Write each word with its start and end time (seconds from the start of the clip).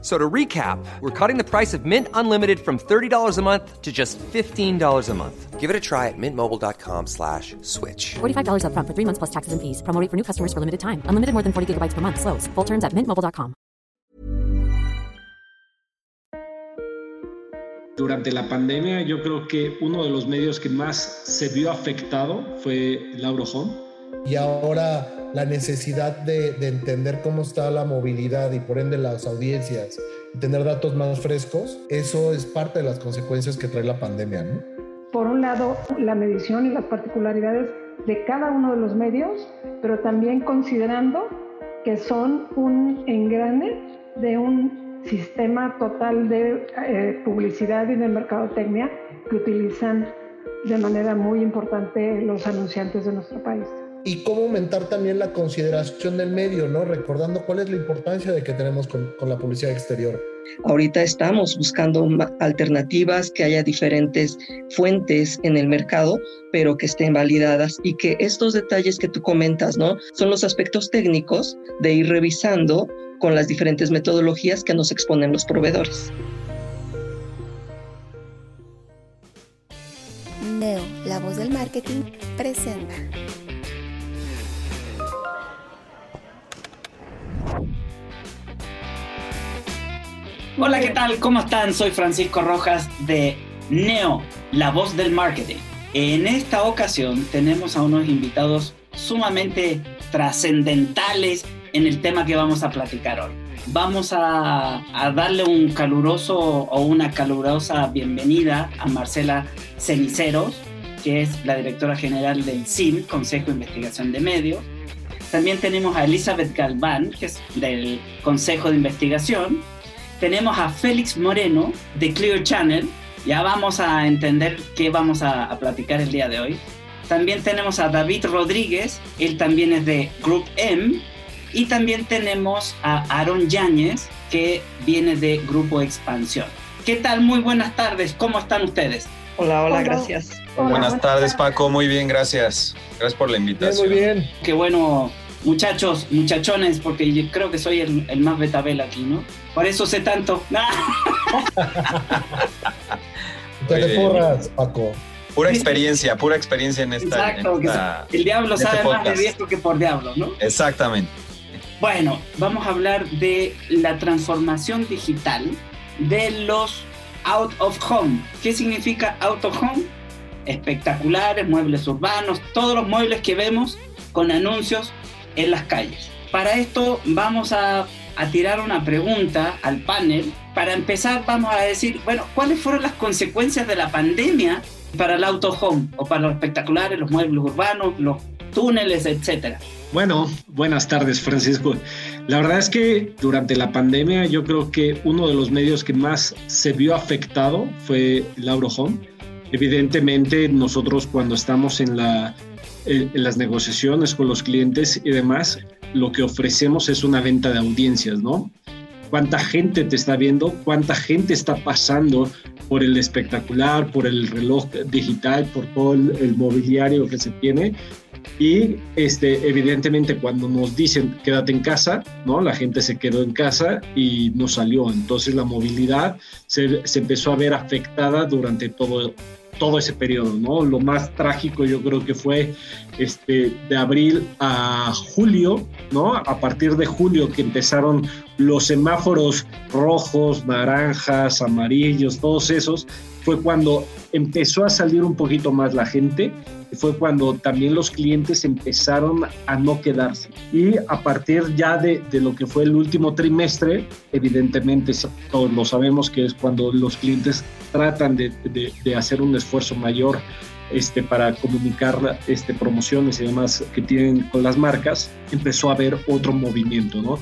So 0.00 0.16
to 0.16 0.30
recap, 0.30 0.78
we're 1.00 1.10
cutting 1.10 1.38
the 1.38 1.44
price 1.44 1.74
of 1.74 1.84
Mint 1.84 2.06
Unlimited 2.14 2.60
from 2.60 2.78
$30 2.78 3.36
a 3.36 3.42
month 3.42 3.82
to 3.82 3.90
just 3.90 4.16
$15 4.18 5.08
a 5.08 5.14
month. 5.14 5.58
Give 5.58 5.70
it 5.70 5.74
a 5.74 5.80
try 5.80 6.06
at 6.06 6.14
mintmobile.com 6.16 7.08
slash 7.08 7.56
switch. 7.62 8.14
$45 8.20 8.62
upfront 8.62 8.86
for 8.86 8.94
three 8.94 9.04
months 9.04 9.18
plus 9.18 9.30
taxes 9.30 9.52
and 9.52 9.60
fees. 9.60 9.82
Promo 9.82 10.00
rate 10.00 10.08
for 10.08 10.16
new 10.16 10.22
customers 10.22 10.52
for 10.52 10.60
limited 10.60 10.78
time. 10.78 11.02
Unlimited 11.06 11.32
more 11.34 11.42
than 11.42 11.52
40 11.52 11.74
gigabytes 11.74 11.94
per 11.94 12.00
month. 12.00 12.20
Slows. 12.20 12.46
Full 12.54 12.64
terms 12.64 12.84
at 12.84 12.92
mintmobile.com. 12.92 13.54
Durante 17.96 18.30
la 18.30 18.48
pandemia, 18.48 19.02
yo 19.02 19.20
creo 19.24 19.48
que 19.48 19.76
uno 19.80 20.04
de 20.04 20.10
los 20.10 20.28
medios 20.28 20.60
que 20.60 20.68
más 20.68 21.22
se 21.24 21.48
vio 21.48 21.72
afectado 21.72 22.44
fue 22.62 23.10
Lauro 23.16 23.42
Home. 23.42 23.87
Y 24.26 24.36
ahora 24.36 25.06
la 25.34 25.44
necesidad 25.44 26.16
de, 26.18 26.52
de, 26.52 26.68
entender 26.68 27.20
cómo 27.22 27.42
está 27.42 27.70
la 27.70 27.84
movilidad 27.84 28.52
y 28.52 28.60
por 28.60 28.78
ende 28.78 28.98
las 28.98 29.26
audiencias, 29.26 29.98
tener 30.40 30.64
datos 30.64 30.94
más 30.94 31.20
frescos, 31.20 31.78
eso 31.88 32.32
es 32.32 32.46
parte 32.46 32.80
de 32.80 32.84
las 32.86 32.98
consecuencias 32.98 33.56
que 33.56 33.68
trae 33.68 33.84
la 33.84 33.98
pandemia, 33.98 34.42
¿no? 34.42 34.60
Por 35.12 35.26
un 35.26 35.40
lado, 35.40 35.76
la 35.98 36.14
medición 36.14 36.66
y 36.66 36.70
las 36.70 36.84
particularidades 36.84 37.70
de 38.06 38.24
cada 38.24 38.50
uno 38.50 38.74
de 38.74 38.80
los 38.80 38.94
medios, 38.94 39.48
pero 39.82 39.98
también 40.00 40.40
considerando 40.40 41.26
que 41.84 41.96
son 41.96 42.48
un 42.56 43.04
engrane 43.06 43.98
de 44.16 44.36
un 44.38 45.02
sistema 45.04 45.76
total 45.78 46.28
de 46.28 46.66
eh, 46.86 47.22
publicidad 47.24 47.88
y 47.88 47.94
de 47.94 48.08
mercadotecnia 48.08 48.90
que 49.30 49.36
utilizan 49.36 50.06
de 50.64 50.76
manera 50.76 51.14
muy 51.14 51.40
importante 51.40 52.20
los 52.22 52.46
anunciantes 52.46 53.06
de 53.06 53.12
nuestro 53.12 53.42
país 53.42 53.66
y 54.08 54.22
cómo 54.22 54.44
aumentar 54.44 54.88
también 54.88 55.18
la 55.18 55.34
consideración 55.34 56.16
del 56.16 56.30
medio, 56.30 56.66
¿no? 56.66 56.82
Recordando 56.82 57.44
cuál 57.44 57.58
es 57.58 57.68
la 57.68 57.76
importancia 57.76 58.32
de 58.32 58.42
que 58.42 58.54
tenemos 58.54 58.86
con, 58.86 59.12
con, 59.18 59.28
la 59.28 59.36
publicidad 59.36 59.72
exterior. 59.72 60.18
Ahorita 60.64 61.02
estamos 61.02 61.58
buscando 61.58 62.08
alternativas, 62.40 63.30
que 63.30 63.44
haya 63.44 63.62
diferentes 63.62 64.38
fuentes 64.70 65.38
en 65.42 65.58
el 65.58 65.68
mercado, 65.68 66.18
pero 66.52 66.74
que 66.78 66.86
estén 66.86 67.12
validadas 67.12 67.78
y 67.82 67.94
que 67.96 68.16
estos 68.18 68.54
detalles 68.54 68.98
que 68.98 69.08
tú 69.08 69.20
comentas, 69.20 69.76
¿no? 69.76 69.98
Son 70.14 70.30
los 70.30 70.42
aspectos 70.42 70.90
técnicos 70.90 71.58
de 71.80 71.92
ir 71.92 72.08
revisando 72.08 72.88
con 73.20 73.34
las 73.34 73.46
diferentes 73.46 73.90
metodologías 73.90 74.64
que 74.64 74.72
nos 74.72 74.90
exponen 74.90 75.32
los 75.32 75.44
proveedores. 75.44 76.10
Neo, 80.58 80.80
la 81.04 81.18
voz 81.18 81.36
del 81.36 81.50
marketing, 81.50 82.04
presenta. 82.38 82.94
Hola, 90.60 90.80
¿qué 90.80 90.90
tal? 90.90 91.20
¿Cómo 91.20 91.38
están? 91.38 91.72
Soy 91.72 91.92
Francisco 91.92 92.42
Rojas 92.42 92.88
de 93.06 93.36
Neo, 93.70 94.22
la 94.50 94.72
voz 94.72 94.96
del 94.96 95.12
marketing. 95.12 95.54
En 95.94 96.26
esta 96.26 96.64
ocasión 96.64 97.24
tenemos 97.30 97.76
a 97.76 97.82
unos 97.82 98.08
invitados 98.08 98.74
sumamente 98.92 99.80
trascendentales 100.10 101.44
en 101.72 101.86
el 101.86 102.00
tema 102.00 102.26
que 102.26 102.34
vamos 102.34 102.64
a 102.64 102.70
platicar 102.70 103.20
hoy. 103.20 103.30
Vamos 103.68 104.12
a, 104.12 104.82
a, 104.92 105.12
darle 105.12 105.44
un 105.44 105.70
caluroso 105.70 106.36
o 106.36 106.80
una 106.80 107.12
calurosa 107.12 107.86
bienvenida 107.86 108.68
a 108.80 108.86
Marcela 108.88 109.46
Ceniceros, 109.78 110.56
que 111.04 111.22
es 111.22 111.44
la 111.44 111.54
directora 111.54 111.94
general 111.94 112.44
del 112.44 112.66
CIM, 112.66 113.04
Consejo 113.04 113.46
de 113.46 113.52
Investigación 113.52 114.10
de 114.10 114.18
Medios. 114.18 114.64
También 115.30 115.58
tenemos 115.58 115.94
a 115.94 116.04
Elizabeth 116.04 116.52
Galván, 116.56 117.10
que 117.10 117.26
es 117.26 117.40
del 117.54 118.00
Consejo 118.24 118.70
de 118.70 118.76
Investigación, 118.76 119.62
tenemos 120.20 120.58
a 120.58 120.68
Félix 120.70 121.16
Moreno 121.16 121.72
de 121.94 122.12
Clear 122.12 122.42
Channel. 122.42 122.88
Ya 123.26 123.42
vamos 123.42 123.80
a 123.80 124.06
entender 124.06 124.58
qué 124.76 124.90
vamos 124.90 125.22
a, 125.22 125.44
a, 125.44 125.58
platicar 125.58 126.00
el 126.00 126.10
día 126.10 126.28
de 126.28 126.40
hoy. 126.40 126.58
También 127.08 127.42
tenemos 127.42 127.78
a 127.78 127.88
David 127.88 128.26
Rodríguez, 128.26 129.00
él 129.18 129.36
también 129.38 129.72
es 129.72 129.86
de 129.86 130.10
Group 130.22 130.44
M. 130.56 131.00
Y 131.52 131.64
también 131.66 132.04
tenemos 132.04 132.74
a 132.82 133.04
Aaron 133.08 133.48
Yáñez, 133.48 134.08
que 134.30 134.62
viene 134.84 135.16
de 135.16 135.38
Grupo 135.38 135.80
Expansión. 135.80 136.46
¿Qué 136.84 136.96
tal? 136.96 137.22
Muy 137.22 137.40
buenas 137.40 137.74
tardes, 137.74 138.14
¿cómo 138.16 138.38
están 138.38 138.64
ustedes? 138.64 139.06
Hola, 139.36 139.62
hola, 139.64 139.82
gracias. 139.82 140.30
Hola, 140.56 140.70
buenas 140.70 141.00
tardes, 141.00 141.34
Paco, 141.34 141.70
muy 141.70 141.86
bien, 141.86 142.08
gracias. 142.08 142.74
Gracias 142.98 143.14
por 143.14 143.30
la 143.30 143.38
invitación. 143.38 143.88
Muy 143.88 143.98
bien. 143.98 144.30
Qué 144.42 144.52
bueno, 144.52 145.10
muchachos, 145.48 146.06
muchachones, 146.10 146.78
porque 146.78 147.10
yo 147.10 147.30
creo 147.30 147.50
que 147.50 147.56
soy 147.58 147.80
el, 147.80 148.04
el 148.08 148.20
más 148.20 148.38
betabel 148.38 148.82
aquí, 148.82 149.00
¿no? 149.00 149.24
Por 149.54 149.66
eso 149.66 149.86
sé 149.86 150.00
tanto. 150.00 150.42
te 153.68 153.96
porras, 153.96 154.50
Paco. 154.50 154.92
Pura 155.34 155.50
experiencia, 155.50 156.16
pura 156.16 156.36
experiencia 156.36 156.84
en 156.84 156.92
esta. 156.92 157.30
Exacto, 157.30 157.58
en 157.58 157.66
esta, 157.66 158.06
el 158.12 158.24
diablo 158.24 158.54
este 158.54 158.66
sabe 158.66 158.84
más 158.84 159.04
de 159.04 159.14
diestro 159.14 159.48
que 159.48 159.56
por 159.56 159.78
diablo, 159.78 160.12
¿no? 160.16 160.32
Exactamente. 160.40 161.10
Bueno, 161.80 162.20
vamos 162.36 162.66
a 162.66 162.70
hablar 162.70 163.08
de 163.08 163.56
la 163.70 163.98
transformación 163.98 164.86
digital 164.88 165.46
de 165.98 166.30
los 166.42 166.82
out 167.24 167.52
of 167.58 167.78
home. 167.90 168.22
¿Qué 168.42 168.52
significa 168.52 169.16
out 169.20 169.42
of 169.44 169.56
home? 169.62 169.84
Espectaculares, 170.44 171.48
muebles 171.48 171.86
urbanos, 171.86 172.42
todos 172.52 172.74
los 172.74 172.86
muebles 172.86 173.22
que 173.22 173.34
vemos 173.34 173.78
con 174.12 174.30
anuncios 174.30 174.92
en 175.38 175.52
las 175.52 175.62
calles. 175.64 176.10
Para 176.30 176.54
esto 176.58 177.00
vamos 177.06 177.52
a, 177.52 177.86
tirar 178.32 178.60
una 178.60 178.84
pregunta 178.84 179.58
al 179.62 179.78
panel. 179.78 180.32
Para 180.54 180.74
empezar 180.74 181.22
vamos 181.24 181.54
a 181.54 181.62
decir, 181.62 182.00
bueno, 182.04 182.24
¿cuáles 182.34 182.58
fueron 182.58 182.82
las 182.82 182.92
consecuencias 182.92 183.66
de 183.68 183.76
la 183.76 183.92
pandemia 183.92 184.60
para 184.96 185.14
el 185.14 185.22
auto 185.22 185.50
home 185.50 185.86
o 185.96 186.04
para 186.04 186.22
los 186.22 186.32
espectaculares, 186.32 186.98
los 186.98 187.10
muebles 187.10 187.38
urbanos, 187.38 187.98
los 188.00 188.16
túneles, 188.52 189.06
etcétera? 189.06 189.60
Bueno, 189.92 190.28
buenas 190.48 190.88
tardes 190.88 191.20
Francisco. 191.20 191.74
La 192.26 192.38
verdad 192.38 192.58
es 192.58 192.68
que 192.68 193.14
durante 193.20 193.54
la 193.54 193.70
pandemia 193.70 194.26
yo 194.26 194.42
creo 194.42 194.70
que 194.72 195.00
uno 195.04 195.28
de 195.28 195.34
los 195.34 195.52
medios 195.52 195.84
que 195.84 195.94
más 195.94 196.34
se 196.48 196.72
vio 196.72 196.96
afectado 196.96 197.68
fue 197.86 198.24
el 198.36 198.48
Home. 198.48 198.98
Evidentemente 199.52 200.48
nosotros 200.48 201.06
cuando 201.06 201.36
estamos 201.36 201.80
en 201.80 201.96
la 201.96 202.34
en 202.88 203.22
las 203.22 203.36
negociaciones 203.36 204.14
con 204.14 204.28
los 204.28 204.42
clientes 204.42 205.00
y 205.04 205.10
demás, 205.10 205.58
lo 205.94 206.12
que 206.12 206.22
ofrecemos 206.22 206.88
es 206.88 207.04
una 207.04 207.20
venta 207.20 207.52
de 207.52 207.58
audiencias, 207.58 208.20
¿no? 208.20 208.50
Cuánta 209.10 209.38
gente 209.38 209.84
te 209.84 209.96
está 209.96 210.16
viendo, 210.16 210.52
cuánta 210.64 210.94
gente 210.94 211.32
está 211.32 211.56
pasando 211.56 212.30
por 212.68 212.84
el 212.84 212.96
espectacular, 212.96 213.90
por 213.90 214.06
el 214.06 214.28
reloj 214.28 214.66
digital, 214.90 215.46
por 215.46 215.66
todo 215.68 215.94
el, 215.94 216.34
mobiliario 216.36 217.06
que 217.06 217.18
se 217.18 217.30
tiene. 217.30 217.74
Y 218.38 218.76
este, 218.96 219.48
evidentemente 219.48 220.16
cuando 220.16 220.48
nos 220.48 220.76
dicen 220.76 221.18
quédate 221.24 221.52
en 221.52 221.60
casa, 221.60 222.02
¿no? 222.26 222.42
la 222.42 222.54
gente 222.54 222.82
se 222.82 222.98
quedó 222.98 223.22
en 223.22 223.32
casa 223.32 223.80
y 223.96 224.30
no 224.34 224.46
salió. 224.46 224.90
Entonces 224.90 225.34
la 225.34 225.44
movilidad 225.44 226.18
se, 226.46 226.86
se 226.86 226.98
empezó 226.98 227.32
a 227.32 227.36
ver 227.36 227.54
afectada 227.54 228.26
durante 228.26 228.68
todo, 228.68 229.14
todo 229.58 229.78
ese 229.78 229.92
periodo, 229.92 230.34
¿no? 230.34 230.64
Lo 230.64 230.80
más 230.80 231.14
trágico 231.14 231.64
yo 231.64 231.82
creo 231.82 232.04
que 232.04 232.14
fue 232.14 232.54
este, 232.98 233.52
de 233.68 233.76
abril 233.76 234.26
a 234.40 234.92
julio, 235.14 235.66
¿no? 235.90 236.14
A 236.14 236.40
partir 236.40 236.76
de 236.76 236.86
julio 236.86 237.30
que 237.30 237.42
empezaron 237.42 238.06
los 238.38 238.66
semáforos 238.66 239.46
rojos, 239.72 240.46
naranjas, 240.46 241.42
amarillos, 241.42 242.18
todos 242.18 242.50
esos, 242.50 242.86
fue 243.24 243.40
cuando 243.40 243.84
empezó 244.12 244.64
a 244.64 244.70
salir 244.70 245.04
un 245.04 245.14
poquito 245.14 245.52
más 245.52 245.74
la 245.74 245.84
gente 245.84 246.32
fue 246.72 246.96
cuando 246.96 247.34
también 247.34 247.74
los 247.74 247.90
clientes 247.90 248.44
empezaron 248.44 249.22
a 249.46 249.56
no 249.56 249.80
quedarse. 249.80 250.28
Y 250.52 250.76
a 250.76 251.02
partir 251.02 251.42
ya 251.56 251.78
de, 251.78 252.02
de 252.10 252.20
lo 252.20 252.34
que 252.34 252.46
fue 252.46 252.64
el 252.64 252.74
último 252.74 253.14
trimestre, 253.14 253.86
evidentemente 254.12 254.92
todos 255.30 255.52
lo 255.52 255.64
sabemos 255.64 256.10
que 256.10 256.24
es 256.24 256.34
cuando 256.34 256.72
los 256.72 256.96
clientes 256.96 257.44
tratan 257.72 258.16
de, 258.16 258.30
de, 258.44 258.72
de 258.84 258.96
hacer 258.96 259.22
un 259.22 259.34
esfuerzo 259.36 259.74
mayor 259.74 260.18
este, 260.70 261.02
para 261.02 261.34
comunicar 261.34 262.18
este, 262.26 262.52
promociones 262.54 263.20
y 263.20 263.26
demás 263.26 263.64
que 263.74 263.82
tienen 263.82 264.22
con 264.30 264.42
las 264.42 264.56
marcas, 264.56 265.10
empezó 265.32 265.70
a 265.70 265.74
haber 265.74 265.98
otro 266.06 266.32
movimiento, 266.32 267.00
¿no? 267.00 267.18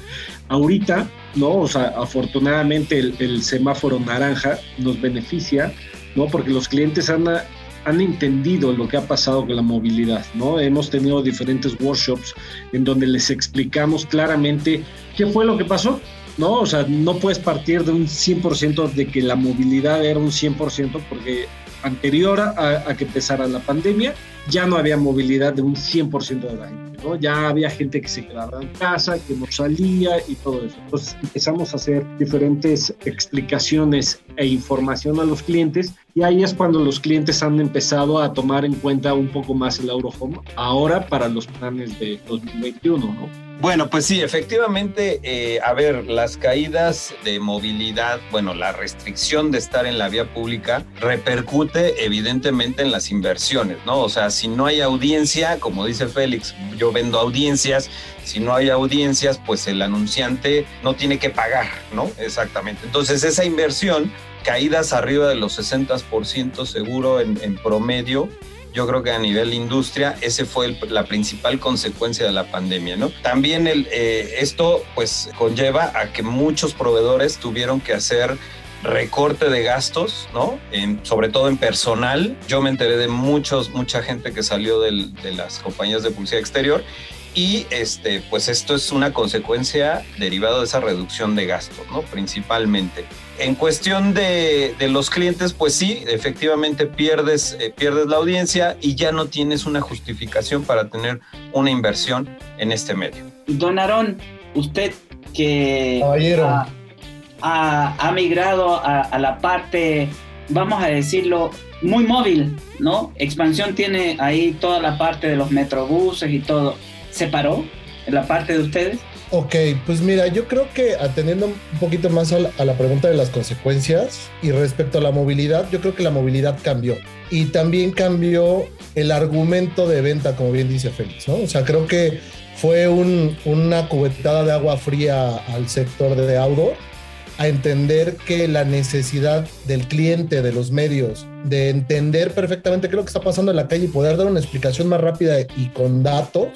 Ahorita, 0.49 1.09
¿no? 1.35 1.61
O 1.61 1.69
sea, 1.69 1.95
afortunadamente 1.97 2.99
el, 2.99 3.15
el 3.21 3.43
semáforo 3.43 4.01
naranja 4.01 4.59
nos 4.79 5.01
beneficia, 5.01 5.73
¿no? 6.17 6.27
Porque 6.27 6.51
los 6.51 6.69
clientes 6.69 7.09
han, 7.09 7.25
han 7.87 8.01
entendido 8.01 8.73
lo 8.73 8.89
que 8.89 8.97
ha 8.97 9.07
pasado 9.07 9.47
con 9.47 9.55
la 9.55 9.63
movilidad, 9.63 10.27
¿no? 10.35 10.59
Hemos 10.59 10.91
tenido 10.91 11.23
diferentes 11.23 11.77
workshops 11.81 12.35
en 12.73 12.83
donde 12.83 13.07
les 13.07 13.31
explicamos 13.31 14.05
claramente 14.05 14.83
qué 15.17 15.25
fue 15.27 15.47
lo 15.47 15.57
que 15.57 15.65
pasó, 15.65 16.01
¿no? 16.37 16.55
O 16.55 16.67
sea, 16.67 16.85
no 16.89 17.15
puedes 17.15 17.39
partir 17.39 17.85
de 17.85 17.93
un 17.93 18.07
100% 18.07 18.93
de 18.93 19.07
que 19.07 19.23
la 19.23 19.37
movilidad 19.37 20.05
era 20.05 20.19
un 20.19 20.33
100% 20.33 21.01
porque 21.09 21.47
anterior 21.85 22.41
a, 22.41 22.93
que 22.97 23.05
empezara 23.05 23.47
la 23.47 23.61
pandemia 23.61 24.15
ya 24.51 24.67
no 24.67 24.77
había 24.77 24.97
movilidad 24.97 25.53
de 25.53 25.63
un 25.63 25.75
100% 25.75 26.41
de 26.41 26.57
la 26.57 26.69
gente, 26.69 27.03
¿no? 27.03 27.17
Ya 27.17 27.49
había 27.49 27.71
gente 27.71 28.01
que 28.01 28.09
se 28.09 28.27
quedaba 28.27 28.63
en 28.63 28.69
casa, 28.69 29.19
que 29.19 29.35
no 29.35 29.47
salía 29.51 30.17
y 30.29 30.35
todo 30.37 30.65
eso. 30.65 30.77
Entonces 30.85 31.17
empezamos 31.23 31.73
a 31.73 31.77
hacer 31.77 32.05
diferentes 32.19 32.95
explicaciones 33.05 34.21
e 34.37 34.47
información 34.47 35.21
a 35.21 35.25
los 35.25 35.43
clientes 35.43 35.95
y 36.15 36.23
ahí 36.23 36.43
es 36.43 36.55
cuando 36.55 36.81
los 36.81 37.01
clientes 37.01 37.43
han 37.43 37.61
empezado 37.61 38.21
a 38.21 38.33
tomar 38.33 38.65
en 38.65 38.75
cuenta 38.75 39.15
un 39.15 39.29
poco 39.29 39.55
más 39.55 39.79
el 39.81 39.91
Eurohome 39.91 40.41
ahora 40.57 41.07
para 41.07 41.29
los 41.29 41.47
planes 41.47 41.99
de 41.99 42.21
2021, 42.29 43.07
¿no? 43.07 43.46
Bueno, 43.59 43.89
pues 43.89 44.05
sí, 44.05 44.21
efectivamente, 44.21 45.19
eh, 45.23 45.61
a 45.65 45.73
ver, 45.73 46.05
las 46.09 46.37
caídas 46.37 47.15
de 47.25 47.41
movilidad, 47.41 48.21
bueno, 48.31 48.53
la 48.53 48.73
restricción 48.73 49.51
de 49.51 49.57
estar 49.57 49.87
en 49.87 49.97
la 49.97 50.11
vía 50.11 50.31
pública 50.35 50.85
repercute 51.01 52.05
evidentemente 52.05 52.83
en 52.83 52.91
las 52.91 53.11
inversiones, 53.11 53.79
¿no? 53.87 54.01
O 54.01 54.11
sea, 54.11 54.29
si 54.29 54.49
no 54.49 54.67
hay 54.67 54.83
audiencia, 54.83 55.59
como 55.59 55.87
dice 55.87 56.07
Félix, 56.07 56.55
yo 56.77 56.93
vendo 56.93 57.19
audiencias, 57.19 57.89
si 58.25 58.41
no 58.41 58.55
hay 58.55 58.69
audiencias, 58.69 59.41
pues 59.47 59.67
el 59.69 59.81
anunciante 59.81 60.67
no 60.83 60.95
tiene 60.95 61.19
que 61.19 61.31
pagar, 61.31 61.69
¿no? 61.95 62.11
Exactamente. 62.19 62.83
Entonces, 62.85 63.25
esa 63.25 63.47
inversión, 63.47 64.13
caídas 64.45 64.93
arriba 64.93 65.29
de 65.29 65.35
los 65.35 65.59
60% 65.59 66.67
seguro 66.67 67.21
en, 67.21 67.39
en 67.43 67.57
promedio, 67.57 68.29
yo 68.77 68.87
creo 68.87 69.03
que 69.03 69.11
a 69.11 69.19
nivel 69.19 69.55
industria 69.55 70.17
ese 70.21 70.45
fue 70.45 70.79
la 70.91 71.07
principal 71.07 71.59
consecuencia 71.59 72.27
de 72.27 72.33
la 72.33 72.45
pandemia, 72.51 72.97
¿no? 72.97 73.09
También 73.23 73.67
el, 73.67 73.89
eh, 73.91 74.35
esto 74.41 74.85
pues 74.95 75.31
conlleva 75.39 75.93
a 75.95 76.13
que 76.13 76.23
muchos 76.23 76.75
proveedores 76.75 77.39
tuvieron 77.39 77.81
que 77.81 77.95
hacer 77.95 78.37
recorte 78.83 79.49
de 79.49 79.63
gastos, 79.63 80.29
¿no? 80.35 80.59
sobre 81.03 81.31
todo 81.31 81.49
en 81.49 81.57
personal. 81.57 82.37
Yo 82.47 82.61
me 82.61 82.69
enteré 82.69 82.99
de 82.99 83.09
muchos, 83.09 83.71
mucha 83.71 84.03
gente 84.03 84.35
que 84.35 84.43
salió 84.43 84.79
de 84.81 85.33
las 85.33 85.61
compañías 85.61 86.03
de 86.03 86.11
publicidad 86.11 86.41
exterior 86.41 86.85
y 87.37 87.67
este, 87.69 88.23
pues 88.31 88.49
esto 88.49 88.75
es 88.75 88.91
una 88.91 89.13
consecuencia 89.13 90.03
derivada 90.19 90.59
de 90.59 90.65
esa 90.65 90.81
reducción 90.81 91.37
de 91.37 91.45
gastos, 91.45 91.87
¿no? 91.93 92.01
Principalmente. 92.01 93.05
En 93.39 93.55
cuestión 93.55 94.15
de, 94.15 94.75
los 94.89 95.11
clientes, 95.11 95.53
pues 95.53 95.75
sí, 95.75 96.03
efectivamente 96.09 96.87
pierdes, 96.87 97.59
eh, 97.61 97.75
pierdes 97.77 98.07
la 98.07 98.17
audiencia 98.17 98.79
y 98.81 98.95
ya 98.95 99.13
no 99.13 99.27
tienes 99.27 99.67
una 99.67 99.83
justificación 99.83 100.65
para 100.65 100.89
tener 100.89 101.21
una 101.53 101.71
inversión 101.71 102.27
en 102.57 102.73
este 102.73 102.95
medio. 102.95 103.23
Don 103.47 103.79
Aarón, 103.79 104.17
usted 104.55 104.95
que 105.35 106.03
ha, 107.43 108.13
migrado 108.15 108.77
a, 108.77 109.03
a 109.03 109.19
la 109.19 109.39
parte, 109.41 110.09
vamos 110.49 110.83
a 110.83 110.87
decirlo, 110.87 111.51
muy 111.83 112.05
móvil, 112.05 112.57
¿no? 112.79 113.13
Expansión 113.17 113.75
tiene 113.75 114.17
ahí 114.21 114.57
toda 114.59 114.81
la 114.81 114.97
parte 114.97 115.29
de 115.29 115.37
los 115.37 115.51
metrobuses 115.51 116.31
y 116.31 116.39
todo 116.39 116.77
se 117.17 117.29
paró 117.29 117.65
en 118.07 118.15
la 118.15 118.27
parte 118.27 118.53
de 118.53 118.65
ustedes? 118.65 118.99
Ok, 119.31 119.55
pues 119.87 120.01
mira, 120.01 120.29
yo 120.29 120.47
creo 120.47 120.69
que 120.73 120.95
atendiendo 120.95 121.47
un 121.47 121.79
poquito 121.81 122.09
más 122.11 122.33
a 122.33 122.39
la, 122.39 122.75
pregunta 122.75 123.09
de 123.09 123.17
las 123.17 123.31
consecuencias 123.31 124.31
y 124.41 124.53
respecto 124.53 124.99
a 124.99 125.01
la 125.01 125.11
movilidad, 125.11 125.69
yo 125.73 125.81
creo 125.81 125.97
que 125.97 126.05
la 126.05 126.11
movilidad 126.11 126.59
cambió 126.63 126.97
y 127.31 127.47
también 127.47 127.91
cambió 127.91 128.67
el 128.95 129.11
argumento 129.11 129.89
de 129.89 130.01
venta, 130.01 130.37
como 130.37 130.53
bien 130.53 130.69
dice 130.69 130.91
Félix, 130.91 131.27
¿no? 131.27 131.37
O 131.37 131.49
sea, 131.49 131.65
creo 131.65 131.89
que 131.89 132.21
fue 132.57 132.87
una 132.87 133.89
cubetada 133.89 134.45
de 134.45 134.53
agua 134.53 134.77
fría 134.77 135.37
al 135.37 135.69
sector 135.69 136.15
de 136.15 136.37
outdoor 136.39 136.75
a 137.39 137.49
entender 137.49 138.17
que 138.17 138.49
la 138.49 138.65
necesidad 138.65 139.47
del 139.67 139.89
cliente, 139.89 140.41
de 140.41 140.53
los 140.53 140.71
medios, 140.71 141.27
de 141.45 141.69
entender 141.69 142.33
perfectamente 142.33 142.89
qué 142.89 142.93
es 142.93 142.97
lo 142.97 143.03
que 143.03 143.09
está 143.09 143.21
pasando 143.21 143.51
en 143.51 143.57
la 143.57 143.69
calle 143.69 143.87
y 143.87 143.89
poder 143.89 144.17
dar 144.17 144.29
una 144.29 144.41
explicación 144.41 144.89
más 144.89 145.01
rápida 145.01 145.41
y 145.41 145.69
con 145.75 146.03
datos, 146.03 146.49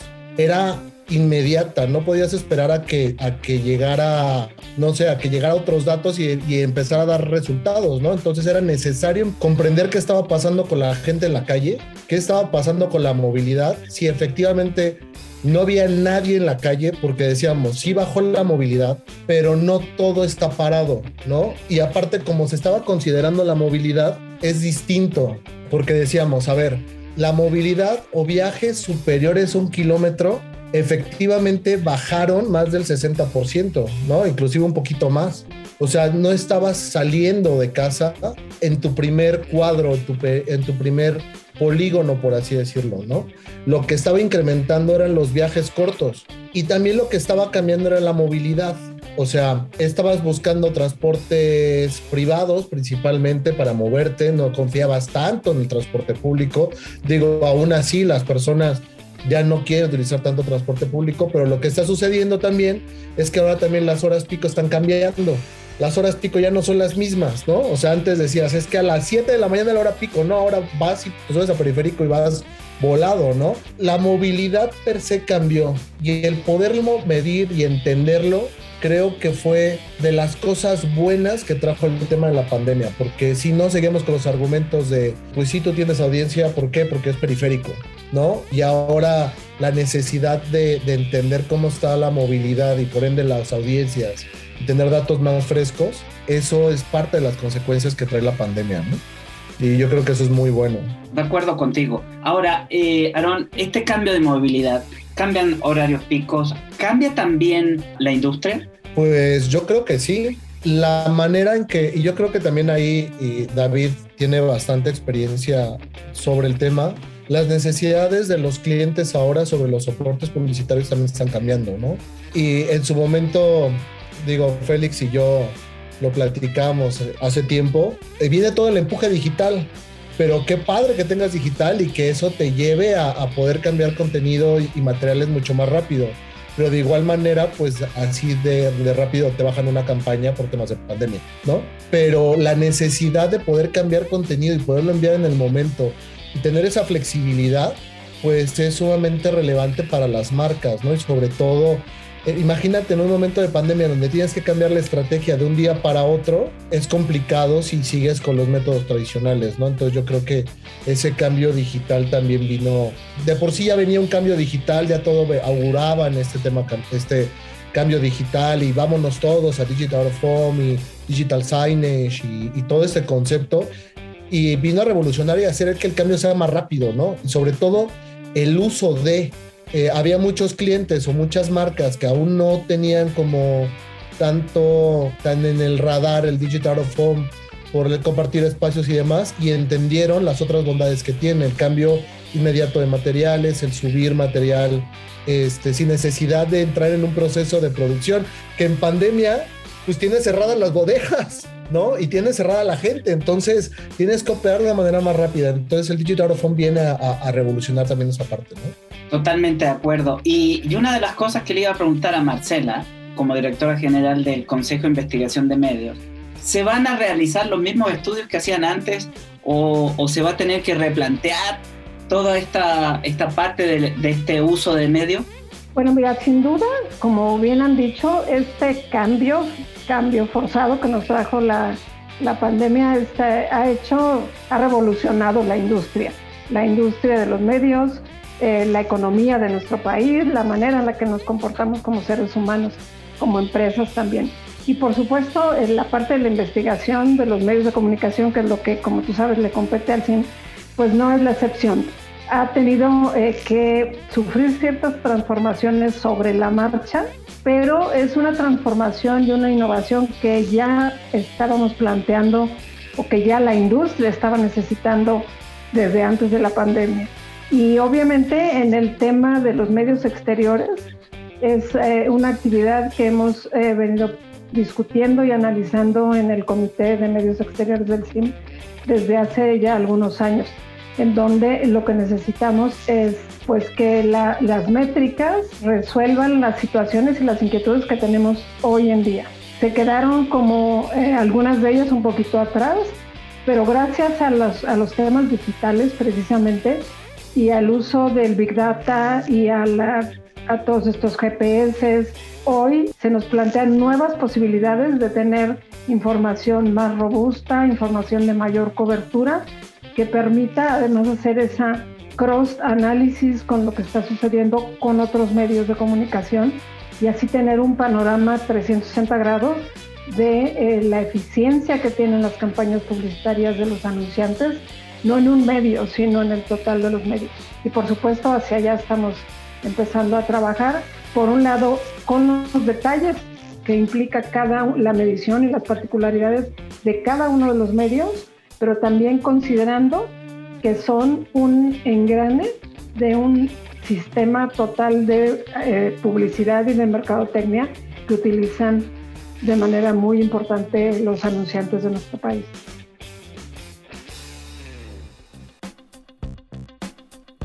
era 0.45 0.81
inmediata, 1.11 1.87
no 1.87 2.05
podías 2.05 2.33
esperar 2.33 2.71
a 2.71 2.83
que, 2.83 3.17
a 3.19 3.41
que 3.41 3.61
llegara, 3.61 4.49
no 4.77 4.95
sé, 4.95 5.09
a 5.09 5.19
que 5.19 5.29
llegara 5.29 5.55
otros 5.55 5.85
datos 5.85 6.19
y, 6.19 6.41
y 6.49 6.61
empezar 6.61 7.01
a 7.01 7.07
dar 7.07 7.29
resultados, 7.29 8.01
¿no? 8.01 8.13
Entonces 8.13 8.47
era 8.47 8.61
necesario 8.61 9.33
comprender 9.39 9.91
qué 9.91 9.99
estaba 9.99 10.29
pasando 10.29 10.67
con 10.67 10.79
la 10.79 10.95
gente 10.95 11.27
en 11.27 11.33
la 11.33 11.45
calle, 11.45 11.79
qué 12.07 12.17
estaba 12.17 12.51
pasando 12.51 12.89
con 12.89 13.03
la 13.03 13.13
movilidad, 13.13 13.77
si 13.89 14.07
efectivamente 14.07 15.01
no 15.43 15.61
había 15.61 15.89
nadie 15.89 16.37
en 16.37 16.47
la 16.47 16.59
calle 16.59 16.93
porque 17.01 17.25
decíamos, 17.25 17.79
sí 17.79 17.93
bajó 17.93 18.21
la 18.21 18.45
movilidad, 18.45 18.99
pero 19.27 19.57
no 19.57 19.81
todo 19.97 20.25
está 20.25 20.51
parado, 20.51 21.03
¿no? 21.27 21.55
Y 21.69 21.81
aparte, 21.81 22.21
como 22.21 22.47
se 22.47 22.57
estaba 22.57 22.85
considerando 22.85 23.45
la 23.45 23.55
movilidad, 23.55 24.19
es 24.43 24.61
distinto, 24.61 25.39
porque 25.71 25.95
decíamos, 25.95 26.49
a 26.49 26.55
ver, 26.55 26.79
la 27.17 27.33
movilidad 27.33 28.05
o 28.13 28.25
viajes 28.25 28.79
superiores 28.79 29.55
a 29.55 29.59
un 29.59 29.71
kilómetro 29.71 30.41
efectivamente 30.73 31.77
bajaron 31.77 32.51
más 32.51 32.71
del 32.71 32.85
60%, 32.85 33.87
¿no? 34.07 34.27
Inclusive 34.27 34.65
un 34.65 34.75
poquito 34.75 35.11
más. 35.11 35.45
O 35.79 35.87
sea, 35.87 36.11
no 36.11 36.31
estabas 36.31 36.77
saliendo 36.77 37.59
de 37.59 37.73
casa 37.73 38.15
en 38.61 38.81
tu 38.81 38.95
primer 38.95 39.49
cuadro, 39.49 39.95
en 39.95 40.63
tu 40.63 40.75
primer 40.75 41.19
polígono, 41.59 42.21
por 42.21 42.35
así 42.35 42.55
decirlo, 42.55 43.03
¿no? 43.07 43.27
Lo 43.67 43.87
que 43.87 43.95
estaba 43.95 44.21
incrementando 44.21 44.95
eran 44.95 45.15
los 45.15 45.33
viajes 45.33 45.71
cortos 45.71 46.27
y 46.53 46.65
también 46.65 46.97
lo 46.97 47.09
que 47.09 47.17
estaba 47.17 47.51
cambiando 47.51 47.89
era 47.89 48.01
la 48.01 48.13
movilidad. 48.13 48.77
O 49.17 49.27
sea, 49.27 49.67
estabas 49.79 50.23
buscando 50.23 50.73
transportes 50.73 52.01
privados 52.11 52.67
principalmente 52.67 53.53
para 53.53 53.73
moverte, 53.73 54.33
no 54.33 54.53
confiabas 54.53 55.09
tanto 55.09 55.53
en 55.53 55.61
el 55.61 55.69
transporte 55.69 56.15
público. 56.15 56.71
Digo, 57.07 57.41
aún 57.45 57.73
así 57.73 58.05
las 58.05 58.25
personas 58.25 58.81
ya 59.29 59.43
no 59.43 59.65
quieren 59.65 59.89
utilizar 59.89 60.23
tanto 60.23 60.43
transporte 60.43 60.87
público, 60.87 61.29
pero 61.33 61.47
lo 61.47 61.61
que 61.61 61.69
está 61.69 61.85
sucediendo 61.85 62.39
también 62.39 62.83
es 63.17 63.31
que 63.31 63.41
ahora 63.41 63.59
también 63.59 63.87
las 63.87 64.05
horas 64.05 64.25
pico 64.25 64.47
están 64.47 64.69
cambiando. 64.69 65.37
Las 65.79 65.97
horas 65.97 66.17
pico 66.17 66.39
ya 66.39 66.51
no 66.51 66.63
son 66.63 66.79
las 66.79 66.97
mismas, 66.97 67.49
¿no? 67.49 67.59
O 67.59 67.77
sea, 67.77 67.93
antes 67.93 68.19
decías, 68.19 68.53
es 68.53 68.67
que 68.67 68.79
a 68.79 68.83
las 68.83 69.07
7 69.09 69.33
de 69.33 69.39
la 69.39 69.49
mañana 69.49 69.73
la 69.73 69.81
hora 69.81 69.93
pico, 69.93 70.25
no, 70.25 70.35
ahora 70.35 70.61
vas 70.79 71.07
y 71.07 71.11
te 71.27 71.33
subes 71.33 71.49
a 71.49 71.55
periférico 71.55 72.05
y 72.05 72.07
vas 72.07 72.45
volado, 72.81 73.35
¿no? 73.35 73.57
La 73.79 73.99
movilidad 73.99 74.71
per 74.85 75.01
se 75.01 75.25
cambió 75.25 75.75
y 76.03 76.27
el 76.27 76.37
poderlo 76.37 76.99
medir 77.07 77.51
y 77.53 77.65
entenderlo 77.65 78.49
creo 78.81 79.19
que 79.19 79.31
fue 79.31 79.79
de 80.01 80.13
las 80.13 80.37
cosas 80.37 80.95
buenas 80.95 81.45
que 81.45 81.55
trajo 81.55 81.87
el 81.87 81.99
tema 82.09 82.29
de 82.29 82.35
la 82.35 82.47
pandemia, 82.49 82.91
porque 82.99 83.35
si 83.35 83.53
no 83.53 83.71
seguimos 83.71 84.03
con 84.03 84.15
los 84.15 84.27
argumentos 84.27 84.91
de, 84.91 85.15
pues 85.35 85.51
si 85.51 85.61
tú 85.61 85.73
tienes 85.73 86.01
audiencia, 86.01 86.55
¿por 86.55 86.71
qué? 86.71 86.85
Porque 86.87 87.11
es 87.11 87.17
periférico, 87.17 87.73
¿no? 88.13 88.43
Y 88.51 88.63
ahora 88.63 89.33
la 89.59 89.71
necesidad 89.71 90.43
de, 90.45 90.81
de 90.81 90.95
entender 90.95 91.45
cómo 91.49 91.69
está 91.69 91.97
la 91.97 92.11
movilidad 92.11 92.79
y 92.79 92.87
por 92.87 93.05
ende 93.05 93.25
las 93.25 93.53
audiencias 93.53 94.27
y 94.61 94.65
tener 94.65 94.91
datos 94.91 95.21
más 95.21 95.45
frescos, 95.45 96.03
eso 96.27 96.71
es 96.71 96.83
parte 96.83 97.19
de 97.19 97.23
las 97.23 97.37
consecuencias 97.37 97.95
que 97.95 98.07
trae 98.07 98.23
la 98.23 98.33
pandemia, 98.33 98.83
¿no? 98.83 98.97
Y 99.61 99.77
yo 99.77 99.91
creo 99.91 100.05
que 100.05 100.13
eso 100.13 100.25
es 100.25 100.31
muy 100.31 100.49
bueno. 100.49 100.79
De 101.13 101.21
acuerdo 101.21 101.57
contigo. 101.59 102.03
Ahora, 102.23 102.67
eh, 102.71 103.13
Aaron, 103.15 103.51
este 103.57 103.85
cambio 103.85 104.15
de 104.15 104.21
movilidad, 104.21 104.83
cambian 105.15 105.59
horarios 105.61 106.03
picos, 106.05 106.55
¿cambia 106.79 107.15
también 107.15 107.85
la 107.99 108.11
industria? 108.11 108.70
Pues 108.95 109.49
yo 109.49 109.67
creo 109.67 109.85
que 109.85 109.99
sí. 109.99 110.39
La 110.65 111.09
manera 111.09 111.57
en 111.57 111.65
que, 111.65 111.93
y 111.95 112.03
yo 112.03 112.15
creo 112.15 112.31
que 112.31 112.39
también 112.39 112.69
ahí 112.69 113.11
y 113.19 113.47
David 113.55 113.91
tiene 114.17 114.41
bastante 114.41 114.91
experiencia 114.91 115.79
sobre 116.13 116.49
el 116.49 116.59
tema, 116.59 116.95
las 117.29 117.47
necesidades 117.47 118.29
de 118.29 118.37
los 118.37 118.59
clientes 118.59 119.15
ahora 119.15 119.47
sobre 119.47 119.71
los 119.71 119.85
soportes 119.85 120.29
publicitarios 120.31 120.91
también 120.91 121.07
están 121.07 121.29
cambiando, 121.29 121.79
¿no? 121.79 121.97
Y 122.35 122.63
en 122.65 122.85
su 122.85 122.95
momento, 122.95 123.71
digo, 124.27 124.59
Félix 124.67 125.01
y 125.01 125.11
yo 125.11 125.47
lo 126.01 126.11
platicamos 126.11 127.01
hace 127.21 127.43
tiempo, 127.43 127.97
viene 128.19 128.51
todo 128.53 128.69
el 128.69 128.77
empuje 128.77 129.09
digital, 129.09 129.67
pero 130.19 130.45
qué 130.45 130.57
padre 130.57 130.95
que 130.95 131.05
tengas 131.05 131.33
digital 131.33 131.81
y 131.81 131.87
que 131.87 132.11
eso 132.11 132.31
te 132.31 132.53
lleve 132.53 132.97
a, 132.97 133.31
poder 133.31 133.61
cambiar 133.61 133.95
contenido 133.95 134.61
y, 134.61 134.69
materiales 134.81 135.29
mucho 135.29 135.55
más 135.55 135.69
rápido. 135.69 136.09
Pero 136.61 136.69
de 136.69 136.81
igual 136.81 137.05
manera, 137.05 137.51
pues 137.57 137.77
así 137.97 138.35
de, 138.35 138.71
rápido 138.93 139.31
te 139.31 139.43
bajan 139.43 139.67
una 139.67 139.87
campaña 139.87 140.35
por 140.35 140.51
temas 140.51 140.69
de 140.69 140.77
pandemia, 140.77 141.19
¿no? 141.47 141.63
Pero 141.91 142.37
la 142.37 142.55
necesidad 142.55 143.31
de 143.31 143.41
poder 143.41 143.71
cambiar 143.71 144.09
contenido 144.09 144.55
y 144.55 144.59
poderlo 144.59 144.91
enviar 144.91 145.15
en 145.15 145.25
el 145.25 145.37
momento 145.37 145.91
y 146.35 146.41
tener 146.41 146.67
esa 146.67 146.85
flexibilidad, 146.85 147.73
pues 148.21 148.59
es 148.59 148.75
sumamente 148.75 149.31
relevante 149.31 149.85
para 149.85 150.07
las 150.07 150.33
marcas, 150.33 150.85
¿no? 150.85 150.93
Y 150.93 151.01
sobre 151.01 151.29
todo 151.29 151.79
imagínate 152.27 152.95
en 152.95 153.01
un 153.01 153.09
momento 153.09 153.41
de 153.41 153.49
pandemia 153.49 153.89
donde 153.89 154.09
tienes 154.09 154.35
que 154.35 154.43
cambiar 154.43 154.71
la 154.71 154.81
estrategia 154.81 155.37
de 155.37 155.45
un 155.45 155.57
día 155.57 155.83
para 155.83 156.05
otro, 156.05 156.51
es 156.71 156.87
complicado 156.87 157.63
si 157.63 157.83
sigues 157.83 158.21
con 158.21 158.37
los 158.37 158.47
métodos 158.47 158.87
tradicionales, 158.87 159.59
¿no? 159.59 159.69
Entonces 159.69 159.95
yo 159.95 160.05
creo 160.05 160.25
que 160.25 160.45
ese 160.87 161.13
cambio 161.13 161.53
digital 161.53 162.11
también 162.11 162.47
vino, 162.47 162.93
de 163.25 163.37
por 163.37 163.53
sí 163.53 163.65
ya 163.65 163.77
venía 163.77 164.01
un 164.01 164.07
cambio 164.07 164.37
digital, 164.37 164.87
ya 164.87 165.03
todo 165.03 165.27
auguraba 165.43 166.09
en 166.09 166.19
este 166.19 166.39
tema, 166.39 166.67
este 166.93 167.29
cambio 167.73 168.01
digital 168.01 168.63
y 168.63 168.73
vámonos 168.73 169.21
todos 169.21 169.61
a 169.61 169.65
Digital 169.65 170.11
Home 170.23 170.63
y 170.73 170.79
Digital 171.09 171.45
Signage 171.45 172.23
y, 172.25 172.53
y 172.55 172.63
todo 172.63 172.85
este 172.85 173.05
concepto. 173.05 173.69
Y 174.33 174.55
vino 174.57 174.83
a 174.83 174.85
revolucionar 174.85 175.41
y 175.41 175.45
hacer 175.45 175.75
que 175.77 175.89
el 175.89 175.95
cambio 175.95 176.17
sea 176.17 176.35
más 176.35 176.51
rápido, 176.51 176.93
¿no? 176.93 177.17
Y 177.25 177.29
sobre 177.29 177.53
todo 177.53 177.89
el 178.35 178.59
uso 178.59 178.95
de 178.95 179.33
eh, 179.73 179.91
había 179.93 180.19
muchos 180.19 180.55
clientes 180.55 181.07
o 181.07 181.13
muchas 181.13 181.51
marcas 181.51 181.97
que 181.97 182.07
aún 182.07 182.37
no 182.37 182.65
tenían 182.67 183.11
como 183.11 183.69
tanto 184.19 185.13
tan 185.23 185.45
en 185.47 185.61
el 185.61 185.79
radar 185.79 186.27
el 186.27 186.39
digital 186.39 186.81
of 186.81 186.99
home 186.99 187.29
por 187.73 187.87
el 187.87 188.01
compartir 188.01 188.43
espacios 188.43 188.89
y 188.89 188.95
demás 188.95 189.35
y 189.41 189.51
entendieron 189.51 190.25
las 190.25 190.43
otras 190.43 190.65
bondades 190.65 191.05
que 191.05 191.13
tiene 191.13 191.47
el 191.47 191.55
cambio 191.55 192.01
inmediato 192.35 192.81
de 192.81 192.87
materiales 192.87 193.63
el 193.63 193.73
subir 193.73 194.15
material 194.15 194.85
este 195.27 195.73
sin 195.73 195.89
necesidad 195.89 196.49
de 196.49 196.63
entrar 196.63 196.91
en 196.91 197.05
un 197.05 197.15
proceso 197.15 197.61
de 197.61 197.71
producción 197.71 198.27
que 198.59 198.65
en 198.65 198.77
pandemia 198.77 199.47
pues 199.87 199.99
tiene 199.99 200.17
cerradas 200.21 200.59
las 200.59 200.73
bodegas 200.73 201.47
¿no? 201.71 201.97
Y 202.01 202.09
tiene 202.09 202.33
cerrada 202.33 202.65
la 202.65 202.77
gente, 202.77 203.13
entonces 203.13 203.71
tienes 203.97 204.25
que 204.25 204.33
operar 204.33 204.59
de 204.59 204.65
una 204.65 204.75
manera 204.75 205.01
más 205.01 205.15
rápida. 205.15 205.51
Entonces 205.51 205.89
el 205.91 205.99
Digital 205.99 206.33
Home 206.43 206.57
viene 206.57 206.81
a, 206.81 206.95
a, 206.95 207.31
revolucionar 207.31 207.87
también 207.87 208.11
esa 208.11 208.25
parte, 208.25 208.57
¿no? 208.57 208.90
Totalmente 209.11 209.65
de 209.65 209.71
acuerdo. 209.73 210.21
Y, 210.25 210.75
una 210.75 210.95
de 210.95 211.01
las 211.01 211.15
cosas 211.15 211.43
que 211.43 211.55
le 211.55 211.63
iba 211.63 211.71
a 211.71 211.75
preguntar 211.75 212.15
a 212.15 212.23
Marcela, 212.23 212.85
como 213.17 213.35
directora 213.35 213.77
general 213.77 214.25
del 214.25 214.47
Consejo 214.47 214.83
de 214.83 214.89
Investigación 214.89 215.49
de 215.49 215.57
Medios, 215.57 215.99
¿se 216.41 216.63
van 216.63 216.87
a 216.87 216.97
realizar 216.97 217.47
los 217.47 217.61
mismos 217.61 217.93
estudios 217.93 218.29
que 218.29 218.37
hacían 218.37 218.65
antes 218.65 219.09
o, 219.45 220.07
se 220.09 220.23
va 220.23 220.31
a 220.31 220.37
tener 220.37 220.63
que 220.63 220.75
replantear 220.75 221.59
toda 222.09 222.39
esta, 222.39 223.01
esta 223.03 223.29
parte 223.29 223.67
de, 223.67 224.11
este 224.11 224.41
uso 224.41 224.75
de 224.75 224.89
medios? 224.89 225.25
Bueno, 225.75 225.93
mira, 225.93 226.15
sin 226.17 226.43
duda, 226.43 226.67
como 226.99 227.39
bien 227.39 227.63
han 227.63 227.77
dicho, 227.77 228.25
este 228.27 228.85
cambio 228.91 229.47
cambio 229.91 230.25
forzado 230.27 230.81
que 230.81 230.87
nos 230.87 231.05
trajo 231.05 231.41
la, 231.41 231.75
la 232.21 232.39
pandemia 232.39 232.97
está, 232.97 233.25
ha 233.25 233.69
hecho, 233.69 234.23
ha 234.49 234.59
revolucionado 234.59 235.43
la 235.43 235.57
industria, 235.57 236.13
la 236.49 236.65
industria 236.65 237.19
de 237.19 237.27
los 237.27 237.41
medios, 237.41 238.01
eh, 238.41 238.67
la 238.67 238.81
economía 238.81 239.39
de 239.39 239.51
nuestro 239.51 239.83
país, 239.83 240.27
la 240.27 240.45
manera 240.45 240.81
en 240.81 240.87
la 240.87 240.97
que 240.97 241.07
nos 241.07 241.23
comportamos 241.23 241.81
como 241.81 242.03
seres 242.03 242.37
humanos, 242.37 242.73
como 243.19 243.39
empresas 243.39 243.93
también. 243.95 244.31
Y 244.67 244.75
por 244.75 244.95
supuesto, 244.95 245.55
en 245.55 245.77
la 245.77 245.85
parte 245.85 246.15
de 246.15 246.21
la 246.21 246.29
investigación 246.29 247.17
de 247.17 247.27
los 247.27 247.43
medios 247.43 247.65
de 247.65 247.73
comunicación, 247.73 248.33
que 248.33 248.41
es 248.41 248.49
lo 248.49 248.63
que, 248.63 248.81
como 248.81 249.03
tú 249.03 249.13
sabes, 249.13 249.39
le 249.39 249.51
compete 249.51 249.93
al 249.93 250.03
CIN, 250.03 250.25
pues 250.77 250.93
no 250.93 251.13
es 251.13 251.21
la 251.23 251.33
excepción. 251.33 251.85
Ha 252.31 252.53
tenido 252.53 253.13
eh, 253.17 253.41
que 253.47 253.99
sufrir 254.11 254.53
ciertas 254.59 255.03
transformaciones 255.03 255.95
sobre 255.95 256.33
la 256.35 256.51
marcha 256.51 257.07
pero 257.43 257.93
es 257.93 258.17
una 258.17 258.33
transformación 258.33 259.25
y 259.25 259.33
una 259.33 259.51
innovación 259.51 260.09
que 260.21 260.45
ya 260.45 260.93
estábamos 261.13 261.73
planteando 261.75 262.49
o 262.97 263.09
que 263.09 263.25
ya 263.25 263.41
la 263.41 263.55
industria 263.55 264.11
estaba 264.11 264.37
necesitando 264.37 265.23
desde 265.73 266.03
antes 266.03 266.31
de 266.31 266.39
la 266.39 266.51
pandemia. 266.51 267.09
Y 267.51 267.79
obviamente 267.79 268.59
en 268.59 268.75
el 268.75 268.97
tema 268.97 269.41
de 269.41 269.55
los 269.55 269.71
medios 269.71 270.05
exteriores 270.05 270.71
es 271.41 271.75
eh, 271.75 272.09
una 272.09 272.29
actividad 272.29 272.93
que 272.93 273.07
hemos 273.07 273.49
eh, 273.53 273.75
venido 273.75 274.13
discutiendo 274.53 275.25
y 275.25 275.33
analizando 275.33 276.15
en 276.15 276.31
el 276.31 276.45
Comité 276.45 276.97
de 276.97 277.09
Medios 277.09 277.41
Exteriores 277.41 277.87
del 277.87 278.05
CIM 278.05 278.33
desde 278.87 279.17
hace 279.17 279.59
ya 279.59 279.77
algunos 279.77 280.21
años, 280.21 280.47
en 280.99 281.15
donde 281.15 281.67
lo 281.67 281.85
que 281.85 281.95
necesitamos 281.95 282.75
es 282.89 283.17
pues 283.47 283.69
que 283.71 284.05
las 284.05 284.69
métricas 284.69 285.39
resuelvan 285.63 286.41
las 286.41 286.61
situaciones 286.61 287.21
y 287.21 287.25
las 287.25 287.43
inquietudes 287.43 287.85
que 287.87 287.97
tenemos 287.97 288.45
hoy 288.63 288.91
en 288.91 289.03
día. 289.03 289.25
Se 289.61 289.73
quedaron 289.73 290.27
como 290.27 290.89
eh, 290.95 291.13
algunas 291.13 291.61
de 291.61 291.71
ellas 291.71 291.93
un 291.93 292.03
poquito 292.03 292.39
atrás, 292.39 292.79
pero 293.45 293.67
gracias 293.67 294.23
a 294.23 294.31
los, 294.31 294.65
a 294.65 294.77
los 294.77 294.93
temas 294.95 295.31
digitales 295.31 295.93
precisamente 295.99 296.81
y 297.35 297.51
al 297.51 297.71
uso 297.71 298.11
del 298.11 298.35
Big 298.35 298.55
Data 298.55 299.25
y 299.29 299.49
a, 299.49 299.65
a 300.49 300.65
todos 300.65 300.87
estos 300.87 301.17
GPS, 301.17 302.07
hoy 302.45 302.91
se 302.99 303.11
nos 303.11 303.25
plantean 303.27 303.79
nuevas 303.79 304.15
posibilidades 304.15 304.99
de 304.99 305.11
tener 305.11 305.59
información 305.89 306.75
más 306.75 306.99
robusta, 306.99 307.67
información 307.67 308.27
de 308.27 308.35
mayor 308.35 308.75
cobertura, 308.75 309.45
que 309.95 310.07
permita 310.07 310.75
además 310.75 311.09
hacer 311.09 311.39
esa 311.39 311.85
cross 312.17 312.59
análisis 312.63 313.43
con 313.43 313.65
lo 313.65 313.73
que 313.73 313.83
está 313.83 314.03
sucediendo 314.03 314.77
con 314.79 315.01
otros 315.01 315.33
medios 315.33 315.67
de 315.69 315.75
comunicación 315.75 316.53
y 317.01 317.07
así 317.07 317.27
tener 317.27 317.61
un 317.61 317.77
panorama 317.77 318.39
360 318.39 319.17
grados 319.17 319.57
de 320.17 320.79
eh, 320.79 320.83
la 320.83 321.01
eficiencia 321.01 321.81
que 321.81 321.91
tienen 321.91 322.23
las 322.23 322.35
campañas 322.35 322.83
publicitarias 322.83 323.57
de 323.59 323.67
los 323.67 323.85
anunciantes, 323.85 324.59
no 325.05 325.19
en 325.19 325.29
un 325.29 325.47
medio, 325.47 325.87
sino 325.87 326.23
en 326.23 326.33
el 326.33 326.43
total 326.43 326.83
de 326.83 326.91
los 326.91 327.05
medios. 327.05 327.31
Y 327.65 327.71
por 327.71 327.87
supuesto, 327.87 328.33
hacia 328.33 328.59
allá 328.59 328.75
estamos 328.75 329.15
empezando 329.63 330.17
a 330.17 330.27
trabajar, 330.27 330.83
por 331.15 331.29
un 331.29 331.43
lado, 331.43 331.79
con 332.05 332.45
los 332.53 332.67
detalles 332.67 333.17
que 333.65 333.77
implica 333.77 334.23
cada 334.23 334.65
la 334.77 334.93
medición 334.93 335.45
y 335.45 335.49
las 335.49 335.63
particularidades 335.63 336.49
de 336.85 337.03
cada 337.03 337.29
uno 337.29 337.53
de 337.53 337.59
los 337.59 337.73
medios, 337.73 338.31
pero 338.59 338.79
también 338.79 339.19
considerando 339.19 340.09
que 340.63 340.75
son 340.75 341.29
un 341.33 341.81
engrane 341.85 342.49
de 342.97 343.17
un 343.17 343.51
sistema 343.85 344.49
total 344.49 345.07
de 345.07 345.45
eh, 345.65 345.97
publicidad 346.03 346.67
y 346.69 346.75
de 346.75 346.87
mercadotecnia 346.87 347.69
que 348.07 348.15
utilizan 348.15 348.85
de 349.43 349.57
manera 349.57 349.95
muy 349.95 350.21
importante 350.21 351.01
los 351.01 351.25
anunciantes 351.25 351.83
de 351.83 351.91
nuestro 351.91 352.19
país. 352.19 352.45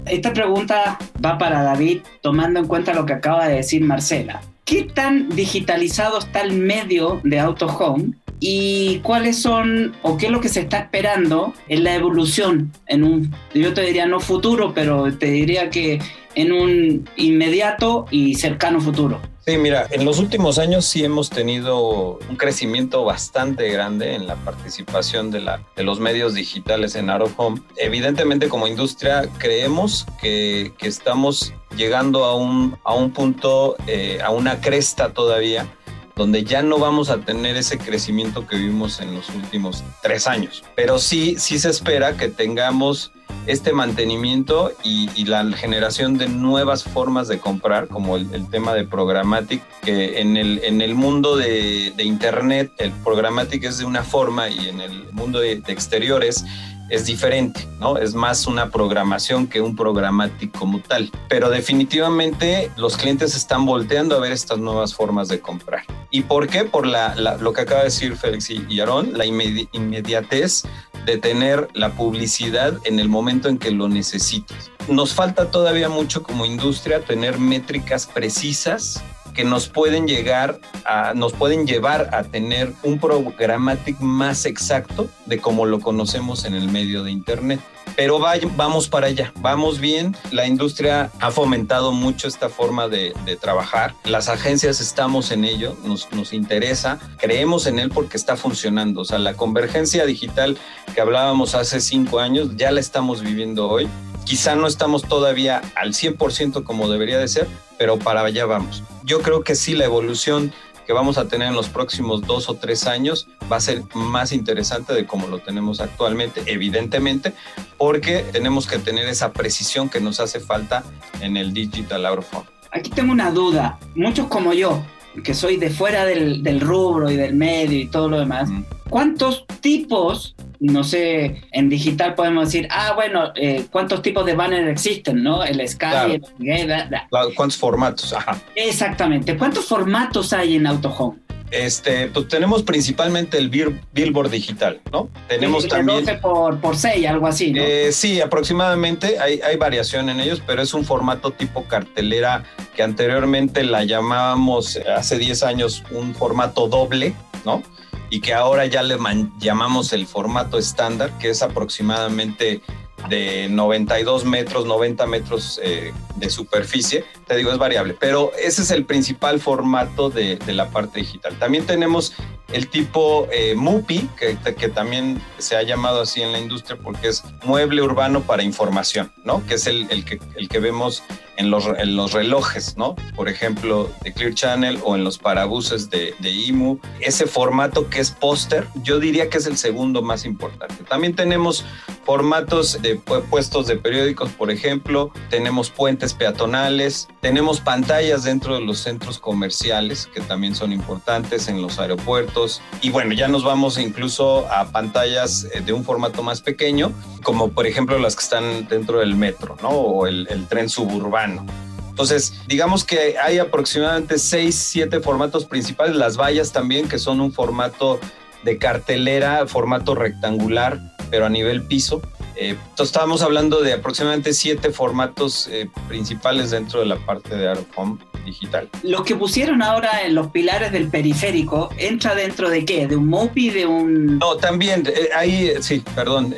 Esta 0.07 0.33
pregunta 0.33 0.97
va 1.23 1.37
para 1.37 1.63
David, 1.63 2.01
tomando 2.21 2.59
en 2.59 2.67
cuenta 2.67 2.93
lo 2.93 3.05
que 3.05 3.13
acaba 3.13 3.47
de 3.47 3.55
decir 3.55 3.83
Marcela. 3.83 4.41
¿Qué 4.63 4.83
tan 4.83 5.29
digitalizado 5.29 6.19
está 6.19 6.41
el 6.41 6.53
medio 6.53 7.21
de 7.23 7.39
Auto 7.39 7.67
Home 7.67 8.13
y 8.39 8.99
cuáles 8.99 9.41
son 9.41 9.93
o 10.01 10.17
qué 10.17 10.27
es 10.27 10.31
lo 10.31 10.41
que 10.41 10.49
se 10.49 10.61
está 10.61 10.79
esperando 10.79 11.53
en 11.67 11.83
la 11.83 11.95
evolución 11.95 12.71
en 12.87 13.03
un, 13.03 13.35
yo 13.53 13.73
te 13.73 13.81
diría 13.81 14.05
no 14.05 14.19
futuro, 14.19 14.73
pero 14.73 15.11
te 15.13 15.27
diría 15.27 15.69
que 15.69 15.99
en 16.35 16.51
un 16.51 17.09
inmediato 17.15 18.05
y 18.11 18.35
cercano 18.35 18.81
futuro. 18.81 19.21
Sí, 19.47 19.59
mira, 19.59 19.85
en 19.91 20.05
los 20.05 20.17
últimos 20.17 20.57
años 20.57 20.85
sí 20.85 21.03
hemos 21.03 21.29
tenido 21.29 22.17
un 22.29 22.35
crecimiento 22.35 23.05
bastante 23.05 23.69
grande 23.69 24.15
en 24.15 24.25
la 24.25 24.37
participación 24.37 25.29
de, 25.29 25.41
la, 25.41 25.61
de 25.75 25.83
los 25.83 25.99
medios 25.99 26.33
digitales 26.33 26.95
en 26.95 27.11
Out 27.11 27.21
of 27.21 27.33
Home. 27.37 27.61
Evidentemente 27.75 28.49
como 28.49 28.67
industria 28.67 29.29
creemos 29.37 30.07
que, 30.19 30.73
que 30.79 30.87
estamos 30.87 31.53
llegando 31.77 32.25
a 32.25 32.35
un, 32.35 32.75
a 32.83 32.95
un 32.95 33.11
punto, 33.11 33.75
eh, 33.85 34.17
a 34.23 34.31
una 34.31 34.61
cresta 34.61 35.13
todavía 35.13 35.67
donde 36.15 36.43
ya 36.43 36.63
no 36.63 36.79
vamos 36.79 37.11
a 37.11 37.17
tener 37.19 37.55
ese 37.55 37.77
crecimiento 37.77 38.47
que 38.47 38.55
vimos 38.55 38.99
en 38.99 39.13
los 39.13 39.29
últimos 39.29 39.83
tres 40.01 40.25
años. 40.25 40.63
Pero 40.75 40.97
sí, 40.97 41.35
sí 41.37 41.59
se 41.59 41.69
espera 41.69 42.17
que 42.17 42.29
tengamos 42.29 43.11
este 43.47 43.73
mantenimiento 43.73 44.71
y, 44.83 45.25
la 45.25 45.43
generación 45.53 46.17
de 46.17 46.27
nuevas 46.27 46.83
formas 46.83 47.27
de 47.27 47.39
comprar, 47.39 47.87
como 47.87 48.15
el, 48.15 48.47
tema 48.49 48.73
de 48.73 48.83
programmatic, 48.83 49.63
que 49.81 50.19
en 50.19 50.37
el, 50.37 50.61
en 50.63 50.81
el 50.81 50.93
mundo 50.93 51.35
de, 51.35 51.93
Internet 51.97 52.71
el 52.77 52.91
programmatic 52.91 53.63
es 53.63 53.79
de 53.79 53.85
una 53.85 54.03
forma 54.03 54.49
y 54.49 54.69
en 54.69 54.81
el 54.81 55.11
mundo 55.11 55.39
de, 55.39 55.59
de 55.59 55.73
exteriores 55.73 56.45
es 56.89 57.05
diferente, 57.05 57.67
¿no? 57.79 57.97
Es 57.97 58.13
más 58.13 58.45
una 58.45 58.69
programación 58.69 59.47
que 59.47 59.61
un 59.61 59.75
programático 59.75 60.59
como 60.59 60.79
tal. 60.79 61.11
Pero 61.27 61.49
definitivamente 61.49 62.71
los 62.77 62.95
clientes 62.97 63.35
están 63.35 63.65
volteando 63.65 64.15
a 64.15 64.19
ver 64.19 64.31
estas 64.31 64.59
nuevas 64.59 64.93
formas 64.93 65.27
de 65.27 65.39
comprar. 65.39 65.83
¿Y 66.11 66.21
por 66.21 66.47
qué? 66.47 66.63
Por 66.63 66.85
la, 66.85 67.15
lo 67.15 67.53
que 67.53 67.61
acaba 67.61 67.79
de 67.79 67.85
decir 67.85 68.15
Félix 68.15 68.49
y 68.51 68.79
Aarón, 68.79 69.17
la 69.17 69.25
inmediatez 69.25 70.63
de 71.05 71.17
tener 71.17 71.67
la 71.73 71.91
publicidad 71.91 72.73
en 72.83 72.99
el 72.99 73.09
momento 73.09 73.49
en 73.49 73.57
que 73.57 73.71
lo 73.71 73.87
necesites. 73.87 74.71
Nos 74.87 75.13
falta 75.13 75.51
todavía 75.51 75.89
mucho 75.89 76.23
como 76.23 76.45
industria 76.45 77.01
tener 77.01 77.39
métricas 77.39 78.05
precisas 78.05 79.03
que 79.33 79.43
nos 79.43 79.67
pueden 79.67 80.07
llegar 80.07 80.59
a, 80.85 81.13
nos 81.13 81.33
pueden 81.33 81.67
llevar 81.67 82.09
a 82.13 82.23
tener 82.23 82.71
un 82.83 82.99
programático 82.99 84.03
más 84.03 84.45
exacto 84.45 85.09
de 85.25 85.39
como 85.39 85.65
lo 85.65 85.81
conocemos 85.81 86.45
en 86.45 86.55
el 86.55 86.71
medio 86.71 87.03
de 87.03 87.11
Internet. 87.11 87.59
Pero 87.95 88.19
vamos 88.19 88.89
para 88.89 89.07
allá, 89.07 89.31
vamos 89.37 89.79
bien. 89.79 90.15
La 90.31 90.47
industria 90.47 91.11
ha 91.19 91.31
fomentado 91.31 91.91
mucho 91.91 92.27
esta 92.27 92.49
forma 92.49 92.87
de, 92.89 93.13
trabajar. 93.39 93.93
Las 94.03 94.29
agencias 94.29 94.79
estamos 94.79 95.31
en 95.31 95.45
ello, 95.45 95.77
nos, 95.83 96.11
nos 96.11 96.33
interesa, 96.33 96.99
creemos 97.17 97.67
en 97.67 97.79
él 97.79 97.89
porque 97.89 98.17
está 98.17 98.35
funcionando. 98.37 99.01
O 99.01 99.05
sea, 99.05 99.19
la 99.19 99.33
convergencia 99.33 100.05
digital 100.05 100.57
que 100.93 101.01
hablábamos 101.01 101.55
hace 101.55 101.79
cinco 101.79 102.19
años 102.19 102.55
ya 102.55 102.71
la 102.71 102.79
estamos 102.79 103.21
viviendo 103.21 103.69
hoy. 103.69 103.87
Quizá 104.25 104.55
no 104.55 104.67
estamos 104.67 105.03
todavía 105.03 105.61
al 105.75 105.93
100% 105.93 106.63
como 106.63 106.89
debería 106.89 107.19
de 107.19 107.27
ser, 107.27 107.47
pero 107.77 107.99
para 107.99 108.21
allá 108.21 108.45
vamos. 108.45 108.83
Yo 109.03 109.21
creo 109.21 109.43
que 109.43 109.55
sí, 109.55 109.75
la 109.75 109.85
evolución 109.85 110.51
que 110.85 110.93
vamos 110.93 111.17
a 111.17 111.27
tener 111.27 111.49
en 111.49 111.55
los 111.55 111.69
próximos 111.69 112.21
dos 112.21 112.49
o 112.49 112.55
tres 112.55 112.87
años 112.87 113.27
va 113.51 113.57
a 113.57 113.61
ser 113.61 113.83
más 113.93 114.31
interesante 114.31 114.93
de 114.93 115.05
como 115.05 115.27
lo 115.27 115.39
tenemos 115.39 115.81
actualmente, 115.81 116.43
evidentemente, 116.45 117.33
porque 117.77 118.25
tenemos 118.31 118.67
que 118.67 118.79
tener 118.79 119.07
esa 119.07 119.33
precisión 119.33 119.89
que 119.89 119.99
nos 119.99 120.19
hace 120.19 120.39
falta 120.39 120.83
en 121.21 121.37
el 121.37 121.53
Digital 121.53 122.05
Out 122.05 122.25
Aquí 122.71 122.89
tengo 122.89 123.11
una 123.11 123.31
duda. 123.31 123.79
Muchos 123.95 124.27
como 124.27 124.53
yo, 124.53 124.83
que 125.23 125.33
soy 125.33 125.57
de 125.57 125.69
fuera 125.69 126.05
del, 126.05 126.43
del 126.43 126.61
rubro 126.61 127.09
y 127.09 127.15
del 127.15 127.33
medio 127.33 127.79
y 127.79 127.87
todo 127.87 128.09
lo 128.09 128.19
demás, 128.19 128.49
¿cuántos 128.89 129.45
tipos 129.61 130.35
no 130.59 130.83
sé, 130.83 131.41
en 131.51 131.69
digital 131.69 132.15
podemos 132.15 132.45
decir, 132.45 132.67
ah, 132.71 132.93
bueno, 132.95 133.31
eh, 133.35 133.65
¿cuántos 133.71 134.01
tipos 134.01 134.25
de 134.25 134.35
banner 134.35 134.67
existen, 134.67 135.21
no? 135.21 135.43
El 135.43 135.67
Sky, 135.67 136.21
el... 136.39 136.89
¿Cuántos 137.35 137.57
formatos? 137.57 138.13
Ajá. 138.13 138.39
Exactamente. 138.55 139.37
¿Cuántos 139.37 139.65
formatos 139.65 140.33
hay 140.33 140.55
en 140.55 140.65
AutoHome? 140.67 141.24
Este, 141.51 142.07
pues 142.07 142.27
tenemos 142.27 142.63
principalmente 142.63 143.37
el 143.37 143.49
billboard 143.49 144.29
digital, 144.29 144.81
¿no? 144.91 145.09
Tenemos 145.27 145.67
también... 145.67 146.03
12 146.03 146.17
por, 146.17 146.59
por 146.59 146.75
6, 146.75 147.05
algo 147.07 147.27
así, 147.27 147.53
¿no? 147.53 147.61
Eh, 147.61 147.91
sí, 147.91 148.19
aproximadamente, 148.19 149.19
hay, 149.19 149.39
hay 149.41 149.55
variación 149.55 150.09
en 150.09 150.19
ellos, 150.19 150.41
pero 150.45 150.61
es 150.61 150.73
un 150.73 150.83
formato 150.83 151.31
tipo 151.31 151.65
cartelera 151.65 152.43
que 152.75 152.83
anteriormente 152.83 153.63
la 153.63 153.83
llamábamos 153.83 154.79
hace 154.97 155.17
10 155.17 155.43
años 155.43 155.83
un 155.91 156.15
formato 156.15 156.67
doble, 156.67 157.13
¿no? 157.45 157.61
y 158.09 158.21
que 158.21 158.33
ahora 158.33 158.65
ya 158.65 158.83
le 158.83 158.97
llamamos 159.39 159.93
el 159.93 160.05
formato 160.05 160.57
estándar, 160.57 161.11
que 161.19 161.29
es 161.29 161.41
aproximadamente 161.41 162.61
de 163.09 163.47
92 163.49 164.25
metros, 164.25 164.65
90 164.65 165.05
metros 165.05 165.59
eh, 165.63 165.91
de 166.15 166.29
superficie. 166.29 167.05
Te 167.27 167.35
digo, 167.35 167.51
es 167.51 167.57
variable, 167.57 167.95
pero 167.99 168.31
ese 168.37 168.61
es 168.61 168.71
el 168.71 168.85
principal 168.85 169.39
formato 169.39 170.09
de, 170.09 170.39
la 170.47 170.69
parte 170.69 170.99
digital. 170.99 171.37
También 171.37 171.65
tenemos 171.65 172.13
el 172.53 172.69
tipo 172.69 173.27
eh, 173.31 173.55
MUPI, 173.55 174.09
que, 174.17 174.37
que, 174.53 174.69
también 174.69 175.21
se 175.39 175.57
ha 175.57 175.63
llamado 175.63 176.01
así 176.01 176.21
en 176.21 176.31
la 176.31 176.39
industria 176.39 176.77
porque 176.81 177.07
es 177.07 177.23
mueble 177.43 177.81
urbano 177.81 178.21
para 178.21 178.43
información, 178.43 179.11
¿no? 179.23 179.45
Que 179.45 179.55
es 179.55 179.67
el, 179.67 179.87
el, 179.89 180.05
que, 180.05 180.19
el 180.35 180.47
que 180.47 180.59
vemos 180.59 181.03
en 181.37 181.49
los, 181.49 181.65
en 181.65 181.95
los 181.95 182.13
relojes, 182.13 182.77
¿no? 182.77 182.95
Por 183.15 183.29
ejemplo, 183.29 183.91
de 184.03 184.13
Clear 184.13 184.33
Channel 184.33 184.79
o 184.83 184.95
en 184.95 185.03
los 185.03 185.17
parabuses 185.17 185.89
de, 185.89 186.13
de 186.19 186.29
IMU. 186.29 186.79
Ese 186.99 187.25
formato 187.25 187.89
que 187.89 187.99
es 187.99 188.11
póster, 188.11 188.67
yo 188.83 188.99
diría 188.99 189.29
que 189.29 189.37
es 189.39 189.47
el 189.47 189.57
segundo 189.57 190.01
más 190.01 190.25
importante. 190.25 190.83
También 190.87 191.15
tenemos 191.15 191.65
formatos 192.05 192.81
de 192.81 192.95
puestos 192.95 193.67
de 193.67 193.77
periódicos, 193.77 194.29
por 194.31 194.51
ejemplo, 194.51 195.11
tenemos 195.29 195.71
puentes 195.71 196.04
peatonales, 196.13 197.07
tenemos 197.21 197.59
pantallas 197.59 198.23
dentro 198.23 198.55
de 198.55 198.61
los 198.61 198.79
centros 198.79 199.19
comerciales 199.19 200.07
que 200.13 200.21
también 200.21 200.55
son 200.55 200.71
importantes 200.71 201.47
en 201.47 201.61
los 201.61 201.79
aeropuertos 201.79 202.61
y 202.81 202.89
bueno, 202.89 203.13
ya 203.13 203.27
nos 203.27 203.43
vamos 203.43 203.77
incluso 203.77 204.47
a 204.51 204.65
pantallas 204.71 205.47
eh, 205.53 205.61
de 205.61 205.73
un 205.73 205.83
formato 205.83 206.23
más 206.23 206.41
pequeño, 206.41 206.91
como 207.23 207.49
por 207.49 207.67
ejemplo 207.67 207.97
las 207.99 208.15
que 208.15 208.23
están 208.23 208.67
dentro 208.67 208.99
del 208.99 209.15
metro, 209.15 209.57
¿no? 209.61 209.69
O 209.69 210.07
el, 210.07 210.27
el 210.29 210.47
tren 210.47 210.69
suburbano. 210.69 211.45
Entonces, 211.89 212.33
digamos 212.45 212.83
que 212.83 213.17
hay 213.17 213.39
aproximadamente 213.39 214.19
seis, 214.19 214.55
siete 214.55 214.99
formatos 214.99 215.45
principales, 215.45 215.95
las 215.95 216.17
vallas 216.17 216.51
también, 216.51 216.89
que 216.89 216.99
son 216.99 217.21
un 217.21 217.31
formato 217.31 218.01
de 218.43 218.57
cartelera, 218.57 219.47
formato 219.47 219.95
rectangular, 219.95 220.79
pero 221.09 221.25
a 221.25 221.29
nivel 221.29 221.61
piso. 221.63 222.01
Eh, 222.35 222.49
entonces 222.49 222.87
estábamos 222.87 223.21
hablando 223.21 223.61
de 223.61 223.73
aproximadamente 223.73 224.33
siete 224.33 224.71
formatos 224.71 225.47
eh, 225.51 225.69
principales 225.87 226.51
dentro 226.51 226.79
de 226.79 226.85
la 226.85 226.97
parte 226.97 227.35
de 227.35 227.47
Aerofom 227.47 227.97
digital. 228.25 228.69
Lo 228.83 229.03
que 229.03 229.15
pusieron 229.15 229.61
ahora 229.61 230.03
en 230.03 230.15
los 230.15 230.27
pilares 230.27 230.71
del 230.71 230.89
periférico, 230.89 231.69
¿entra 231.77 232.15
dentro 232.15 232.49
de 232.49 232.65
qué? 232.65 232.87
¿De 232.87 232.95
un 232.95 233.07
MOPI? 233.07 233.49
¿De 233.51 233.65
un...? 233.65 234.17
No, 234.19 234.35
también, 234.37 234.83
eh, 234.87 235.09
ahí, 235.15 235.53
sí, 235.61 235.83
perdón. 235.93 236.35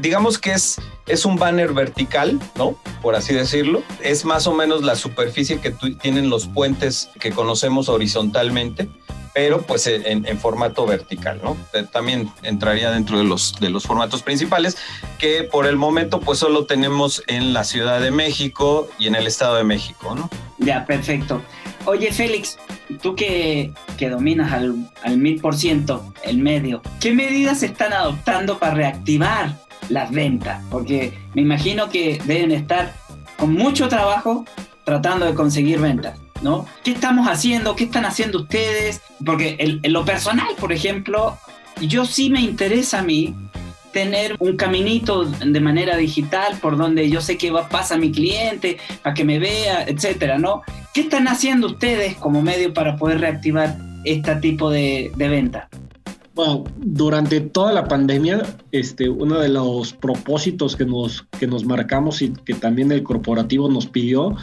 digamos 0.00 0.38
que 0.38 0.52
es, 0.52 0.80
es 1.08 1.24
un 1.24 1.36
banner 1.36 1.72
vertical, 1.72 2.38
¿no? 2.56 2.76
Por 3.02 3.14
así 3.14 3.34
decirlo. 3.34 3.82
Es 4.02 4.24
más 4.24 4.46
o 4.46 4.54
menos 4.54 4.82
la 4.82 4.96
superficie 4.96 5.60
que 5.60 5.70
tienen 6.00 6.30
los 6.30 6.46
puentes 6.46 7.10
que 7.18 7.30
conocemos 7.30 7.88
horizontalmente 7.88 8.88
pero 9.38 9.62
pues 9.62 9.86
en, 9.86 10.24
formato 10.40 10.84
vertical, 10.84 11.40
¿no? 11.44 11.56
Eh, 11.72 11.84
también 11.92 12.28
entraría 12.42 12.90
dentro 12.90 13.18
de 13.18 13.22
los, 13.22 13.54
de 13.60 13.70
los 13.70 13.84
formatos 13.84 14.20
principales, 14.20 14.76
que 15.16 15.44
por 15.44 15.66
el 15.66 15.76
momento 15.76 16.18
pues 16.18 16.40
solo 16.40 16.64
tenemos 16.64 17.22
en 17.28 17.52
la 17.52 17.62
Ciudad 17.62 18.00
de 18.00 18.10
México 18.10 18.88
y 18.98 19.06
en 19.06 19.14
el 19.14 19.28
Estado 19.28 19.54
de 19.54 19.62
México, 19.62 20.16
¿no? 20.16 20.28
Ya, 20.58 20.84
perfecto. 20.86 21.40
Oye, 21.84 22.10
Félix, 22.10 22.58
tú 23.00 23.14
que, 23.14 23.72
que 23.96 24.10
dominas 24.10 24.52
al 24.52 25.16
mil 25.16 25.40
por 25.40 25.54
ciento 25.54 26.12
el 26.24 26.38
medio, 26.38 26.82
¿qué 26.98 27.12
medidas 27.12 27.60
se 27.60 27.66
están 27.66 27.92
adoptando 27.92 28.58
para 28.58 28.74
reactivar 28.74 29.67
las 29.88 30.10
ventas? 30.10 30.62
Porque 30.70 31.12
me 31.34 31.42
imagino 31.42 31.88
que 31.88 32.20
deben 32.24 32.52
estar 32.52 32.94
con 33.36 33.52
mucho 33.52 33.88
trabajo 33.88 34.44
tratando 34.84 35.26
de 35.26 35.34
conseguir 35.34 35.80
ventas. 35.80 36.18
¿no? 36.42 36.66
¿Qué 36.84 36.92
estamos 36.92 37.28
haciendo? 37.28 37.76
¿Qué 37.76 37.84
están 37.84 38.04
haciendo 38.04 38.40
ustedes? 38.40 39.00
Porque 39.24 39.56
en, 39.58 39.92
lo 39.92 40.04
personal, 40.04 40.48
por 40.58 40.72
ejemplo, 40.72 41.38
yo 41.80 42.04
sí 42.04 42.30
me 42.30 42.40
interesa 42.40 43.00
a 43.00 43.02
mí 43.02 43.34
tener 43.92 44.36
un 44.38 44.56
caminito 44.56 45.24
de 45.24 45.60
manera 45.60 45.96
digital 45.96 46.58
por 46.60 46.76
donde 46.76 47.08
yo 47.08 47.20
sé 47.20 47.38
que 47.38 47.50
va, 47.50 47.68
pasa 47.68 47.96
mi 47.96 48.12
cliente, 48.12 48.78
para 49.02 49.14
que 49.14 49.24
me 49.24 49.38
vea, 49.38 49.84
etcétera, 49.84 50.38
¿no? 50.38 50.62
¿Qué 50.92 51.02
están 51.02 51.26
haciendo 51.26 51.68
ustedes 51.68 52.14
como 52.16 52.42
medio 52.42 52.72
para 52.72 52.96
poder 52.96 53.20
reactivar 53.20 53.76
este 54.04 54.36
tipo 54.36 54.70
de, 54.70 55.10
de 55.16 55.28
venta? 55.28 55.68
Bueno, 56.38 56.62
durante 56.76 57.40
toda 57.40 57.72
la 57.72 57.88
pandemia, 57.88 58.44
este, 58.70 59.08
uno 59.08 59.40
de 59.40 59.48
los 59.48 59.92
propósitos 59.92 60.76
que 60.76 60.84
nos, 60.84 61.26
que 61.36 61.48
nos 61.48 61.64
marcamos 61.64 62.22
y 62.22 62.32
que 62.32 62.54
también 62.54 62.92
el 62.92 63.02
corporativo 63.02 63.68
nos 63.68 63.88
pidió 63.88 64.36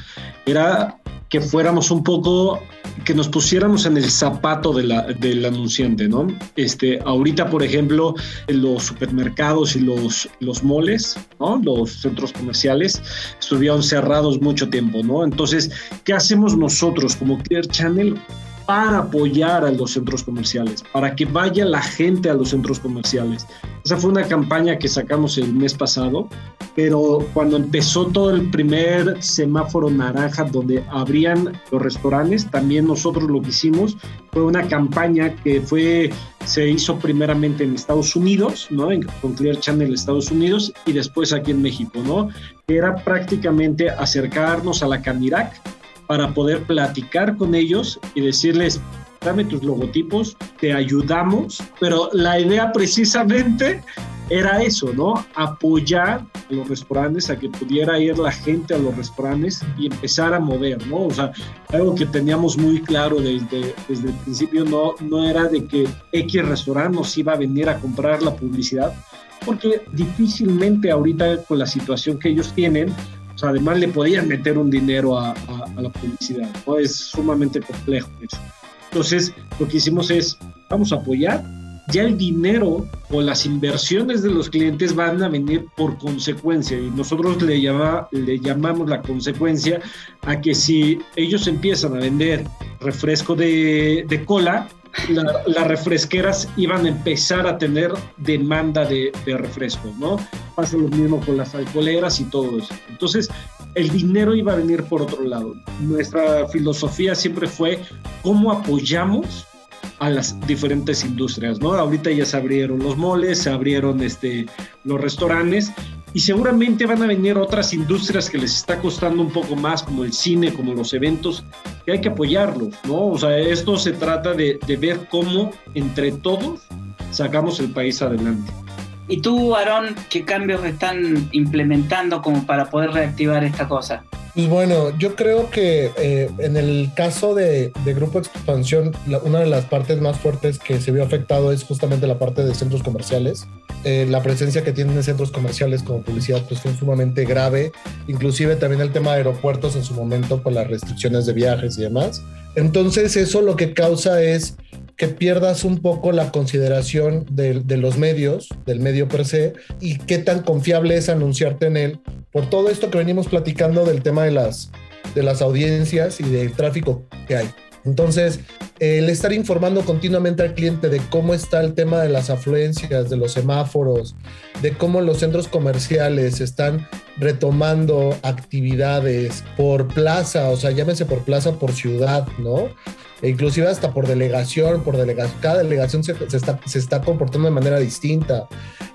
era 0.46 1.00
que 1.30 1.40
fuéramos 1.40 1.92
un 1.92 2.04
poco, 2.04 2.60
que 3.06 3.14
nos 3.14 3.30
pusiéramos 3.30 3.86
en 3.86 3.96
el 3.96 4.12
zapato 4.12 4.74
de 4.74 4.84
la, 4.84 5.04
del 5.04 5.46
anunciante, 5.46 6.10
¿no? 6.10 6.28
Este, 6.58 7.00
ahorita, 7.06 7.50
por 7.50 7.64
ejemplo, 7.64 8.14
los 8.50 8.84
supermercados 8.84 9.78
y 9.78 9.80
los, 9.80 10.28
los 10.42 10.64
moles, 10.66 11.16
¿no? 11.40 11.62
Los 11.64 12.02
centros 12.02 12.34
comerciales 12.34 13.02
estuvieron 13.40 13.82
cerrados 13.82 14.42
mucho 14.42 14.70
tiempo, 14.70 15.02
¿no? 15.02 15.24
Entonces, 15.24 15.72
¿qué 16.04 16.12
hacemos 16.12 16.58
nosotros 16.58 17.16
como 17.16 17.38
Clear 17.38 17.66
Channel? 17.68 18.20
Para 18.66 19.00
apoyar 19.00 19.66
a 19.66 19.72
los 19.72 19.92
centros 19.92 20.24
comerciales, 20.24 20.84
para 20.92 21.16
que 21.16 21.26
vaya 21.26 21.66
la 21.66 21.82
gente 21.82 22.30
a 22.30 22.34
los 22.34 22.50
centros 22.50 22.80
comerciales. 22.80 23.48
Esa 23.84 23.98
fue 23.98 24.10
una 24.10 24.28
campaña 24.28 24.78
que 24.78 24.88
sacamos 24.88 25.38
el 25.38 25.54
mes 25.54 25.74
pasado, 25.74 26.28
pero 26.76 27.26
cuando 27.34 27.58
empezó 27.58 28.08
todo 28.08 28.32
el 28.32 28.50
primer 28.50 29.22
semáforo 29.22 29.90
naranja 29.90 30.44
donde 30.44 30.84
abrían 30.90 31.54
los 31.72 31.82
restaurantes, 31.82 32.50
también 32.50 32.88
nosotros 32.88 33.30
lo 33.30 33.42
que 33.42 33.50
hicimos 33.50 33.98
fue 34.32 34.44
una 34.44 34.68
campaña 34.68 35.36
que 35.36 35.62
fue 35.62 36.12
se 36.46 36.70
hizo 36.70 36.98
primeramente 36.98 37.64
en 37.64 37.74
Estados 37.74 38.16
Unidos, 38.16 38.68
¿no? 38.70 38.92
En, 38.92 39.04
con 39.22 39.34
Clear 39.34 39.60
Channel 39.60 39.94
Estados 39.94 40.32
Unidos 40.32 40.74
y 40.86 40.94
después 40.94 41.34
aquí 41.34 41.52
en 41.52 41.62
México, 41.62 42.02
¿no? 42.06 42.30
Era 42.68 42.96
prácticamente 42.96 43.90
acercarnos 43.90 44.84
a 44.84 44.88
la 44.88 45.02
Canirac 45.02 45.60
para 46.08 46.34
poder 46.34 46.64
platicar 46.64 47.38
con 47.38 47.56
ellos 47.56 48.00
y 48.14 48.22
decirles, 48.22 48.82
dame 49.22 49.46
tus 49.46 49.64
logotipos, 49.64 50.38
te 50.60 50.74
ayudamos, 50.74 51.62
pero 51.80 52.10
la 52.14 52.40
idea 52.40 52.72
precisamente 52.72 53.84
era 54.30 54.62
eso, 54.62 54.92
¿no? 54.94 55.26
Apoyar 55.36 56.26
a 56.34 56.54
los 56.54 56.68
restaurantes, 56.68 57.30
a 57.30 57.38
que 57.38 57.50
pudiera 57.50 58.00
ir 58.00 58.18
la 58.18 58.32
gente 58.32 58.74
a 58.74 58.78
los 58.78 58.96
restaurantes 58.96 59.64
y 59.78 59.88
empezar 59.88 60.34
a 60.34 60.40
mover, 60.40 60.86
¿no? 60.88 61.06
O 61.06 61.12
sea, 61.12 61.32
algo 61.70 61.94
que 61.96 62.06
teníamos 62.06 62.58
muy 62.58 62.82
claro 62.82 63.18
desde, 63.18 63.76
desde 63.88 64.10
el 64.10 64.16
principio 64.16 64.66
no, 64.66 64.96
no 65.02 65.28
era 65.28 65.48
de 65.48 65.66
que 65.66 65.88
X 66.12 66.46
restaurante 66.46 66.98
nos 66.98 67.18
iba 67.18 67.34
a 67.34 67.38
venir 67.38 67.70
a 67.70 67.80
comprar 67.80 68.24
la 68.24 68.36
publicidad, 68.36 68.94
porque 69.46 69.82
difícilmente 69.92 70.90
ahorita 70.90 71.44
con 71.44 71.60
la 71.60 71.68
situación 71.68 72.18
que 72.18 72.30
ellos 72.30 72.52
tienen, 72.54 72.94
o 73.36 73.38
sea, 73.38 73.50
además 73.50 73.80
le 73.80 73.90
podían 73.90 74.28
meter 74.28 74.58
un 74.58 74.70
dinero 74.70 75.20
a, 75.20 75.36
la 75.78 75.90
publicidad, 75.90 76.50
¿no? 76.66 76.78
Es 76.78 76.96
sumamente 76.96 77.60
complejo 77.60 78.10
eso. 78.22 78.38
Entonces, 78.92 79.34
lo 79.60 79.68
que 79.68 79.78
hicimos 79.78 80.10
es, 80.10 80.38
vamos 80.70 80.94
a 80.94 80.96
apoyar, 80.96 81.44
ya 81.90 82.04
el 82.04 82.18
dinero 82.18 82.88
o 83.10 83.22
las 83.22 83.46
inversiones 83.46 84.24
de 84.24 84.32
los 84.32 84.50
clientes 84.50 84.96
van 84.96 85.22
a 85.22 85.28
venir 85.28 85.66
por 85.76 85.98
consecuencia 85.98 86.80
y 86.80 86.90
nosotros 86.90 87.42
le, 87.42 87.62
llama, 87.62 88.08
le 88.12 88.40
llamamos 88.40 88.90
la 88.90 89.02
consecuencia 89.02 89.82
a 90.22 90.40
que 90.40 90.56
si 90.56 91.00
ellos 91.16 91.46
empiezan 91.48 91.96
a 91.96 92.00
vender 92.00 92.46
refresco 92.80 93.36
de, 93.36 94.06
de 94.08 94.26
cola, 94.26 94.68
las 95.10 95.68
refresqueras 95.68 96.48
iban 96.58 96.86
a 96.86 96.90
empezar 96.90 97.48
a 97.48 97.58
tener 97.58 97.92
demanda 98.18 98.86
de, 98.86 99.12
de 99.26 99.38
refrescos, 99.38 99.96
¿no? 99.98 100.18
Pasa 100.56 100.78
lo 100.78 100.88
mismo 100.88 101.20
con 101.22 101.38
las 101.38 101.54
alcoholeras 101.56 102.20
y 102.20 102.26
todo 102.26 102.58
eso. 102.58 102.74
Entonces, 102.90 103.30
el 103.76 103.90
dinero 103.90 104.34
iba 104.34 104.54
a 104.54 104.56
venir 104.56 104.84
por 104.84 105.02
otro 105.02 105.24
lado. 105.24 105.56
Nuestra 105.82 106.48
filosofía 106.48 107.14
siempre 107.14 107.48
fue 107.48 107.80
cómo 108.22 108.52
apoyamos 108.52 109.46
a 110.00 110.10
las 110.10 110.40
diferentes 110.48 111.04
industrias, 111.04 111.60
¿no? 111.60 111.74
Ahorita 111.74 112.12
ya 112.12 112.26
se 112.26 112.38
abrieron 112.38 112.80
los 112.80 112.98
moles, 112.98 113.40
se 113.40 113.50
abrieron 113.50 114.02
este, 114.02 114.46
los 114.84 115.00
restaurantes 115.00 115.72
y 116.16 116.22
seguramente 116.22 116.86
van 116.86 117.04
a 117.04 117.08
venir 117.08 117.38
otras 117.38 117.74
industrias 117.74 118.30
que 118.30 118.38
les 118.38 118.56
está 118.56 118.80
costando 118.80 119.22
un 119.22 119.32
poco 119.32 119.58
más, 119.58 119.84
como 119.84 120.06
el 120.06 120.14
cine, 120.14 120.54
como 120.54 120.74
los 120.74 120.94
eventos, 120.94 121.44
que 121.86 121.92
hay 121.92 122.00
que 122.00 122.08
apoyarlos, 122.08 122.74
¿no? 122.86 123.08
O 123.08 123.18
sea, 123.18 123.38
esto 123.38 123.78
se 123.78 123.92
trata 123.92 124.32
de, 124.32 124.58
de 124.66 124.78
ver 124.78 125.10
cómo 125.10 125.52
entre 125.74 126.14
todos 126.14 126.62
sacamos 127.12 127.60
el 127.60 127.70
país 127.72 128.02
adelante. 128.02 128.50
¿Y 129.10 129.20
tú, 129.20 129.58
Aarón, 129.58 129.94
qué 130.10 130.24
cambios 130.24 130.64
están 130.64 131.28
implementando 131.34 132.22
como 132.22 132.46
para 132.46 132.70
poder 132.70 132.92
reactivar 132.92 133.44
esta 133.44 133.68
cosa? 133.68 134.06
Pues 134.36 134.50
bueno, 134.50 134.96
yo 134.98 135.16
creo 135.16 135.50
que 135.50 135.92
eh, 135.98 136.30
en 136.40 136.58
el 136.58 136.92
caso 136.94 137.34
de, 137.34 137.72
Grupo 137.86 138.20
Expansión, 138.20 138.92
una 139.24 139.40
de 139.40 139.46
las 139.46 139.64
partes 139.64 140.02
más 140.02 140.20
fuertes 140.20 140.60
que 140.60 140.82
se 140.82 140.92
vio 140.92 141.04
afectado 141.04 141.54
es 141.54 141.64
justamente 141.64 142.06
la 142.06 142.20
parte 142.20 142.44
de 142.44 142.54
centros 142.54 142.84
comerciales. 142.84 143.48
Eh, 143.86 144.06
la 144.10 144.22
presencia 144.22 144.62
que 144.62 144.74
tienen 144.74 144.98
en 144.98 145.04
centros 145.04 145.32
comerciales 145.32 145.84
como 145.84 146.02
publicidad 146.02 146.44
pues 146.50 146.60
fue 146.60 146.76
sumamente 146.76 147.24
grave, 147.24 147.72
inclusive 148.08 148.58
también 148.58 148.82
el 148.82 148.92
tema 148.92 149.12
de 149.12 149.18
aeropuertos 149.20 149.78
en 149.78 149.86
su 149.86 149.94
momento 149.94 150.44
con 150.44 150.54
las 150.54 150.68
restricciones 150.68 151.26
de 151.26 151.32
viajes 151.32 151.78
y 151.78 151.84
demás. 151.84 152.22
Entonces 152.56 153.16
eso 153.16 153.42
lo 153.42 153.56
que 153.56 153.74
causa 153.74 154.22
es 154.22 154.56
que 154.98 155.08
pierdas 155.08 155.64
un 155.64 155.80
poco 155.80 156.12
la 156.12 156.32
consideración 156.32 157.26
de, 157.30 157.60
de, 157.60 157.78
los 157.78 157.98
medios, 157.98 158.50
del 158.66 158.80
medio 158.80 159.08
per 159.08 159.26
se, 159.26 159.54
y 159.82 159.98
qué 159.98 160.20
tan 160.20 160.42
confiable 160.42 160.96
es 160.96 161.10
anunciarte 161.10 161.68
en 161.68 161.78
él, 161.78 162.00
por 162.32 162.50
todo 162.50 162.70
esto 162.70 162.90
que 162.90 162.98
venimos 162.98 163.28
platicando 163.28 163.84
del 163.86 164.02
tema 164.02 164.24
de 164.24 164.32
las, 164.32 164.72
de 165.14 165.24
las 165.24 165.42
audiencias 165.42 166.20
y 166.22 166.24
del 166.24 166.54
tráfico 166.54 167.04
que 167.28 167.36
hay. 167.36 167.50
Entonces, 167.86 168.40
el 168.80 169.10
estar 169.10 169.32
informando 169.32 169.86
continuamente 169.86 170.44
al 170.44 170.54
cliente 170.54 170.90
de 170.90 171.00
cómo 171.10 171.34
está 171.34 171.62
el 171.62 171.74
tema 171.74 172.02
de 172.02 172.10
las 172.10 172.30
afluencias, 172.30 173.10
de 173.10 173.18
los 173.18 173.34
semáforos, 173.34 174.16
de 174.62 174.72
cómo 174.72 175.02
los 175.02 175.20
centros 175.20 175.48
comerciales 175.48 176.42
están 176.42 176.88
retomando 177.18 178.18
actividades 178.24 179.44
por 179.56 179.88
plaza, 179.88 180.50
o 180.50 180.58
sea, 180.58 180.72
llámese 180.72 181.06
por 181.06 181.20
plaza, 181.20 181.54
por 181.54 181.72
ciudad, 181.72 182.28
¿no? 182.40 182.70
E 183.26 183.30
inclusive 183.30 183.68
hasta 183.68 183.92
por 183.92 184.06
delegación, 184.06 184.84
por 184.84 184.98
delegación, 184.98 185.40
cada 185.42 185.64
delegación 185.64 186.04
se, 186.04 186.12
está, 186.32 186.60
se 186.64 186.78
está 186.78 187.02
comportando 187.02 187.48
de 187.48 187.56
manera 187.56 187.80
distinta. 187.80 188.48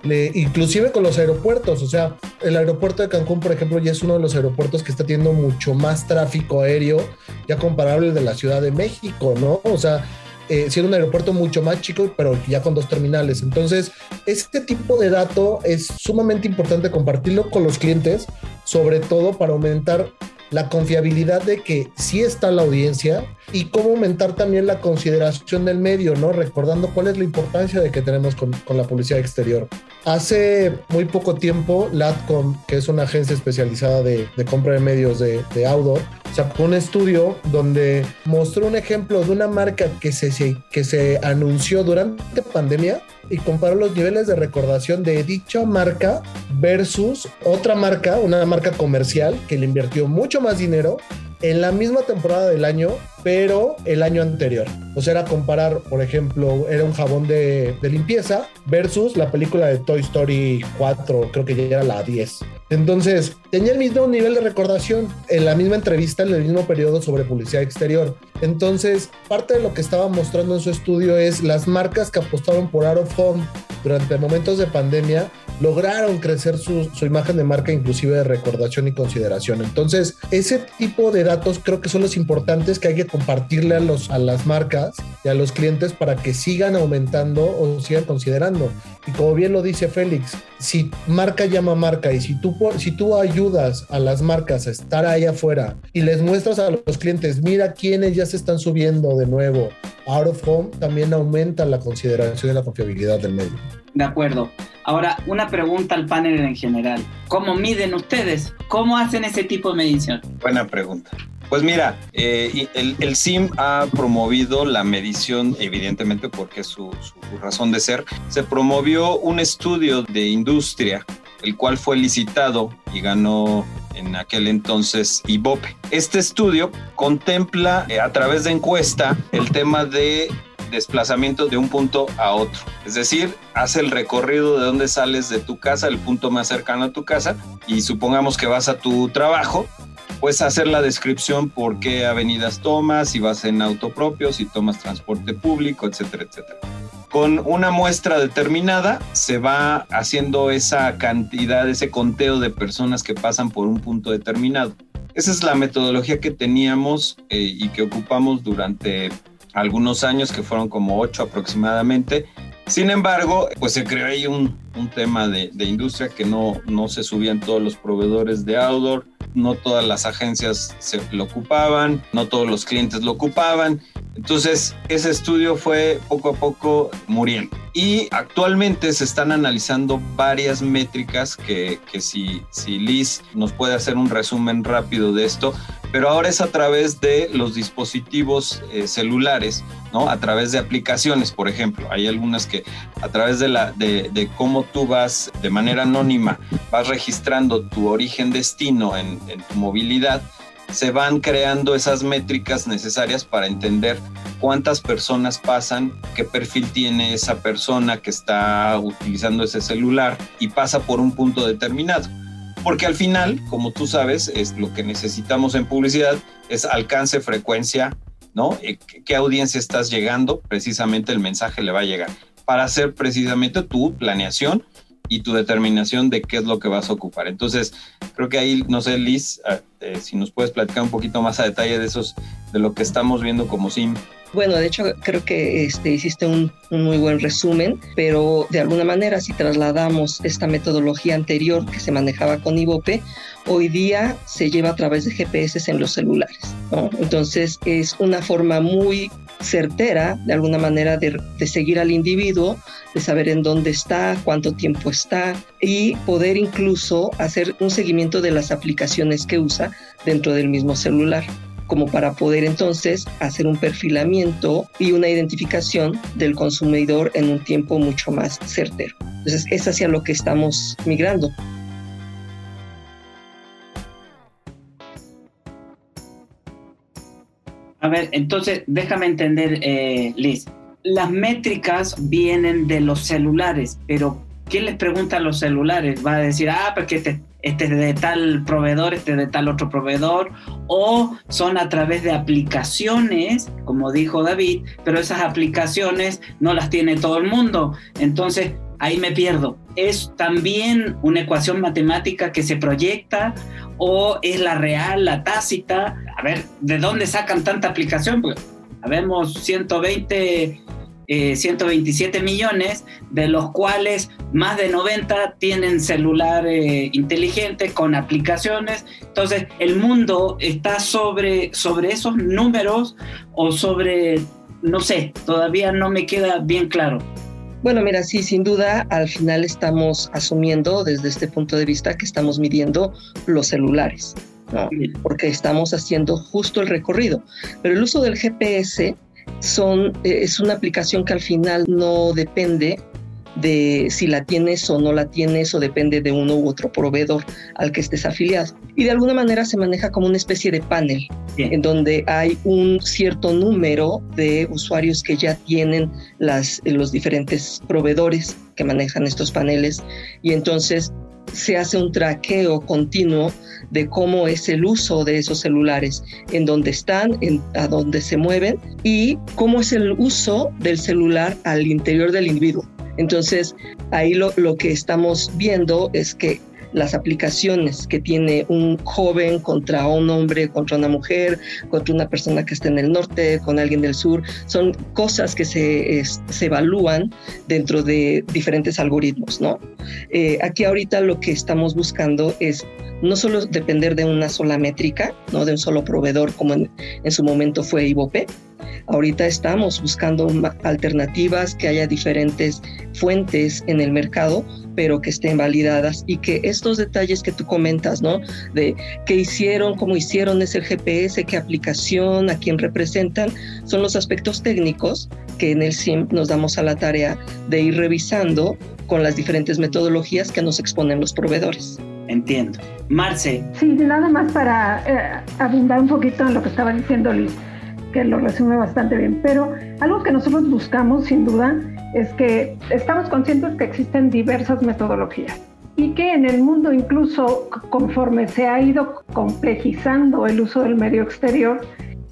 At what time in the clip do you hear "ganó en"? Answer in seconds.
123.01-124.17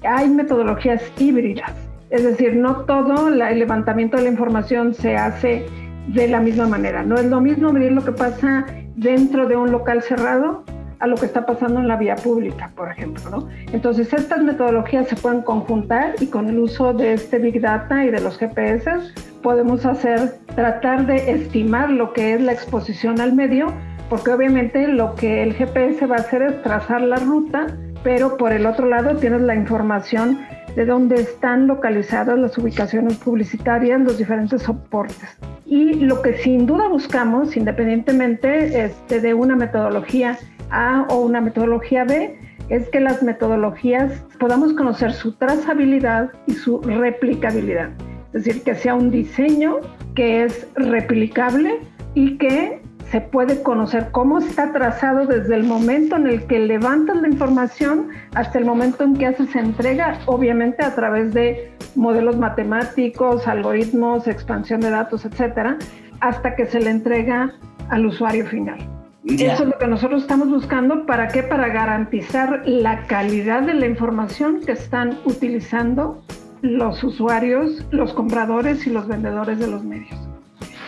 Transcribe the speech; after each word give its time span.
hay 0.03 0.29
metodologías 0.29 1.03
híbridas. 1.19 1.71
Es 2.09 2.23
decir, 2.23 2.55
no 2.55 2.85
todo 2.85 3.29
la, 3.29 3.51
el 3.51 3.59
levantamiento 3.59 4.17
de 4.17 4.23
la 4.23 4.29
información 4.29 4.93
se 4.93 5.15
hace 5.15 5.65
de 6.07 6.27
la 6.27 6.39
misma 6.39 6.67
manera. 6.67 7.03
No 7.03 7.15
es 7.15 7.25
lo 7.25 7.39
mismo 7.41 7.71
medir 7.71 7.91
lo 7.91 8.03
que 8.03 8.11
pasa 8.11 8.65
dentro 8.95 9.47
de 9.47 9.55
un 9.55 9.71
local 9.71 10.01
cerrado 10.01 10.63
a 10.99 11.07
lo 11.07 11.15
que 11.15 11.25
está 11.25 11.45
pasando 11.45 11.79
en 11.79 11.87
la 11.87 11.95
vía 11.95 12.15
pública, 12.15 12.71
por 12.75 12.91
ejemplo. 12.91 13.29
¿no? 13.29 13.49
Entonces, 13.71 14.11
estas 14.13 14.43
metodologías 14.43 15.07
se 15.07 15.15
pueden 15.15 15.41
conjuntar 15.41 16.15
y 16.19 16.27
con 16.27 16.49
el 16.49 16.59
uso 16.59 16.93
de 16.93 17.13
este 17.13 17.39
Big 17.39 17.61
Data 17.61 18.03
y 18.03 18.11
de 18.11 18.19
los 18.19 18.37
GPS 18.37 18.91
podemos 19.41 19.85
hacer, 19.85 20.33
tratar 20.55 21.05
de 21.05 21.31
estimar 21.31 21.89
lo 21.89 22.13
que 22.13 22.33
es 22.33 22.41
la 22.41 22.51
exposición 22.51 23.21
al 23.21 23.33
medio, 23.33 23.73
porque 24.09 24.31
obviamente 24.31 24.87
lo 24.87 25.15
que 25.15 25.43
el 25.43 25.53
GPS 25.53 26.05
va 26.05 26.17
a 26.17 26.19
hacer 26.19 26.41
es 26.41 26.61
trazar 26.61 27.01
la 27.01 27.17
ruta, 27.17 27.67
pero 28.03 28.37
por 28.37 28.51
el 28.51 28.65
otro 28.65 28.87
lado 28.87 29.15
tienes 29.17 29.41
la 29.41 29.55
información 29.55 30.39
de 30.75 30.85
dónde 30.85 31.15
están 31.15 31.67
localizadas 31.67 32.37
las 32.37 32.57
ubicaciones 32.57 33.17
publicitarias, 33.17 34.01
los 34.01 34.17
diferentes 34.17 34.63
soportes. 34.63 35.37
Y 35.65 35.95
lo 35.95 36.21
que 36.21 36.37
sin 36.37 36.65
duda 36.65 36.87
buscamos, 36.87 37.55
independientemente 37.55 38.85
este, 38.85 39.19
de 39.19 39.33
una 39.33 39.55
metodología 39.55 40.37
a 40.71 41.05
o 41.09 41.21
una 41.21 41.41
metodología 41.41 42.03
B 42.03 42.37
es 42.69 42.87
que 42.89 42.99
las 42.99 43.23
metodologías 43.23 44.11
podamos 44.39 44.73
conocer 44.73 45.13
su 45.13 45.33
trazabilidad 45.33 46.31
y 46.45 46.53
su 46.53 46.79
replicabilidad. 46.81 47.89
Es 48.33 48.45
decir, 48.45 48.63
que 48.63 48.75
sea 48.75 48.93
un 48.93 49.09
diseño 49.09 49.77
que 50.15 50.43
es 50.43 50.67
replicable 50.75 51.79
y 52.13 52.37
que 52.37 52.81
se 53.11 53.21
puede 53.21 53.63
conocer 53.63 54.09
cómo 54.11 54.37
está 54.37 54.71
trazado 54.71 55.25
desde 55.25 55.55
el 55.55 55.63
momento 55.63 56.15
en 56.15 56.27
el 56.27 56.45
que 56.45 56.59
levantas 56.59 57.17
la 57.17 57.27
información 57.27 58.09
hasta 58.35 58.59
el 58.59 58.65
momento 58.65 59.03
en 59.03 59.15
que 59.15 59.25
haces 59.25 59.55
entrega, 59.55 60.19
obviamente 60.27 60.85
a 60.85 60.93
través 60.93 61.33
de 61.33 61.73
modelos 61.95 62.37
matemáticos, 62.37 63.47
algoritmos, 63.47 64.27
expansión 64.27 64.81
de 64.81 64.91
datos, 64.91 65.25
etcétera, 65.25 65.77
hasta 66.19 66.55
que 66.55 66.67
se 66.67 66.79
le 66.79 66.91
entrega 66.91 67.51
al 67.89 68.05
usuario 68.05 68.45
final. 68.45 68.98
Eso 69.25 69.63
es 69.63 69.69
lo 69.69 69.77
que 69.77 69.87
nosotros 69.87 70.21
estamos 70.21 70.49
buscando. 70.49 71.05
¿Para 71.05 71.27
qué? 71.27 71.43
Para 71.43 71.67
garantizar 71.67 72.63
la 72.65 73.05
calidad 73.05 73.63
de 73.63 73.73
la 73.73 73.85
información 73.85 74.61
que 74.65 74.71
están 74.71 75.19
utilizando 75.25 76.23
los 76.61 77.03
usuarios, 77.03 77.85
los 77.91 78.13
compradores 78.13 78.85
y 78.87 78.89
los 78.89 79.07
vendedores 79.07 79.59
de 79.59 79.67
los 79.67 79.83
medios. 79.83 80.17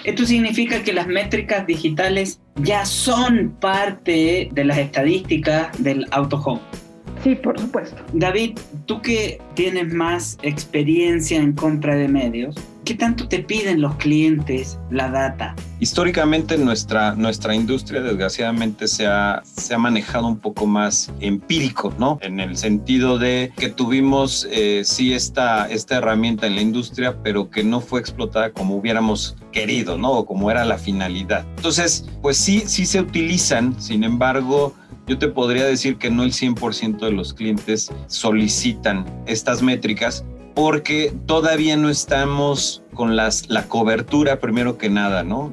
Esto 0.03 0.25
significa 0.25 0.81
que 0.81 0.93
las 0.93 1.07
métricas 1.07 1.67
digitales 1.67 2.41
ya 2.55 2.85
son 2.85 3.55
parte 3.59 4.49
de 4.51 4.63
las 4.65 4.77
estadísticas 4.79 5.69
del 5.83 6.07
auto 6.11 6.41
home. 6.43 6.61
Sí, 7.23 7.35
por 7.35 7.59
supuesto. 7.59 8.01
David, 8.13 8.57
tú 8.87 8.99
que 9.01 9.39
tienes 9.53 9.93
más 9.93 10.39
experiencia 10.41 11.37
en 11.39 11.53
compra 11.53 11.95
de 11.95 12.07
medios, 12.07 12.55
¿qué 12.91 12.97
tanto 12.97 13.29
te 13.29 13.39
piden 13.39 13.79
los 13.79 13.95
clientes 13.95 14.77
la 14.89 15.09
data? 15.09 15.55
Históricamente 15.79 16.57
nuestra, 16.57 17.15
nuestra 17.15 17.55
industria 17.55 18.01
desgraciadamente 18.01 18.85
se 18.89 19.07
ha, 19.07 19.43
se 19.45 19.73
ha 19.73 19.77
manejado 19.77 20.27
un 20.27 20.39
poco 20.39 20.67
más 20.67 21.09
empírico, 21.21 21.93
¿no? 21.97 22.19
En 22.21 22.41
el 22.41 22.57
sentido 22.57 23.17
de 23.17 23.53
que 23.55 23.69
tuvimos 23.69 24.45
eh, 24.51 24.81
sí 24.83 25.13
esta, 25.13 25.71
esta 25.71 25.99
herramienta 25.99 26.47
en 26.47 26.55
la 26.55 26.61
industria, 26.61 27.15
pero 27.23 27.49
que 27.49 27.63
no 27.63 27.79
fue 27.79 28.01
explotada 28.01 28.51
como 28.51 28.75
hubiéramos 28.75 29.37
querido, 29.53 29.97
¿no? 29.97 30.11
O 30.11 30.25
como 30.25 30.51
era 30.51 30.65
la 30.65 30.77
finalidad. 30.77 31.45
Entonces, 31.55 32.09
pues 32.21 32.35
sí, 32.35 32.63
sí 32.65 32.85
se 32.85 32.99
utilizan, 32.99 33.81
sin 33.81 34.03
embargo, 34.03 34.75
yo 35.07 35.17
te 35.17 35.29
podría 35.29 35.63
decir 35.63 35.95
que 35.95 36.09
no 36.09 36.23
el 36.23 36.33
100% 36.33 36.99
de 36.99 37.11
los 37.11 37.33
clientes 37.33 37.89
solicitan 38.07 39.05
estas 39.27 39.61
métricas 39.61 40.25
porque 40.53 41.13
todavía 41.25 41.77
no 41.77 41.89
estamos 41.89 42.83
con 42.93 43.15
las, 43.15 43.49
la 43.49 43.67
cobertura, 43.67 44.39
primero 44.39 44.77
que 44.77 44.89
nada, 44.89 45.23
¿no? 45.23 45.51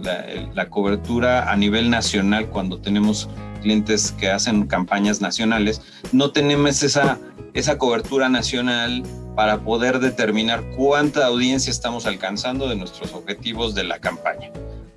La, 0.54 0.68
cobertura 0.68 1.50
a 1.50 1.56
nivel 1.56 1.90
nacional 1.90 2.48
cuando 2.48 2.80
tenemos 2.80 3.28
clientes 3.62 4.12
que 4.12 4.30
hacen 4.30 4.66
campañas 4.66 5.20
nacionales, 5.20 5.82
no 6.12 6.30
tenemos 6.30 6.82
esa, 6.82 7.18
esa 7.54 7.78
cobertura 7.78 8.28
nacional 8.28 9.02
para 9.34 9.60
poder 9.60 9.98
determinar 10.00 10.62
cuánta 10.76 11.26
audiencia 11.26 11.70
estamos 11.70 12.06
alcanzando 12.06 12.68
de 12.68 12.76
nuestros 12.76 13.14
objetivos 13.14 13.74
de 13.74 13.84
la 13.84 13.98
campaña. 13.98 14.50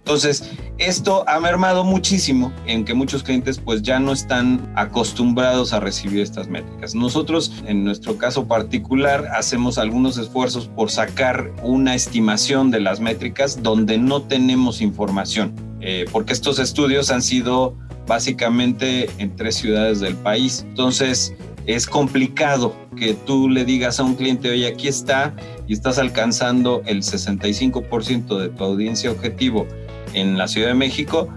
Entonces, 0.04 0.52
esto 0.80 1.24
ha 1.28 1.40
mermado 1.40 1.84
muchísimo 1.84 2.52
en 2.66 2.86
que 2.86 2.96
muchos 2.96 3.22
clientes 3.22 3.60
pues 3.60 3.84
ya 3.84 4.00
no 4.00 4.12
están 4.12 4.74
acostumbrados 4.76 5.74
a 5.74 5.80
recibir 5.80 6.22
estas 6.22 6.48
métricas. 6.48 6.96
Nosotros, 6.96 7.54
en 7.68 7.84
nuestro 7.84 8.18
caso 8.18 8.48
particular, 8.48 9.28
hacemos 9.36 9.78
algunos 9.78 10.18
esfuerzos 10.18 10.68
por 10.68 10.90
sacar 10.90 11.54
una 11.62 11.94
estimación 11.94 12.72
de 12.72 12.80
las 12.80 13.00
métricas 13.00 13.62
donde 13.62 14.00
no 14.00 14.24
tenemos 14.24 14.82
información, 14.82 15.54
eh, 15.82 16.06
porque 16.12 16.34
estos 16.34 16.58
estudios 16.58 17.12
han 17.12 17.22
sido 17.22 17.78
básicamente 18.08 19.08
en 19.20 19.36
tres 19.36 19.56
ciudades 19.56 20.00
del 20.00 20.16
país. 20.16 20.66
Entonces, 20.68 21.36
es 21.68 21.86
complicado 21.86 22.76
que 22.98 23.14
tú 23.14 23.50
le 23.50 23.66
digas 23.66 24.00
a 24.00 24.04
un 24.04 24.16
cliente, 24.16 24.50
oye, 24.50 24.68
aquí 24.68 24.88
está 24.88 25.36
y 25.68 25.74
estás 25.74 26.00
alcanzando 26.00 26.82
el 26.88 27.04
65% 27.04 28.40
de 28.40 28.50
tu 28.50 28.64
audiencia 28.64 29.12
objetivo 29.12 29.68
en 30.14 30.38
la 30.38 30.48
Ciudad 30.48 30.70
de 30.70 30.74
México, 30.74 31.28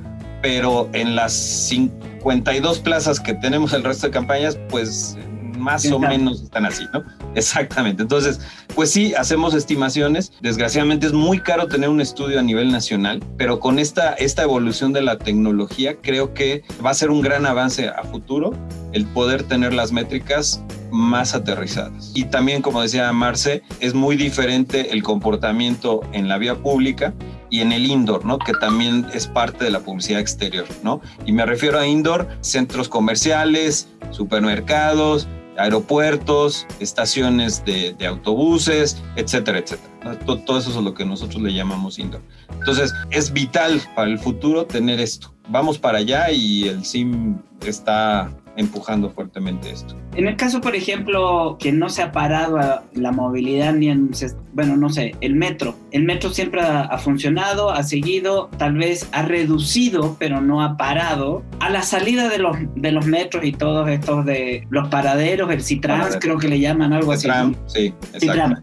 pero 0.42 0.88
en 0.92 1.16
las 1.16 1.32
52 1.32 2.80
plazas 2.80 3.20
que 3.20 3.34
tenemos 3.34 3.72
el 3.72 3.82
resto 3.82 4.06
de 4.08 4.12
campañas, 4.12 4.58
pues 4.68 5.16
más 5.64 5.90
o 5.90 5.98
menos 5.98 6.42
están 6.42 6.66
así, 6.66 6.84
¿no? 6.92 7.02
Exactamente. 7.34 8.02
Entonces, 8.02 8.40
pues 8.74 8.90
sí, 8.90 9.14
hacemos 9.14 9.54
estimaciones. 9.54 10.32
Desgraciadamente 10.40 11.06
es 11.06 11.12
muy 11.12 11.40
caro 11.40 11.66
tener 11.66 11.88
un 11.88 12.00
estudio 12.00 12.38
a 12.38 12.42
nivel 12.42 12.70
nacional, 12.70 13.24
pero 13.36 13.58
con 13.58 13.78
esta, 13.78 14.12
esta 14.14 14.42
evolución 14.42 14.92
de 14.92 15.02
la 15.02 15.18
tecnología 15.18 15.96
creo 16.00 16.34
que 16.34 16.62
va 16.84 16.90
a 16.90 16.94
ser 16.94 17.10
un 17.10 17.22
gran 17.22 17.46
avance 17.46 17.88
a 17.88 18.02
futuro 18.04 18.52
el 18.92 19.06
poder 19.06 19.42
tener 19.44 19.72
las 19.72 19.90
métricas 19.90 20.62
más 20.92 21.34
aterrizadas. 21.34 22.12
Y 22.14 22.24
también, 22.26 22.62
como 22.62 22.80
decía 22.80 23.12
Marce, 23.12 23.62
es 23.80 23.94
muy 23.94 24.16
diferente 24.16 24.92
el 24.92 25.02
comportamiento 25.02 26.02
en 26.12 26.28
la 26.28 26.38
vía 26.38 26.54
pública 26.54 27.12
y 27.54 27.60
en 27.60 27.70
el 27.70 27.86
indoor, 27.86 28.24
¿no? 28.24 28.36
Que 28.36 28.52
también 28.52 29.06
es 29.14 29.28
parte 29.28 29.66
de 29.66 29.70
la 29.70 29.78
publicidad 29.78 30.18
exterior, 30.18 30.66
¿no? 30.82 31.00
Y 31.24 31.30
me 31.30 31.46
refiero 31.46 31.78
a 31.78 31.86
indoor, 31.86 32.26
centros 32.40 32.88
comerciales, 32.88 33.86
supermercados, 34.10 35.28
aeropuertos, 35.56 36.66
estaciones 36.80 37.64
de, 37.64 37.94
autobuses, 38.08 39.00
etcétera, 39.14 39.58
etcétera. 39.58 40.18
Todo, 40.26 40.40
todo, 40.40 40.58
eso 40.58 40.70
es 40.70 40.76
lo 40.76 40.94
que 40.94 41.04
nosotros 41.04 41.40
le 41.40 41.54
llamamos 41.54 42.00
indoor. 42.00 42.22
Entonces, 42.58 42.92
es 43.12 43.32
vital 43.32 43.80
para 43.94 44.10
el 44.10 44.18
futuro 44.18 44.66
tener 44.66 44.98
esto. 44.98 45.32
Vamos 45.48 45.78
para 45.78 45.98
allá 45.98 46.32
y 46.32 46.66
el 46.66 46.84
SIM 46.84 47.38
está 47.64 48.32
empujando 48.56 49.10
fuertemente 49.10 49.70
esto. 49.70 49.96
En 50.14 50.26
el 50.26 50.36
caso, 50.36 50.60
por 50.60 50.76
ejemplo, 50.76 51.56
que 51.58 51.72
no 51.72 51.88
se 51.88 52.02
ha 52.02 52.12
parado 52.12 52.58
la 52.92 53.12
movilidad 53.12 53.74
ni 53.74 53.88
en, 53.88 54.10
bueno, 54.52 54.76
no 54.76 54.88
sé, 54.88 55.14
el 55.20 55.34
metro. 55.34 55.74
El 55.90 56.04
metro 56.04 56.30
siempre 56.30 56.60
ha, 56.60 56.96
funcionado, 56.98 57.70
ha 57.70 57.82
seguido, 57.82 58.48
tal 58.58 58.74
vez 58.74 59.08
ha 59.12 59.22
reducido, 59.22 60.16
pero 60.18 60.40
no 60.40 60.62
ha 60.62 60.76
parado. 60.76 61.42
A 61.60 61.70
la 61.70 61.82
salida 61.82 62.28
de 62.28 62.38
los, 62.38 62.56
de 62.76 62.92
los 62.92 63.06
metros 63.06 63.44
y 63.44 63.52
todos 63.52 63.88
estos 63.88 64.24
de 64.24 64.66
los 64.70 64.88
paraderos, 64.88 65.50
el 65.50 65.62
Citrans, 65.62 66.18
creo 66.20 66.38
que 66.38 66.48
le 66.48 66.60
llaman 66.60 66.92
algo 66.92 67.12
así. 67.12 67.28
sí, 67.66 67.92
Citram, 68.18 68.62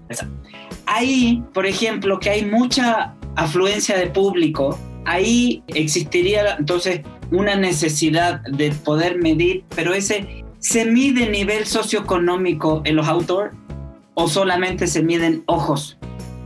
Ahí, 0.85 1.43
por 1.53 1.65
ejemplo, 1.65 2.19
que 2.19 2.29
hay 2.29 2.45
mucha 2.45 3.15
afluencia 3.35 3.97
de 3.97 4.07
público, 4.07 4.77
ahí 5.05 5.63
existiría 5.67 6.55
entonces 6.57 7.01
una 7.31 7.55
necesidad 7.55 8.41
de 8.41 8.71
poder 8.71 9.17
medir, 9.17 9.63
pero 9.75 9.93
ese 9.93 10.43
se 10.59 10.85
mide 10.85 11.29
nivel 11.29 11.65
socioeconómico 11.65 12.81
en 12.85 12.95
los 12.95 13.07
outdoor 13.07 13.53
o 14.13 14.27
solamente 14.27 14.87
se 14.87 15.01
miden 15.01 15.43
ojos. 15.47 15.97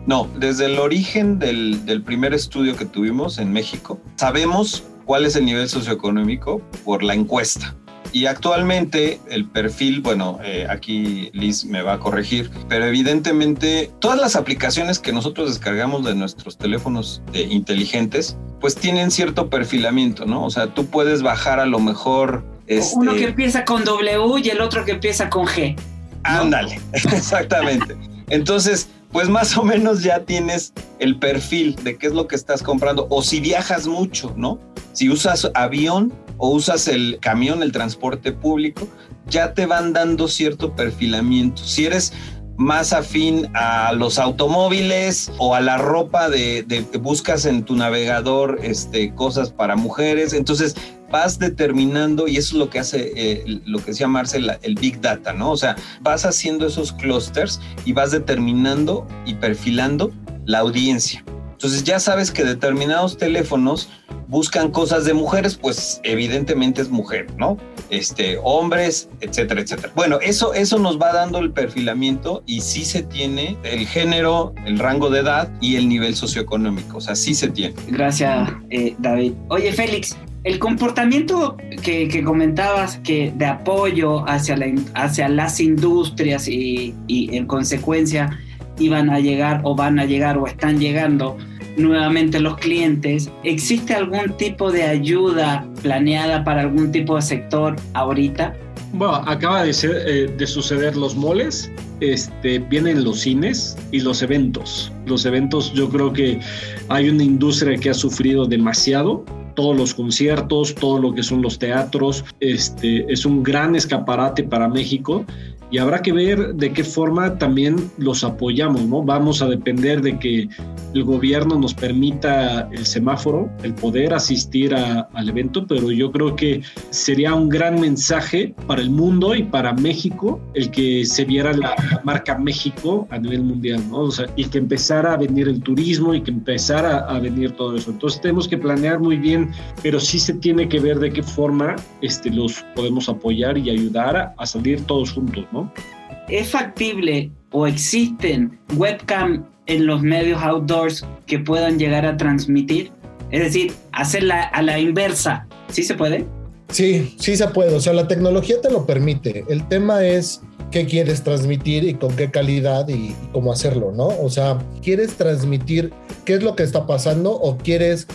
No, 0.08 0.30
desde 0.38 0.65
el 0.65 0.80
origen 0.80 1.39
del, 1.39 1.86
del 1.86 2.02
primer 2.04 2.34
estudio 2.34 2.76
que 2.76 2.86
tuvimos 2.86 3.39
en 3.39 3.52
México, 3.52 4.00
sabemos 4.15 4.84
cuál 5.06 5.26
es 5.26 5.36
el 5.36 5.45
nivel 5.45 5.67
socioeconómico 5.67 6.62
por 6.84 7.04
la 7.04 7.15
encuesta. 7.15 7.76
Y 8.12 8.28
actualmente 8.28 9.20
el 9.30 9.46
perfil, 9.46 10.02
bueno, 10.02 10.39
eh, 10.44 10.68
aquí 10.70 11.30
Liz 11.34 11.65
me 11.65 11.82
va 11.82 11.94
a 11.94 12.00
corregir, 12.00 12.50
pero 12.70 12.86
evidentemente 12.86 13.91
todas 14.00 14.20
las 14.20 14.36
aplicaciones 14.36 15.00
que 15.00 15.12
nosotros 15.12 15.50
descargamos 15.50 16.06
de 16.06 16.15
nuestros 16.15 16.58
teléfonos 16.58 17.22
inteligentes, 17.34 18.38
pues 18.62 18.76
tienen 18.76 19.12
cierto 19.12 19.50
perfilamiento, 19.50 20.26
¿no? 20.26 20.46
O 20.46 20.50
sea, 20.50 20.68
tú 20.68 20.86
puedes 20.86 21.22
bajar 21.22 21.60
a 21.60 21.65
lo 21.65 21.80
mejor... 21.80 22.44
Este... 22.68 22.96
Uno 22.96 23.13
que 23.13 23.26
empieza 23.26 23.65
con 23.65 23.84
W 23.84 24.39
y 24.44 24.50
el 24.50 24.62
otro 24.62 24.86
que 24.86 24.91
empieza 24.91 25.30
con 25.30 25.46
G. 25.46 25.76
Ándale, 26.24 26.80
exactamente. 26.94 27.96
Entonces, 28.30 28.89
pues 29.12 29.30
más 29.30 29.56
o 29.58 29.63
menos 29.63 30.04
ya 30.04 30.26
tienes 30.26 30.74
el 31.00 31.18
perfil 31.18 31.76
de 31.84 31.98
qué 31.98 32.08
es 32.08 32.13
lo 32.13 32.28
que 32.28 32.36
estás 32.36 32.63
comprando. 32.63 33.08
O 33.10 33.22
si 33.22 33.39
viajas 33.39 33.88
mucho, 33.88 34.34
¿no? 34.36 34.60
Si 34.94 35.10
usas 35.10 35.50
avión, 35.54 36.12
o 36.38 36.50
usas 36.50 36.88
el 36.88 37.17
camión, 37.21 37.63
el 37.63 37.71
transporte 37.71 38.32
público, 38.32 38.88
ya 39.28 39.54
te 39.54 39.65
van 39.65 39.93
dando 39.93 40.28
cierto 40.28 40.76
perfilamiento. 40.76 41.63
Si 41.63 41.86
eres 41.86 42.13
más 42.58 42.93
afín 42.93 43.50
a 43.54 43.91
los 43.93 44.17
automóviles 44.17 45.32
o 45.38 45.56
a 45.56 45.62
la 45.62 45.78
ropa 45.78 46.30
de, 46.30 46.86
buscas 47.02 47.45
en 47.45 47.63
tu 47.63 47.76
navegador 47.76 48.60
este, 48.63 49.13
cosas 49.13 49.52
para 49.52 49.76
mujeres, 49.76 50.34
entonces 50.34 50.76
vas 51.12 51.38
determinando 51.38 52.28
y 52.28 52.38
eso 52.38 52.56
es 52.56 52.60
lo 52.60 52.69
que 52.69 52.80
hace 52.80 53.12
eh, 53.15 53.43
lo 53.65 53.80
que 53.80 53.91
decía 53.91 54.08
Marcela 54.08 54.60
el 54.63 54.76
big 54.76 55.02
data, 55.02 55.34
¿no? 55.34 55.52
O 55.52 55.58
sea, 55.58 55.76
vas 56.02 56.26
haciendo 56.26 56.65
esos 56.67 56.93
clusters 56.93 57.60
y 57.84 57.93
vas 57.93 58.12
determinando 58.12 59.08
y 59.26 59.36
perfilando 59.36 60.12
la 60.45 60.60
audiencia. 60.60 61.24
Entonces 61.65 61.84
ya 61.84 61.99
sabes 61.99 62.30
que 62.30 62.43
determinados 62.43 63.17
teléfonos 63.17 63.89
buscan 64.28 64.69
cosas 64.69 65.04
de 65.04 65.15
mujeres, 65.15 65.56
pues 65.56 65.99
evidentemente 66.04 66.80
es 66.80 66.89
mujer, 66.89 67.25
¿no? 67.39 67.58
Este, 67.89 68.38
hombres, 68.43 69.10
etcétera, 69.19 69.62
etcétera. 69.62 69.91
Bueno, 69.95 70.20
eso, 70.22 70.53
eso 70.53 70.78
nos 70.78 71.01
va 71.01 71.11
dando 71.11 71.39
el 71.39 71.49
perfilamiento 71.49 72.43
y 72.45 72.61
sí 72.61 72.86
se 72.86 73.01
tiene 73.01 73.57
el 73.63 73.88
género, 73.88 74.53
el 74.68 74.78
rango 74.78 75.09
de 75.09 75.22
edad 75.22 75.49
y 75.59 75.76
el 75.76 75.89
nivel 75.89 76.16
socioeconómico, 76.16 76.97
o 76.97 77.01
sea, 77.01 77.16
sí 77.16 77.34
se 77.34 77.49
tiene. 77.49 77.74
Gracias, 77.88 78.47
eh, 78.70 78.93
David. 78.99 79.34
Oye, 79.47 79.74
Félix, 79.74 80.16
el 80.43 80.59
comportamiento 80.59 81.57
que, 81.82 82.24
comentabas 82.24 82.99
que 82.99 83.34
de 83.36 83.45
apoyo 83.47 84.24
hacia, 84.30 84.55
la, 84.55 84.72
hacia 84.93 85.30
las 85.30 85.59
industrias 85.59 86.47
y 86.47 86.93
en 87.07 87.47
consecuencia 87.47 88.39
iban 88.80 89.09
a 89.09 89.20
llegar 89.20 89.61
o 89.63 89.76
van 89.76 89.99
a 89.99 90.05
llegar 90.05 90.38
o 90.38 90.47
están 90.47 90.80
llegando 90.80 91.38
nuevamente 91.78 92.39
los 92.39 92.57
clientes. 92.57 93.30
¿Existe 93.43 93.93
algún 93.93 94.36
tipo 94.38 94.71
de 94.71 94.84
ayuda 94.84 95.67
planeada 95.82 96.43
para 96.43 96.61
algún 96.61 96.91
tipo 96.91 97.15
de 97.15 97.21
sector 97.21 97.76
ahorita? 97.93 98.55
Bueno, 98.93 99.15
acaba 99.15 99.63
de, 99.63 99.73
ser, 99.73 100.03
eh, 100.07 100.34
de 100.38 100.47
suceder 100.47 100.95
los 100.95 101.15
moles, 101.15 101.69
este, 101.99 102.59
vienen 102.59 103.03
los 103.03 103.21
cines 103.21 103.78
y 103.91 103.99
los 103.99 104.21
eventos. 104.21 104.91
Los 105.05 105.26
eventos, 105.26 105.73
yo 105.73 105.89
creo 105.89 106.13
que 106.13 106.39
hay 106.89 107.09
una 107.09 107.23
industria 107.23 107.78
que 107.78 107.89
ha 107.89 107.93
sufrido 107.93 108.45
demasiado 108.45 109.26
todos 109.55 109.76
los 109.76 109.93
conciertos, 109.93 110.76
todo 110.76 110.99
lo 110.99 111.13
que 111.13 111.23
son 111.23 111.41
los 111.41 111.57
teatros. 111.57 112.23
Este, 112.39 113.11
es 113.11 113.26
un 113.26 113.41
gran 113.41 113.76
escaparate 113.76 114.43
para 114.43 114.67
México 114.67 115.26
y 115.72 115.78
habrá 115.78 116.01
que 116.01 116.13
ver 116.13 116.55
de 116.55 116.72
qué 116.72 116.84
forma 116.84 117.38
también 117.38 117.91
los 117.97 118.24
apoyamos, 118.24 118.84
¿no? 118.84 119.03
Vamos 119.03 119.41
a 119.41 119.47
depender 119.47 120.01
de 120.01 120.20
que 120.20 120.47
el 120.93 121.03
gobierno 121.03 121.59
nos 121.59 121.74
permita 121.74 122.70
el 122.72 122.86
semáforo, 122.86 123.49
el 123.63 123.74
poder 123.74 124.13
asistir 124.13 124.74
al 124.74 125.30
evento, 125.30 125.66
pero 125.68 125.91
yo 125.91 126.11
creo 126.11 126.36
que 126.36 126.61
sería 126.91 127.34
un 127.34 127.49
gran 127.49 127.80
mensaje 127.80 128.53
para 128.68 128.82
el 128.82 128.89
mundo 128.89 129.36
y 129.36 129.43
para 129.43 129.74
México 129.74 130.39
el 130.53 130.72
que 130.72 131.05
se 131.05 131.26
viera 131.26 131.51
la, 131.53 131.76
marca 132.03 132.38
México 132.38 133.07
a 133.09 133.18
nivel 133.18 133.43
mundial, 133.43 133.84
¿no? 133.89 134.01
O 134.01 134.11
sea, 134.11 134.28
y 134.36 134.45
que 134.45 134.59
empezara 134.59 135.13
a 135.13 135.18
venir 135.18 135.47
el 135.47 135.61
turismo 135.61 136.13
y 136.13 136.22
que 136.22 136.32
empezara 136.32 136.99
a 136.99 137.20
venir 137.20 137.51
todo 137.51 137.76
eso. 137.76 137.91
Entonces 137.91 138.22
tenemos 138.22 138.47
que 138.47 138.57
planear 138.57 138.99
muy 138.99 139.18
bien, 139.18 139.51
pero 139.82 139.99
sí 139.99 140.20
se 140.20 140.34
tiene 140.36 140.70
que 140.70 140.80
ver 140.80 140.99
de 140.99 141.11
qué 141.11 141.24
forma 141.24 141.76
este, 142.01 142.30
los 142.30 142.63
podemos 142.76 143.09
apoyar 143.09 143.57
y 143.57 143.70
ayudar 143.70 144.16
a, 144.16 144.34
a 144.38 144.45
salir 144.45 144.82
todos 144.84 145.11
juntos, 145.11 145.45
¿no? 145.51 145.55
¿Es 146.30 146.49
factible 146.49 147.32
o 147.51 147.68
existen 147.68 148.60
webcam 148.76 149.45
en 149.68 149.86
los 149.86 150.01
medios 150.01 150.41
outdoors 150.41 151.06
que 151.26 151.39
puedan 151.39 151.78
llegar 151.78 152.06
a 152.06 152.18
transmitir? 152.18 152.91
Es 153.32 153.41
decir, 153.41 153.74
hacerla 153.91 154.43
a 154.43 154.62
la 154.62 154.80
inversa. 154.80 155.47
¿Sí 155.70 155.84
se 155.84 155.95
puede? 155.95 156.26
Sí, 156.70 157.16
sí 157.20 157.36
se 157.36 157.47
puede. 157.47 157.76
O 157.76 157.80
sea, 157.80 157.93
la 157.93 158.08
tecnología 158.08 158.60
te 158.62 158.72
lo 158.72 158.86
permite. 158.86 159.45
El 159.49 159.68
tema 159.68 160.03
es 160.03 160.41
qué 160.72 160.86
quieres 160.86 161.24
transmitir 161.24 161.84
y 161.84 161.93
con 161.93 162.16
qué 162.16 162.32
calidad 162.32 162.88
y, 162.88 162.93
y, 162.93 163.16
cómo 163.32 163.51
hacerlo, 163.51 163.91
¿no? 163.91 164.08
O 164.08 164.30
sea, 164.30 164.60
¿quieres 164.82 165.16
transmitir 165.16 165.93
qué 166.26 166.34
es 166.36 166.43
lo 166.43 166.56
que 166.56 166.64
está 166.64 166.88
pasando 166.88 167.32
o 167.32 167.58
quieres 167.58 168.08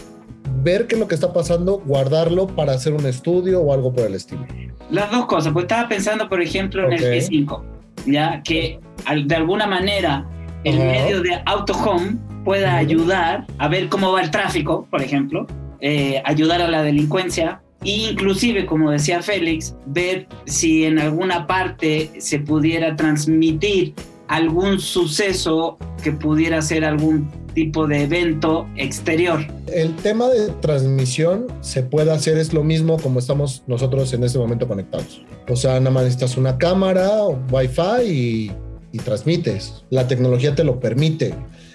ver 0.62 0.86
qué 0.86 0.96
es 0.96 1.00
lo 1.00 1.08
que 1.08 1.14
está 1.14 1.32
pasando, 1.32 1.78
guardarlo 1.78 2.48
para 2.48 2.72
hacer 2.72 2.92
un 2.92 3.06
estudio 3.06 3.60
o 3.60 3.72
algo 3.72 3.92
por 3.92 4.06
el 4.06 4.14
estilo? 4.14 4.46
Las 4.90 5.10
dos 5.10 5.26
cosas, 5.26 5.52
pues 5.52 5.64
estaba 5.64 5.88
pensando, 5.88 6.28
por 6.28 6.42
ejemplo, 6.42 6.86
en 6.88 6.94
okay. 6.94 7.18
el 7.18 7.24
G5, 7.24 7.62
ya 8.06 8.42
que 8.42 8.80
de 9.24 9.34
alguna 9.34 9.66
manera 9.66 10.26
el 10.64 10.78
uh 10.78 10.80
-huh. 10.80 10.86
medio 10.86 11.22
de 11.22 11.40
auto 11.46 11.72
home 11.74 12.16
pueda 12.44 12.68
uh 12.68 12.76
-huh. 12.76 12.78
ayudar 12.78 13.46
a 13.58 13.68
ver 13.68 13.88
cómo 13.88 14.12
va 14.12 14.22
el 14.22 14.30
tráfico, 14.30 14.86
por 14.90 15.00
ejemplo, 15.02 15.46
eh, 15.80 16.20
ayudar 16.24 16.60
a 16.60 16.68
la 16.68 16.82
delincuencia, 16.82 17.62
e 17.84 18.10
inclusive, 18.10 18.66
como 18.66 18.90
decía 18.90 19.22
Félix, 19.22 19.74
ver 19.86 20.26
si 20.44 20.84
en 20.84 20.98
alguna 20.98 21.46
parte 21.46 22.10
se 22.18 22.38
pudiera 22.40 22.96
transmitir 22.96 23.94
algún 24.28 24.78
suceso 24.78 25.78
que 26.02 26.12
pudiera 26.12 26.60
ser 26.62 26.84
algún 26.84 27.28
tipo 27.52 27.86
de 27.86 28.02
evento 28.02 28.68
exterior. 28.76 29.40
El 29.72 29.94
tema 29.96 30.28
de 30.28 30.48
transmisión 30.60 31.46
se 31.60 31.82
puede 31.82 32.10
hacer, 32.10 32.38
es 32.38 32.52
lo 32.52 32.64
mismo 32.64 32.98
como 32.98 33.18
estamos 33.18 33.62
nosotros 33.66 34.12
en 34.12 34.24
este 34.24 34.38
momento 34.38 34.66
conectados. 34.66 35.22
O 35.48 35.56
sea, 35.56 35.78
nada 35.80 35.90
más 35.90 36.04
necesitas 36.04 36.36
una 36.36 36.58
cámara, 36.58 37.10
Wi-Fi 37.50 38.04
y, 38.06 38.52
y 38.92 38.98
transmites. 38.98 39.84
La 39.90 40.08
tecnología 40.08 40.54
te 40.54 40.64
lo 40.64 40.80
permite. 40.80 41.34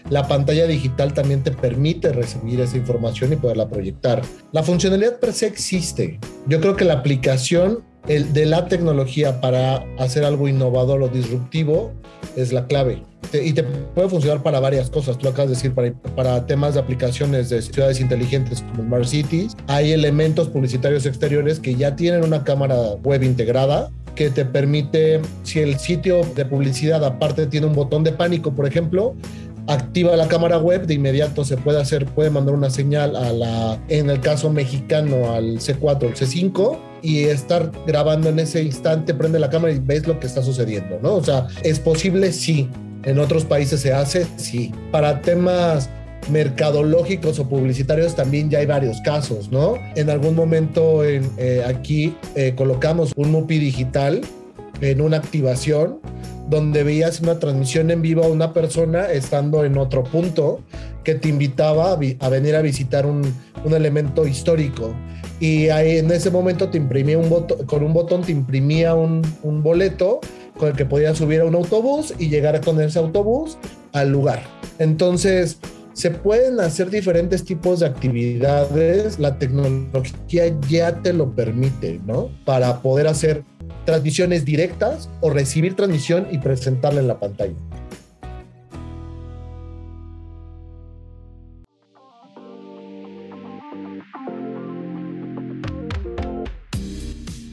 La 0.10 0.28
pantalla 0.28 0.68
digital 0.68 1.14
también 1.14 1.42
te 1.44 1.52
permite 1.52 2.12
recibir 2.12 2.60
esa 2.62 2.78
información 2.78 3.34
y 3.34 3.38
poderla 3.38 3.68
proyectar. 3.68 4.22
La 4.52 4.62
funcionalidad 4.62 5.20
per 5.20 5.34
se 5.34 5.48
existe. 5.48 6.20
Yo 6.48 6.62
creo 6.62 6.76
que 6.76 6.86
la 6.86 6.94
aplicación 6.94 7.84
el, 8.08 8.34
de 8.34 8.46
la 8.46 8.68
tecnología 8.68 9.42
para 9.42 9.86
hacer 9.98 10.24
algo 10.24 10.48
innovador 10.48 11.02
o 11.04 11.08
disruptivo 11.08 11.92
es 12.36 12.52
la 12.54 12.68
clave. 12.68 13.04
Y 13.34 13.54
te 13.54 13.64
puede 13.64 14.08
funcionar 14.08 14.44
para 14.44 14.60
varias 14.60 14.90
cosas. 14.90 15.18
Tú 15.18 15.28
acabas 15.28 15.50
de 15.50 15.56
decir, 15.56 15.74
para, 15.74 15.92
para 16.16 16.46
temas 16.46 16.76
de 16.76 16.80
aplicaciones 16.80 17.50
de 17.50 17.62
ciudades 17.62 18.00
inteligentes 18.00 18.62
como 18.62 18.84
Smart 18.84 19.06
Cities. 19.06 19.58
Hay 19.68 19.92
elementos 19.92 20.48
publicitarios 20.48 21.06
exteriores 21.06 21.60
que 21.60 21.76
ya 21.76 21.96
tienen 21.96 22.24
una 22.24 22.44
cámara 22.44 22.76
web 23.04 23.24
integrada 23.24 23.92
que 24.16 24.30
te 24.30 24.46
permite, 24.46 25.22
si 25.44 25.60
el 25.60 25.78
sitio 25.78 26.22
de 26.36 26.46
publicidad 26.46 27.04
aparte 27.04 27.48
tiene 27.48 27.68
un 27.68 27.74
botón 27.74 28.04
de 28.04 28.14
pánico, 28.14 28.54
por 28.54 28.66
ejemplo, 28.66 29.14
activa 29.68 30.16
la 30.16 30.28
cámara 30.28 30.58
web, 30.58 30.86
de 30.86 30.94
inmediato 30.94 31.44
se 31.44 31.58
puede 31.58 31.82
hacer, 31.82 32.06
puede 32.06 32.30
mandar 32.30 32.56
una 32.56 32.70
señal 32.70 33.16
a 33.16 33.32
la, 33.32 33.80
en 33.88 34.10
el 34.10 34.20
caso 34.22 34.50
mexicano, 34.50 35.32
al 35.34 35.60
C4 35.60 36.04
o 36.04 36.08
el 36.08 36.16
C5 36.16 36.78
y 37.02 37.24
estar 37.26 37.72
grabando 37.86 38.30
en 38.30 38.40
ese 38.40 38.64
instante, 38.64 39.14
prende 39.14 39.40
la 39.40 39.50
cámara 39.50 39.74
y 39.74 39.80
ves 39.80 40.08
lo 40.08 40.20
que 40.20 40.28
está 40.28 40.42
sucediendo, 40.42 41.00
¿no? 41.02 41.16
O 41.16 41.24
sea, 41.24 41.48
¿es 41.64 41.80
posible? 41.80 42.32
Sí. 42.32 42.70
En 43.04 43.20
otros 43.20 43.46
países 43.46 43.82
se 43.82 43.94
hace, 43.94 44.26
sí. 44.36 44.72
Para 44.92 45.22
temas 45.22 45.90
mercadológicos 46.30 47.38
o 47.38 47.48
publicitarios 47.48 48.16
también 48.16 48.50
ya 48.50 48.60
hay 48.60 48.66
varios 48.66 49.00
casos, 49.02 49.52
¿no? 49.52 49.76
En 49.96 50.10
algún 50.10 50.36
momento 50.36 51.04
en, 51.04 51.30
eh, 51.38 51.64
aquí 51.66 52.16
eh, 52.36 52.54
colocamos 52.56 53.14
un 53.16 53.32
MUPI 53.32 53.60
digital 53.60 54.22
en 54.82 55.02
una 55.02 55.18
activación 55.18 56.00
donde 56.50 56.84
veías 56.84 57.22
una 57.22 57.40
transmisión 57.40 57.90
en 57.92 58.02
vivo 58.02 58.24
a 58.24 58.28
una 58.28 58.54
persona 58.54 59.12
estando 59.12 59.66
en 59.66 59.78
otro 59.78 60.04
punto 60.04 60.62
que 61.04 61.16
te 61.16 61.30
invitaba 61.30 61.92
a, 61.92 61.96
vi 61.96 62.18
a 62.20 62.30
venir 62.30 62.56
a 62.56 62.62
visitar 62.62 63.06
un, 63.06 63.22
un, 63.64 63.74
elemento 63.74 64.28
histórico. 64.28 64.96
Y 65.40 65.70
ahí 65.70 65.98
en 65.98 66.12
ese 66.12 66.32
momento 66.32 66.70
te 66.70 66.78
imprimía 66.78 67.18
un 67.18 67.30
botón, 67.30 67.66
con 67.66 67.84
un 67.84 67.94
botón 67.94 68.22
te 68.22 68.32
imprimía 68.32 68.96
un, 68.96 69.22
un 69.44 69.64
boleto 69.64 70.20
con 70.58 70.70
el 70.70 70.76
que 70.76 70.86
podías 70.86 71.18
subir 71.18 71.42
a 71.42 71.46
un 71.46 71.56
autobús 71.56 72.14
y 72.18 72.30
llegar 72.30 72.62
con 72.62 72.80
ese 72.80 73.00
autobús 73.00 73.58
al 73.92 74.12
lugar. 74.12 74.44
Entonces, 74.80 75.60
se 75.94 76.12
pueden 76.12 76.60
hacer 76.60 76.90
diferentes 76.90 77.46
tipos 77.46 77.80
de 77.80 77.86
actividades, 77.86 79.18
la 79.18 79.38
tecnología 79.38 80.54
ya 80.68 81.02
te 81.02 81.14
lo 81.14 81.34
permite, 81.34 82.02
¿no? 82.06 82.30
Para 82.44 82.82
poder 82.82 83.08
hacer 83.08 83.44
transmisiones 83.86 84.46
directas 84.46 85.10
o 85.22 85.30
recibir 85.30 85.76
transmisión 85.76 86.28
y 86.32 86.40
presentarla 86.40 87.02
en 87.02 87.08
la 87.08 87.20
pantalla. 87.20 87.56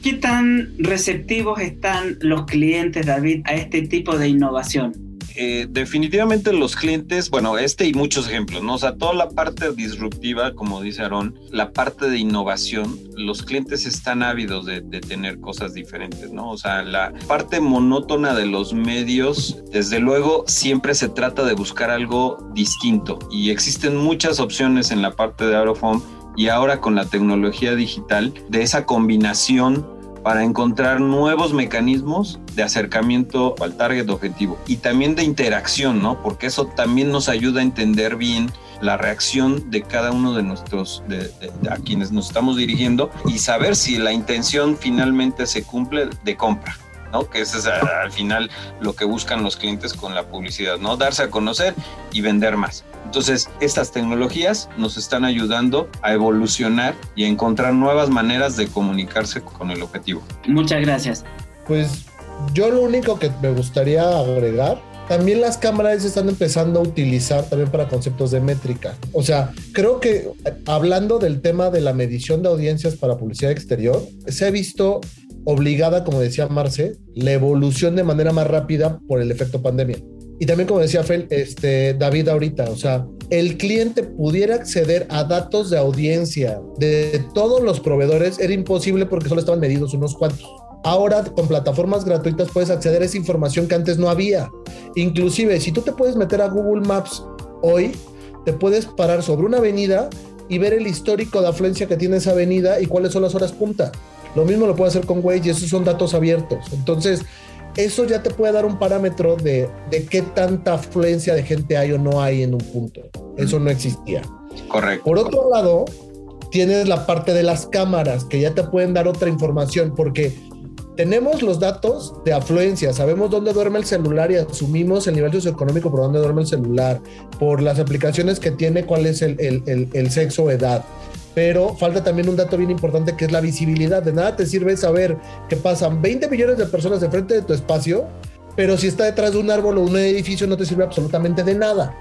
¿Qué 0.03 0.13
tan 0.15 0.77
receptivos 0.79 1.61
están 1.61 2.17
los 2.19 2.45
clientes, 2.45 3.05
David, 3.05 3.43
a 3.45 3.53
este 3.53 3.83
tipo 3.83 4.17
de 4.17 4.27
innovación? 4.27 5.12
Eh, 5.35 5.67
definitivamente 5.69 6.53
los 6.53 6.75
clientes, 6.75 7.29
bueno, 7.29 7.57
este 7.57 7.87
y 7.87 7.93
muchos 7.93 8.27
ejemplos, 8.27 8.61
¿no? 8.63 8.75
O 8.75 8.77
sea, 8.77 8.95
toda 8.95 9.13
la 9.13 9.29
parte 9.29 9.71
disruptiva, 9.71 10.53
como 10.53 10.81
dice 10.81 11.01
Aaron, 11.01 11.37
la 11.49 11.71
parte 11.71 12.09
de 12.09 12.19
innovación, 12.19 12.99
los 13.15 13.41
clientes 13.41 13.85
están 13.85 14.21
ávidos 14.21 14.65
de, 14.65 14.81
de, 14.81 15.01
tener 15.01 15.39
cosas 15.39 15.73
diferentes, 15.73 16.31
¿no? 16.31 16.51
O 16.51 16.57
sea, 16.57 16.83
la 16.83 17.13
parte 17.27 17.59
monótona 17.59 18.33
de 18.33 18.45
los 18.45 18.73
medios, 18.73 19.63
desde 19.71 19.99
luego, 19.99 20.43
siempre 20.47 20.93
se 20.93 21.09
trata 21.09 21.43
de 21.43 21.53
buscar 21.53 21.89
algo 21.89 22.37
distinto 22.53 23.19
y 23.31 23.49
existen 23.49 23.97
muchas 23.97 24.39
opciones 24.39 24.91
en 24.91 25.01
la 25.01 25.15
parte 25.15 25.45
de 25.45 25.55
Aerofone 25.55 26.01
y 26.35 26.47
ahora 26.47 26.81
con 26.81 26.95
la 26.95 27.05
tecnología 27.05 27.75
digital 27.75 28.33
de 28.49 28.63
esa 28.63 28.85
combinación 28.85 29.85
para 30.23 30.43
encontrar 30.43 31.01
nuevos 31.01 31.53
mecanismos 31.53 32.39
de 32.55 32.63
acercamiento 32.63 33.55
al 33.61 33.75
target 33.75 34.09
objetivo 34.09 34.57
y 34.67 34.77
también 34.77 35.15
de 35.15 35.23
interacción, 35.23 36.01
¿no? 36.01 36.21
Porque 36.21 36.47
eso 36.47 36.67
también 36.67 37.11
nos 37.11 37.29
ayuda 37.29 37.59
a 37.59 37.63
entender 37.63 38.15
bien 38.15 38.51
la 38.81 38.97
reacción 38.97 39.69
de 39.69 39.81
cada 39.83 40.11
uno 40.11 40.33
de 40.33 40.43
nuestros, 40.43 41.03
de, 41.07 41.31
a 41.69 41.75
quienes 41.77 42.11
nos 42.11 42.27
estamos 42.27 42.57
dirigiendo 42.57 43.09
y 43.25 43.37
saber 43.37 43.75
si 43.75 43.97
la 43.97 44.11
intención 44.11 44.77
finalmente 44.77 45.45
se 45.45 45.63
cumple 45.63 46.09
de 46.23 46.35
compra. 46.37 46.77
¿No? 47.13 47.29
Que 47.29 47.41
ese 47.41 47.59
es 47.59 47.65
al 47.67 48.11
final 48.11 48.49
lo 48.81 48.93
que 48.93 49.05
buscan 49.05 49.43
los 49.43 49.55
clientes 49.55 49.93
con 49.93 50.15
la 50.15 50.27
publicidad, 50.27 50.79
¿no? 50.79 50.97
Darse 50.97 51.23
a 51.23 51.29
conocer 51.29 51.73
y 52.11 52.21
vender 52.21 52.57
más. 52.57 52.83
Entonces, 53.05 53.49
estas 53.61 53.91
tecnologías 53.91 54.69
nos 54.75 54.97
están 54.97 55.23
ayudando 55.23 55.87
a 56.01 56.13
evolucionar 56.13 56.95
y 57.15 57.25
a 57.25 57.27
encontrar 57.27 57.73
nuevas 57.73 58.09
maneras 58.09 58.57
de 58.57 58.67
comunicarse 58.67 59.41
con 59.41 59.71
el 59.71 59.83
objetivo. 59.83 60.23
Muchas 60.47 60.81
gracias. 60.81 61.23
Pues 61.67 62.05
yo 62.53 62.69
lo 62.69 62.81
único 62.81 63.19
que 63.19 63.31
me 63.41 63.51
gustaría 63.51 64.01
agregar 64.01 64.81
también 65.07 65.41
las 65.41 65.57
cámaras 65.57 66.01
se 66.01 66.07
están 66.07 66.29
empezando 66.29 66.79
a 66.79 66.83
utilizar 66.83 67.43
también 67.49 67.69
para 67.69 67.87
conceptos 67.87 68.31
de 68.31 68.39
métrica. 68.39 68.95
O 69.11 69.21
sea, 69.21 69.51
creo 69.73 69.99
que 69.99 70.29
hablando 70.65 71.19
del 71.19 71.41
tema 71.41 71.69
de 71.69 71.81
la 71.81 71.93
medición 71.93 72.41
de 72.41 72.49
audiencias 72.49 72.95
para 72.95 73.17
publicidad 73.17 73.51
exterior, 73.51 74.01
se 74.27 74.45
ha 74.45 74.49
visto 74.49 75.01
obligada, 75.45 76.03
como 76.03 76.19
decía 76.19 76.47
Marce, 76.47 76.97
la 77.15 77.33
evolución 77.33 77.95
de 77.95 78.03
manera 78.03 78.31
más 78.31 78.47
rápida 78.47 78.99
por 79.07 79.21
el 79.21 79.31
efecto 79.31 79.61
pandemia. 79.61 79.97
Y 80.39 80.45
también, 80.45 80.67
como 80.67 80.79
decía 80.79 81.03
Fel, 81.03 81.27
este, 81.29 81.93
David 81.93 82.27
ahorita, 82.27 82.69
o 82.69 82.75
sea, 82.75 83.05
el 83.29 83.57
cliente 83.57 84.03
pudiera 84.03 84.55
acceder 84.55 85.07
a 85.09 85.23
datos 85.23 85.69
de 85.69 85.77
audiencia 85.77 86.61
de 86.77 87.23
todos 87.33 87.61
los 87.61 87.79
proveedores 87.79 88.39
era 88.39 88.53
imposible 88.53 89.05
porque 89.05 89.29
solo 89.29 89.39
estaban 89.39 89.59
medidos 89.59 89.93
unos 89.93 90.15
cuantos. 90.15 90.47
Ahora 90.83 91.23
con 91.23 91.47
plataformas 91.47 92.03
gratuitas 92.03 92.49
puedes 92.53 92.69
acceder 92.69 93.01
a 93.01 93.05
esa 93.05 93.17
información 93.17 93.67
que 93.67 93.75
antes 93.75 93.97
no 93.97 94.09
había. 94.09 94.51
Inclusive, 94.95 95.59
si 95.61 95.71
tú 95.71 95.81
te 95.81 95.93
puedes 95.93 96.15
meter 96.15 96.41
a 96.41 96.49
Google 96.49 96.85
Maps 96.85 97.23
hoy, 97.61 97.93
te 98.45 98.51
puedes 98.51 98.85
parar 98.85 99.23
sobre 99.23 99.45
una 99.45 99.59
avenida 99.59 100.09
y 100.49 100.57
ver 100.57 100.73
el 100.73 100.85
histórico 100.85 101.41
de 101.41 101.47
afluencia 101.47 101.87
que 101.87 101.95
tiene 101.95 102.17
esa 102.17 102.31
avenida 102.31 102.81
y 102.81 102.85
cuáles 102.85 103.13
son 103.13 103.21
las 103.21 103.33
horas 103.33 103.53
punta. 103.53 103.91
Lo 104.35 104.45
mismo 104.45 104.65
lo 104.65 104.75
puede 104.75 104.89
hacer 104.89 105.05
con 105.05 105.19
Waze 105.23 105.41
y 105.45 105.49
esos 105.49 105.69
son 105.69 105.83
datos 105.83 106.13
abiertos. 106.13 106.65
Entonces, 106.73 107.21
eso 107.75 108.05
ya 108.05 108.21
te 108.21 108.29
puede 108.29 108.53
dar 108.53 108.65
un 108.65 108.77
parámetro 108.77 109.35
de, 109.35 109.69
de 109.89 110.05
qué 110.05 110.21
tanta 110.21 110.73
afluencia 110.73 111.33
de 111.33 111.43
gente 111.43 111.77
hay 111.77 111.91
o 111.91 111.97
no 111.97 112.21
hay 112.21 112.43
en 112.43 112.53
un 112.53 112.61
punto. 112.61 113.01
Eso 113.37 113.59
no 113.59 113.69
existía. 113.69 114.21
Correcto. 114.67 115.03
Por 115.03 115.17
otro 115.17 115.49
lado, 115.49 115.85
tienes 116.51 116.87
la 116.87 117.05
parte 117.05 117.33
de 117.33 117.43
las 117.43 117.65
cámaras 117.65 118.25
que 118.25 118.39
ya 118.39 118.53
te 118.53 118.63
pueden 118.63 118.93
dar 118.93 119.07
otra 119.07 119.29
información 119.29 119.93
porque 119.95 120.33
tenemos 120.95 121.41
los 121.41 121.59
datos 121.59 122.13
de 122.23 122.33
afluencia, 122.33 122.93
sabemos 122.93 123.31
dónde 123.31 123.53
duerme 123.53 123.79
el 123.79 123.85
celular 123.85 124.31
y 124.31 124.35
asumimos 124.35 125.07
el 125.07 125.15
nivel 125.15 125.31
socioeconómico 125.31 125.89
por 125.89 126.01
dónde 126.01 126.19
duerme 126.19 126.41
el 126.41 126.47
celular, 126.47 127.01
por 127.39 127.61
las 127.61 127.79
aplicaciones 127.79 128.39
que 128.39 128.51
tiene, 128.51 128.85
cuál 128.85 129.07
es 129.07 129.23
el, 129.23 129.39
el, 129.39 129.63
el, 129.65 129.89
el 129.93 130.11
sexo 130.11 130.43
o 130.43 130.51
edad. 130.51 130.83
Pero 131.35 131.75
falta 131.75 132.03
también 132.03 132.29
un 132.29 132.35
dato 132.35 132.57
bien 132.57 132.69
importante 132.69 133.15
que 133.15 133.25
es 133.25 133.31
la 133.31 133.41
visibilidad. 133.41 134.03
De 134.03 134.13
nada 134.13 134.35
te 134.35 134.45
sirve 134.45 134.77
saber 134.77 135.17
que 135.49 135.55
pasan 135.55 136.01
20 136.01 136.29
millones 136.29 136.57
de 136.57 136.65
personas 136.65 137.01
de 137.01 137.09
frente 137.09 137.35
de 137.35 137.41
tu 137.41 137.53
espacio, 137.53 138.07
pero 138.55 138.77
si 138.77 138.87
está 138.87 139.05
detrás 139.05 139.33
de 139.33 139.39
un 139.39 139.49
árbol 139.49 139.77
o 139.77 139.81
un 139.81 139.97
edificio 139.97 140.45
no 140.45 140.57
te 140.57 140.65
sirve 140.65 140.83
absolutamente 140.83 141.43
de 141.43 141.55
nada. 141.55 141.97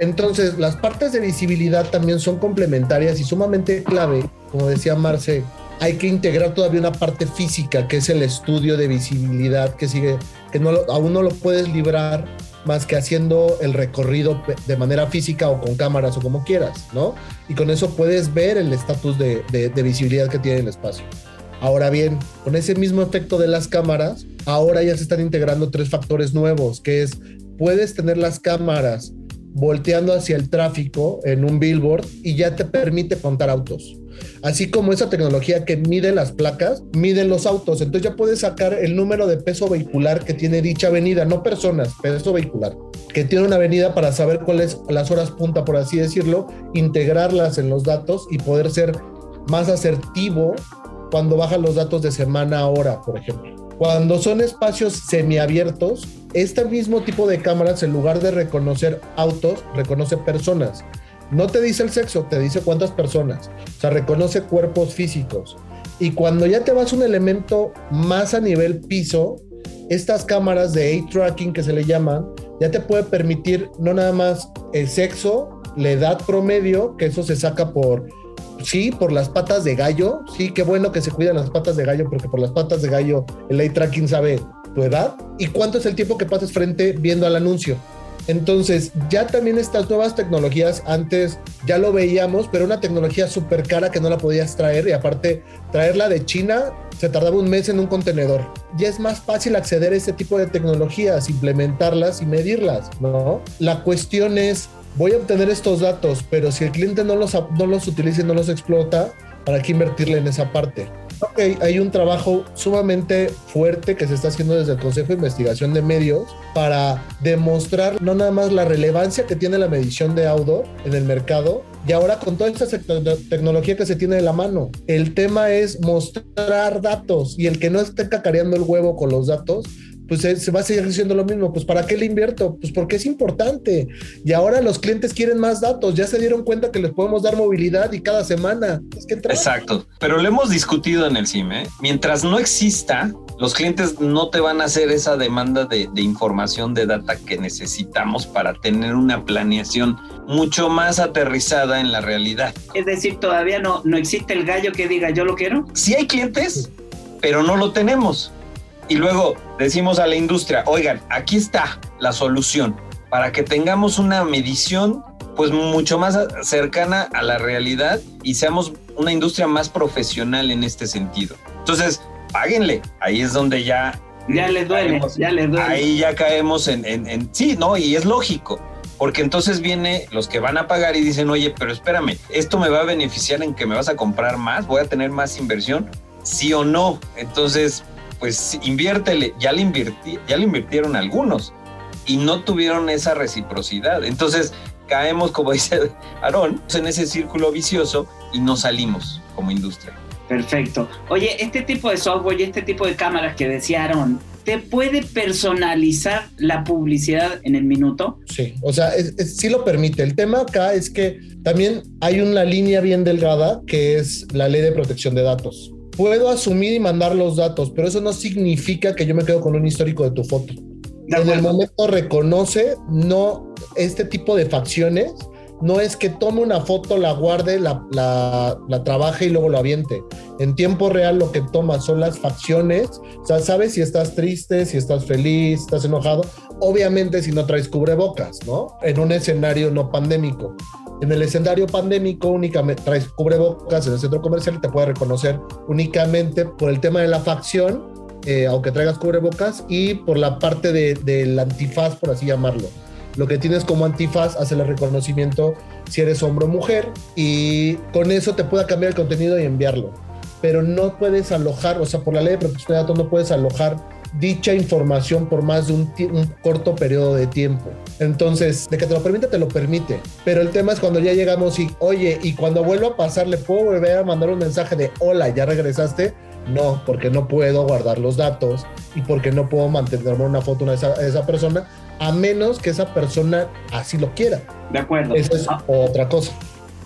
Entonces, 0.00 0.58
las 0.58 0.76
partes 0.76 1.12
de 1.12 1.20
visibilidad 1.20 1.88
también 1.88 2.20
son 2.20 2.38
complementarias 2.38 3.18
y 3.20 3.24
sumamente 3.24 3.82
clave, 3.84 4.28
como 4.50 4.66
decía 4.66 4.94
Marce, 4.94 5.44
hay 5.80 5.94
que 5.94 6.08
integrar 6.08 6.54
todavía 6.54 6.80
una 6.80 6.92
parte 6.92 7.26
física, 7.26 7.86
que 7.88 7.98
es 7.98 8.08
el 8.08 8.22
estudio 8.22 8.76
de 8.76 8.88
visibilidad, 8.88 9.74
que 9.76 9.88
sigue, 9.88 10.18
que 10.52 10.60
aún 10.88 11.12
no 11.12 11.22
lo 11.22 11.30
puedes 11.30 11.68
librar 11.68 12.26
más 12.64 12.86
que 12.86 12.96
haciendo 12.96 13.58
el 13.60 13.72
recorrido 13.72 14.42
de 14.66 14.76
manera 14.76 15.06
física 15.06 15.48
o 15.48 15.60
con 15.60 15.76
cámaras 15.76 16.16
o 16.16 16.20
como 16.20 16.44
quieras, 16.44 16.86
¿no? 16.92 17.14
Y 17.48 17.54
con 17.54 17.70
eso 17.70 17.90
puedes 17.90 18.32
ver 18.34 18.56
el 18.56 18.72
estatus 18.72 19.18
de, 19.18 19.42
de, 19.50 19.82
visibilidad 19.82 20.28
que 20.28 20.38
tiene 20.38 20.60
el 20.60 20.68
espacio. 20.68 21.04
Ahora 21.60 21.90
bien, 21.90 22.18
con 22.44 22.56
ese 22.56 22.74
mismo 22.74 23.02
efecto 23.02 23.38
de 23.38 23.48
las 23.48 23.66
cámaras, 23.68 24.26
ahora 24.44 24.82
ya 24.82 24.96
se 24.96 25.02
están 25.02 25.20
integrando 25.20 25.70
tres 25.70 25.88
factores 25.88 26.34
nuevos, 26.34 26.80
que 26.80 27.02
es, 27.02 27.18
puedes 27.56 27.94
tener 27.94 28.16
las 28.16 28.38
cámaras 28.38 29.12
volteando 29.54 30.12
hacia 30.12 30.36
el 30.36 30.50
tráfico 30.50 31.20
en 31.24 31.44
un 31.44 31.58
billboard 31.58 32.06
y 32.22 32.36
ya 32.36 32.56
te 32.56 32.64
permite 32.64 33.16
contar 33.16 33.50
autos. 33.50 33.96
Así 34.42 34.70
como 34.70 34.92
esa 34.92 35.10
tecnología 35.10 35.64
que 35.64 35.76
mide 35.76 36.12
las 36.12 36.32
placas, 36.32 36.82
mide 36.92 37.24
los 37.24 37.46
autos. 37.46 37.80
Entonces 37.80 38.10
ya 38.10 38.16
puedes 38.16 38.40
sacar 38.40 38.72
el 38.72 38.96
número 38.96 39.26
de 39.26 39.36
peso 39.36 39.68
vehicular 39.68 40.24
que 40.24 40.34
tiene 40.34 40.62
dicha 40.62 40.88
avenida, 40.88 41.24
no 41.24 41.42
personas, 41.42 41.94
peso 42.02 42.32
vehicular, 42.32 42.76
que 43.12 43.24
tiene 43.24 43.46
una 43.46 43.56
avenida 43.56 43.94
para 43.94 44.12
saber 44.12 44.40
cuáles 44.40 44.78
las 44.88 45.10
horas 45.10 45.30
punta, 45.30 45.64
por 45.64 45.76
así 45.76 45.98
decirlo, 45.98 46.46
integrarlas 46.74 47.58
en 47.58 47.70
los 47.70 47.84
datos 47.84 48.26
y 48.30 48.38
poder 48.38 48.70
ser 48.70 48.92
más 49.48 49.68
asertivo 49.68 50.54
cuando 51.10 51.36
bajan 51.36 51.62
los 51.62 51.74
datos 51.74 52.02
de 52.02 52.12
semana 52.12 52.60
a 52.60 52.66
hora, 52.66 53.00
por 53.00 53.18
ejemplo. 53.18 53.57
Cuando 53.78 54.18
son 54.18 54.40
espacios 54.40 54.94
semiabiertos, 55.08 56.08
este 56.34 56.64
mismo 56.64 57.02
tipo 57.02 57.28
de 57.28 57.40
cámaras, 57.40 57.84
en 57.84 57.92
lugar 57.92 58.18
de 58.20 58.32
reconocer 58.32 59.00
autos, 59.14 59.64
reconoce 59.74 60.16
personas. 60.16 60.84
No 61.30 61.46
te 61.46 61.60
dice 61.60 61.84
el 61.84 61.90
sexo, 61.90 62.26
te 62.28 62.40
dice 62.40 62.60
cuántas 62.60 62.90
personas. 62.90 63.48
O 63.76 63.80
sea, 63.80 63.90
reconoce 63.90 64.42
cuerpos 64.42 64.94
físicos. 64.94 65.56
Y 66.00 66.10
cuando 66.10 66.46
ya 66.46 66.64
te 66.64 66.72
vas 66.72 66.92
un 66.92 67.02
elemento 67.02 67.72
más 67.92 68.34
a 68.34 68.40
nivel 68.40 68.80
piso, 68.80 69.36
estas 69.90 70.24
cámaras 70.24 70.72
de 70.72 70.98
A-tracking 70.98 71.52
que 71.52 71.62
se 71.62 71.72
le 71.72 71.84
llaman, 71.84 72.26
ya 72.60 72.70
te 72.70 72.80
puede 72.80 73.04
permitir 73.04 73.70
no 73.78 73.94
nada 73.94 74.12
más 74.12 74.50
el 74.72 74.88
sexo, 74.88 75.62
la 75.76 75.90
edad 75.90 76.18
promedio, 76.26 76.96
que 76.96 77.06
eso 77.06 77.22
se 77.22 77.36
saca 77.36 77.72
por, 77.72 78.08
sí, 78.62 78.90
por 78.90 79.12
las 79.12 79.28
patas 79.28 79.64
de 79.64 79.74
gallo. 79.74 80.20
Sí, 80.36 80.50
qué 80.50 80.62
bueno 80.62 80.92
que 80.92 81.00
se 81.00 81.10
cuidan 81.10 81.36
las 81.36 81.50
patas 81.50 81.76
de 81.76 81.84
gallo, 81.84 82.08
porque 82.08 82.28
por 82.28 82.40
las 82.40 82.50
patas 82.50 82.82
de 82.82 82.88
gallo 82.88 83.24
el 83.48 83.60
A-tracking 83.60 84.08
sabe 84.08 84.40
tu 84.74 84.82
edad 84.82 85.14
y 85.38 85.46
cuánto 85.46 85.78
es 85.78 85.86
el 85.86 85.94
tiempo 85.94 86.18
que 86.18 86.26
pasas 86.26 86.52
frente 86.52 86.92
viendo 86.92 87.26
al 87.26 87.36
anuncio. 87.36 87.76
Entonces, 88.28 88.92
ya 89.08 89.26
también 89.26 89.56
estas 89.56 89.88
nuevas 89.88 90.14
tecnologías, 90.14 90.82
antes 90.86 91.38
ya 91.66 91.78
lo 91.78 91.94
veíamos, 91.94 92.46
pero 92.52 92.66
una 92.66 92.78
tecnología 92.78 93.26
súper 93.26 93.62
cara 93.62 93.90
que 93.90 94.00
no 94.00 94.10
la 94.10 94.18
podías 94.18 94.54
traer 94.54 94.86
y 94.86 94.92
aparte 94.92 95.42
traerla 95.72 96.10
de 96.10 96.24
China 96.26 96.74
se 96.98 97.08
tardaba 97.08 97.36
un 97.36 97.48
mes 97.48 97.70
en 97.70 97.80
un 97.80 97.86
contenedor. 97.86 98.42
Ya 98.76 98.88
es 98.88 99.00
más 99.00 99.20
fácil 99.20 99.56
acceder 99.56 99.94
a 99.94 99.96
ese 99.96 100.12
tipo 100.12 100.38
de 100.38 100.46
tecnologías, 100.46 101.30
implementarlas 101.30 102.20
y 102.20 102.26
medirlas, 102.26 102.90
¿no? 103.00 103.40
La 103.60 103.82
cuestión 103.82 104.36
es, 104.36 104.68
voy 104.98 105.12
a 105.12 105.16
obtener 105.16 105.48
estos 105.48 105.80
datos, 105.80 106.24
pero 106.28 106.50
si 106.50 106.64
el 106.64 106.72
cliente 106.72 107.04
no 107.04 107.14
los, 107.14 107.32
no 107.56 107.66
los 107.66 107.86
utiliza 107.86 108.22
y 108.22 108.24
no 108.24 108.34
los 108.34 108.48
explota, 108.48 109.12
¿para 109.46 109.62
qué 109.62 109.72
invertirle 109.72 110.18
en 110.18 110.26
esa 110.26 110.52
parte? 110.52 110.88
Ok, 111.20 111.62
hay 111.62 111.78
un 111.78 111.90
trabajo 111.90 112.44
sumamente 112.54 113.28
fuerte 113.28 113.96
que 113.96 114.06
se 114.06 114.14
está 114.14 114.28
haciendo 114.28 114.56
desde 114.56 114.72
el 114.72 114.78
Consejo 114.78 115.08
de 115.08 115.14
Investigación 115.14 115.72
de 115.72 115.82
Medios 115.82 116.28
para 116.54 117.04
demostrar 117.22 118.00
no 118.02 118.14
nada 118.14 118.30
más 118.30 118.52
la 118.52 118.64
relevancia 118.64 119.26
que 119.26 119.34
tiene 119.34 119.58
la 119.58 119.68
medición 119.68 120.14
de 120.14 120.26
outdoor 120.26 120.64
en 120.84 120.94
el 120.94 121.04
mercado, 121.04 121.62
y 121.86 121.92
ahora 121.92 122.18
con 122.18 122.36
toda 122.36 122.50
esta 122.50 122.66
tecnología 123.30 123.76
que 123.76 123.86
se 123.86 123.96
tiene 123.96 124.16
de 124.16 124.22
la 124.22 124.32
mano, 124.32 124.70
el 124.86 125.14
tema 125.14 125.50
es 125.50 125.80
mostrar 125.80 126.82
datos 126.82 127.36
y 127.38 127.46
el 127.46 127.58
que 127.58 127.70
no 127.70 127.80
esté 127.80 128.08
cacareando 128.08 128.56
el 128.56 128.62
huevo 128.62 128.96
con 128.96 129.10
los 129.10 129.28
datos, 129.28 129.64
pues 130.08 130.22
se, 130.22 130.36
se, 130.36 130.50
va 130.50 130.60
a 130.60 130.62
seguir 130.62 130.84
haciendo 130.84 131.14
lo 131.14 131.24
mismo. 131.24 131.52
Pues 131.52 131.64
¿para 131.64 131.86
qué 131.86 131.96
le 131.96 132.06
invierto? 132.06 132.56
Pues 132.60 132.72
porque 132.72 132.96
es 132.96 133.06
importante. 133.06 133.88
Y 134.24 134.32
ahora 134.32 134.60
los 134.62 134.78
clientes 134.78 135.12
quieren 135.12 135.38
más 135.38 135.60
datos. 135.60 135.94
Ya 135.94 136.06
se 136.06 136.18
dieron 136.18 136.44
cuenta 136.44 136.72
que 136.72 136.80
les 136.80 136.92
podemos 136.92 137.22
dar 137.22 137.36
movilidad 137.36 137.92
y 137.92 138.00
cada 138.00 138.24
semana. 138.24 138.80
Es 138.96 139.06
que 139.06 139.14
Exacto. 139.14 139.86
Pero 140.00 140.18
lo 140.18 140.26
hemos 140.26 140.50
discutido 140.50 141.06
en 141.06 141.16
el 141.16 141.26
CIME. 141.26 141.66
Mientras 141.80 142.24
no 142.24 142.38
exista, 142.38 143.12
los 143.38 143.54
clientes 143.54 144.00
no 144.00 144.30
te 144.30 144.40
van 144.40 144.60
a 144.60 144.64
hacer 144.64 144.90
esa 144.90 145.16
demanda 145.16 145.66
de, 145.66 145.88
de 145.92 146.00
información, 146.02 146.72
de 146.72 146.86
data 146.86 147.16
que 147.16 147.36
necesitamos 147.36 148.26
para 148.26 148.54
tener 148.54 148.94
una 148.94 149.24
planeación 149.24 149.96
mucho 150.26 150.70
más 150.70 150.98
aterrizada 150.98 151.80
en 151.80 151.92
la 151.92 152.00
realidad. 152.00 152.54
Es 152.74 152.86
decir, 152.86 153.16
todavía 153.20 153.58
no, 153.58 153.82
no 153.84 153.96
existe 153.96 154.32
el 154.32 154.44
gallo 154.44 154.72
que 154.72 154.88
diga 154.88 155.10
yo 155.10 155.24
lo 155.24 155.34
quiero. 155.34 155.66
Sí 155.74 155.94
hay 155.94 156.06
clientes, 156.06 156.70
pero 157.20 157.42
no 157.42 157.56
lo 157.56 157.72
tenemos 157.72 158.32
y 158.88 158.96
luego 158.96 159.36
decimos 159.58 159.98
a 159.98 160.06
la 160.06 160.16
industria, 160.16 160.64
oigan, 160.66 161.00
aquí 161.10 161.36
está 161.36 161.78
la 162.00 162.12
solución 162.12 162.76
para 163.10 163.32
que 163.32 163.42
tengamos 163.42 163.98
una 163.98 164.24
medición 164.24 165.04
pues 165.36 165.52
mucho 165.52 165.98
más 165.98 166.18
cercana 166.42 167.08
a 167.12 167.22
la 167.22 167.38
realidad 167.38 168.00
y 168.22 168.34
seamos 168.34 168.72
una 168.96 169.12
industria 169.12 169.46
más 169.46 169.68
profesional 169.68 170.50
en 170.50 170.64
este 170.64 170.86
sentido. 170.86 171.36
Entonces, 171.58 172.00
páguenle, 172.32 172.82
ahí 173.00 173.20
es 173.20 173.32
donde 173.32 173.62
ya... 173.62 174.00
Ya 174.28 174.48
les 174.48 174.68
duele, 174.68 174.90
caemos, 174.90 175.16
ya 175.16 175.30
les 175.30 175.50
duele. 175.50 175.64
Ahí 175.64 175.98
ya 175.98 176.14
caemos 176.14 176.68
en, 176.68 176.84
en, 176.84 177.06
en... 177.06 177.28
Sí, 177.32 177.56
¿no? 177.56 177.76
Y 177.76 177.94
es 177.94 178.04
lógico 178.04 178.60
porque 178.98 179.22
entonces 179.22 179.60
viene 179.60 180.06
los 180.10 180.28
que 180.28 180.40
van 180.40 180.58
a 180.58 180.66
pagar 180.66 180.96
y 180.96 181.00
dicen, 181.00 181.30
oye, 181.30 181.54
pero 181.56 181.72
espérame, 181.72 182.18
esto 182.30 182.58
me 182.58 182.68
va 182.68 182.80
a 182.80 182.84
beneficiar 182.84 183.42
en 183.42 183.54
que 183.54 183.64
me 183.64 183.76
vas 183.76 183.88
a 183.88 183.94
comprar 183.94 184.36
más, 184.36 184.66
voy 184.66 184.80
a 184.80 184.84
tener 184.86 185.10
más 185.10 185.38
inversión, 185.38 185.88
sí 186.24 186.52
o 186.52 186.64
no. 186.64 186.98
Entonces, 187.16 187.84
pues 188.18 188.58
inviértele, 188.62 189.34
ya 189.38 189.52
le, 189.52 189.62
invirti, 189.62 190.18
ya 190.26 190.36
le 190.36 190.44
invirtieron 190.44 190.96
algunos 190.96 191.52
y 192.06 192.16
no 192.16 192.42
tuvieron 192.42 192.88
esa 192.90 193.14
reciprocidad. 193.14 194.04
Entonces 194.04 194.52
caemos, 194.88 195.30
como 195.30 195.52
dice 195.52 195.90
Aarón, 196.22 196.60
en 196.74 196.86
ese 196.86 197.06
círculo 197.06 197.52
vicioso 197.52 198.08
y 198.32 198.40
no 198.40 198.56
salimos 198.56 199.20
como 199.34 199.50
industria. 199.50 199.94
Perfecto. 200.28 200.88
Oye, 201.08 201.42
este 201.42 201.62
tipo 201.62 201.90
de 201.90 201.96
software 201.96 202.40
y 202.40 202.44
este 202.44 202.62
tipo 202.62 202.86
de 202.86 202.96
cámaras 202.96 203.34
que 203.34 203.48
decía 203.48 203.84
Aarón, 203.84 204.20
¿te 204.44 204.58
puede 204.58 205.02
personalizar 205.02 206.28
la 206.36 206.64
publicidad 206.64 207.40
en 207.44 207.54
el 207.54 207.64
minuto? 207.64 208.18
Sí, 208.26 208.54
o 208.62 208.72
sea, 208.72 208.94
es, 208.94 209.14
es, 209.16 209.36
sí 209.36 209.48
lo 209.48 209.64
permite. 209.64 210.02
El 210.02 210.14
tema 210.14 210.40
acá 210.40 210.74
es 210.74 210.90
que 210.90 211.18
también 211.42 211.82
hay 212.00 212.20
una 212.20 212.44
línea 212.44 212.80
bien 212.82 213.04
delgada 213.04 213.62
que 213.66 213.96
es 213.96 214.26
la 214.34 214.48
ley 214.48 214.60
de 214.60 214.72
protección 214.72 215.14
de 215.14 215.22
datos 215.22 215.72
puedo 215.98 216.30
asumir 216.30 216.72
y 216.72 216.80
mandar 216.80 217.14
los 217.14 217.36
datos, 217.36 217.72
pero 217.72 217.88
eso 217.88 218.00
no 218.00 218.12
significa 218.12 218.94
que 218.94 219.04
yo 219.04 219.14
me 219.16 219.24
quedo 219.24 219.40
con 219.40 219.56
un 219.56 219.66
histórico 219.66 220.04
de 220.04 220.12
tu 220.12 220.22
foto. 220.22 220.54
En 221.08 221.28
el 221.28 221.42
momento 221.42 221.88
reconoce, 221.88 222.76
no, 222.88 223.52
este 223.74 224.04
tipo 224.04 224.36
de 224.36 224.46
facciones, 224.46 225.12
no 225.60 225.80
es 225.80 225.96
que 225.96 226.08
tome 226.08 226.40
una 226.40 226.60
foto, 226.60 226.98
la 226.98 227.12
guarde, 227.12 227.58
la, 227.58 227.84
la, 227.90 228.56
la, 228.68 228.84
trabaje 228.84 229.26
y 229.26 229.30
luego 229.30 229.48
lo 229.48 229.58
aviente. 229.58 230.00
En 230.38 230.54
tiempo 230.54 230.88
real 230.88 231.18
lo 231.18 231.32
que 231.32 231.42
toma 231.52 231.80
son 231.80 231.98
las 231.98 232.18
facciones, 232.20 232.88
o 233.20 233.26
sea, 233.26 233.40
sabes 233.40 233.72
si 233.72 233.80
estás 233.80 234.14
triste, 234.14 234.66
si 234.66 234.76
estás 234.76 235.04
feliz, 235.04 235.62
estás 235.62 235.84
enojado, 235.84 236.22
obviamente 236.60 237.22
si 237.22 237.32
no 237.32 237.44
traes 237.44 237.68
cubrebocas, 237.68 238.38
¿no? 238.46 238.76
En 238.82 239.00
un 239.00 239.10
escenario 239.10 239.72
no 239.72 239.90
pandémico. 239.90 240.54
En 241.00 241.12
el 241.12 241.22
escenario 241.22 241.66
pandémico 241.68 242.28
únicamente 242.28 242.82
traes 242.82 243.06
cubrebocas 243.08 243.86
en 243.86 243.92
el 243.92 244.00
centro 244.00 244.20
comercial 244.20 244.56
y 244.56 244.60
te 244.60 244.68
puede 244.68 244.88
reconocer 244.88 245.38
únicamente 245.68 246.44
por 246.44 246.70
el 246.70 246.80
tema 246.80 247.00
de 247.00 247.08
la 247.08 247.20
facción, 247.20 247.84
eh, 248.26 248.46
aunque 248.46 248.72
traigas 248.72 248.98
cubrebocas, 248.98 249.64
y 249.68 249.94
por 249.94 250.18
la 250.18 250.40
parte 250.40 250.72
de, 250.72 250.94
del 250.94 251.38
antifaz, 251.38 251.96
por 251.96 252.10
así 252.10 252.26
llamarlo. 252.26 252.68
lo 253.16 253.26
que 253.26 253.38
tienes 253.38 253.64
como 253.64 253.84
antifaz 253.84 254.36
hace 254.36 254.54
el 254.54 254.66
reconocimiento 254.66 255.54
si 255.88 256.00
eres 256.00 256.22
hombre 256.22 256.44
o 256.44 256.48
mujer 256.48 256.88
y 257.16 257.74
con 257.92 258.12
eso 258.12 258.34
te 258.34 258.44
pueda 258.44 258.66
cambiar 258.66 258.90
el 258.90 258.96
contenido 258.96 259.38
y 259.38 259.44
enviarlo. 259.44 259.92
Pero 260.40 260.62
no 260.62 260.98
puedes 260.98 261.32
alojar, 261.32 261.80
o 261.80 261.86
sea, 261.86 262.00
por 262.00 262.14
la 262.14 262.22
ley 262.22 262.32
de 262.32 262.38
protección 262.38 262.68
de 262.68 262.82
datos 262.82 262.98
no 262.98 263.08
puedes 263.08 263.32
alojar 263.32 263.76
dicha 264.18 264.54
información 264.54 265.28
por 265.28 265.42
más 265.42 265.68
de 265.68 265.74
un, 265.74 265.92
un, 266.12 266.26
corto 266.42 266.74
periodo 266.74 267.14
de 267.14 267.26
tiempo. 267.26 267.70
Entonces, 267.98 268.68
de 268.68 268.78
que 268.78 268.86
te 268.86 268.94
lo 268.94 269.02
permite, 269.02 269.26
te 269.26 269.38
lo 269.38 269.48
permite. 269.48 270.00
Pero 270.24 270.40
el 270.40 270.50
tema 270.50 270.72
es 270.72 270.80
cuando 270.80 271.00
ya 271.00 271.12
llegamos 271.12 271.58
y, 271.58 271.70
oye, 271.78 272.18
y 272.22 272.34
cuando 272.34 272.64
vuelvo 272.64 272.88
a 272.88 272.96
pasar, 272.96 273.26
¿le 273.26 273.36
puedo 273.36 273.64
volver 273.64 273.98
a 273.98 274.04
mandar 274.04 274.30
un 274.30 274.38
mensaje 274.38 274.76
de, 274.76 274.90
hola, 275.00 275.28
ya 275.28 275.46
regresaste? 275.46 276.14
No, 276.48 276.82
porque 276.86 277.10
no 277.10 277.28
puedo 277.28 277.66
guardar 277.66 277.98
los 277.98 278.16
datos 278.16 278.66
y 278.94 279.02
porque 279.02 279.30
no 279.30 279.48
puedo 279.48 279.68
mantenerme 279.68 280.24
una 280.24 280.40
foto 280.40 280.64
de 280.64 280.74
esa, 280.74 280.94
esa 281.06 281.26
persona, 281.26 281.68
a 281.98 282.12
menos 282.12 282.58
que 282.58 282.70
esa 282.70 282.94
persona 282.94 283.48
así 283.72 283.98
lo 283.98 284.14
quiera. 284.14 284.40
De 284.72 284.78
acuerdo. 284.78 285.14
Eso 285.14 285.34
es 285.36 285.46
ah. 285.48 285.62
otra 285.66 286.08
cosa. 286.08 286.32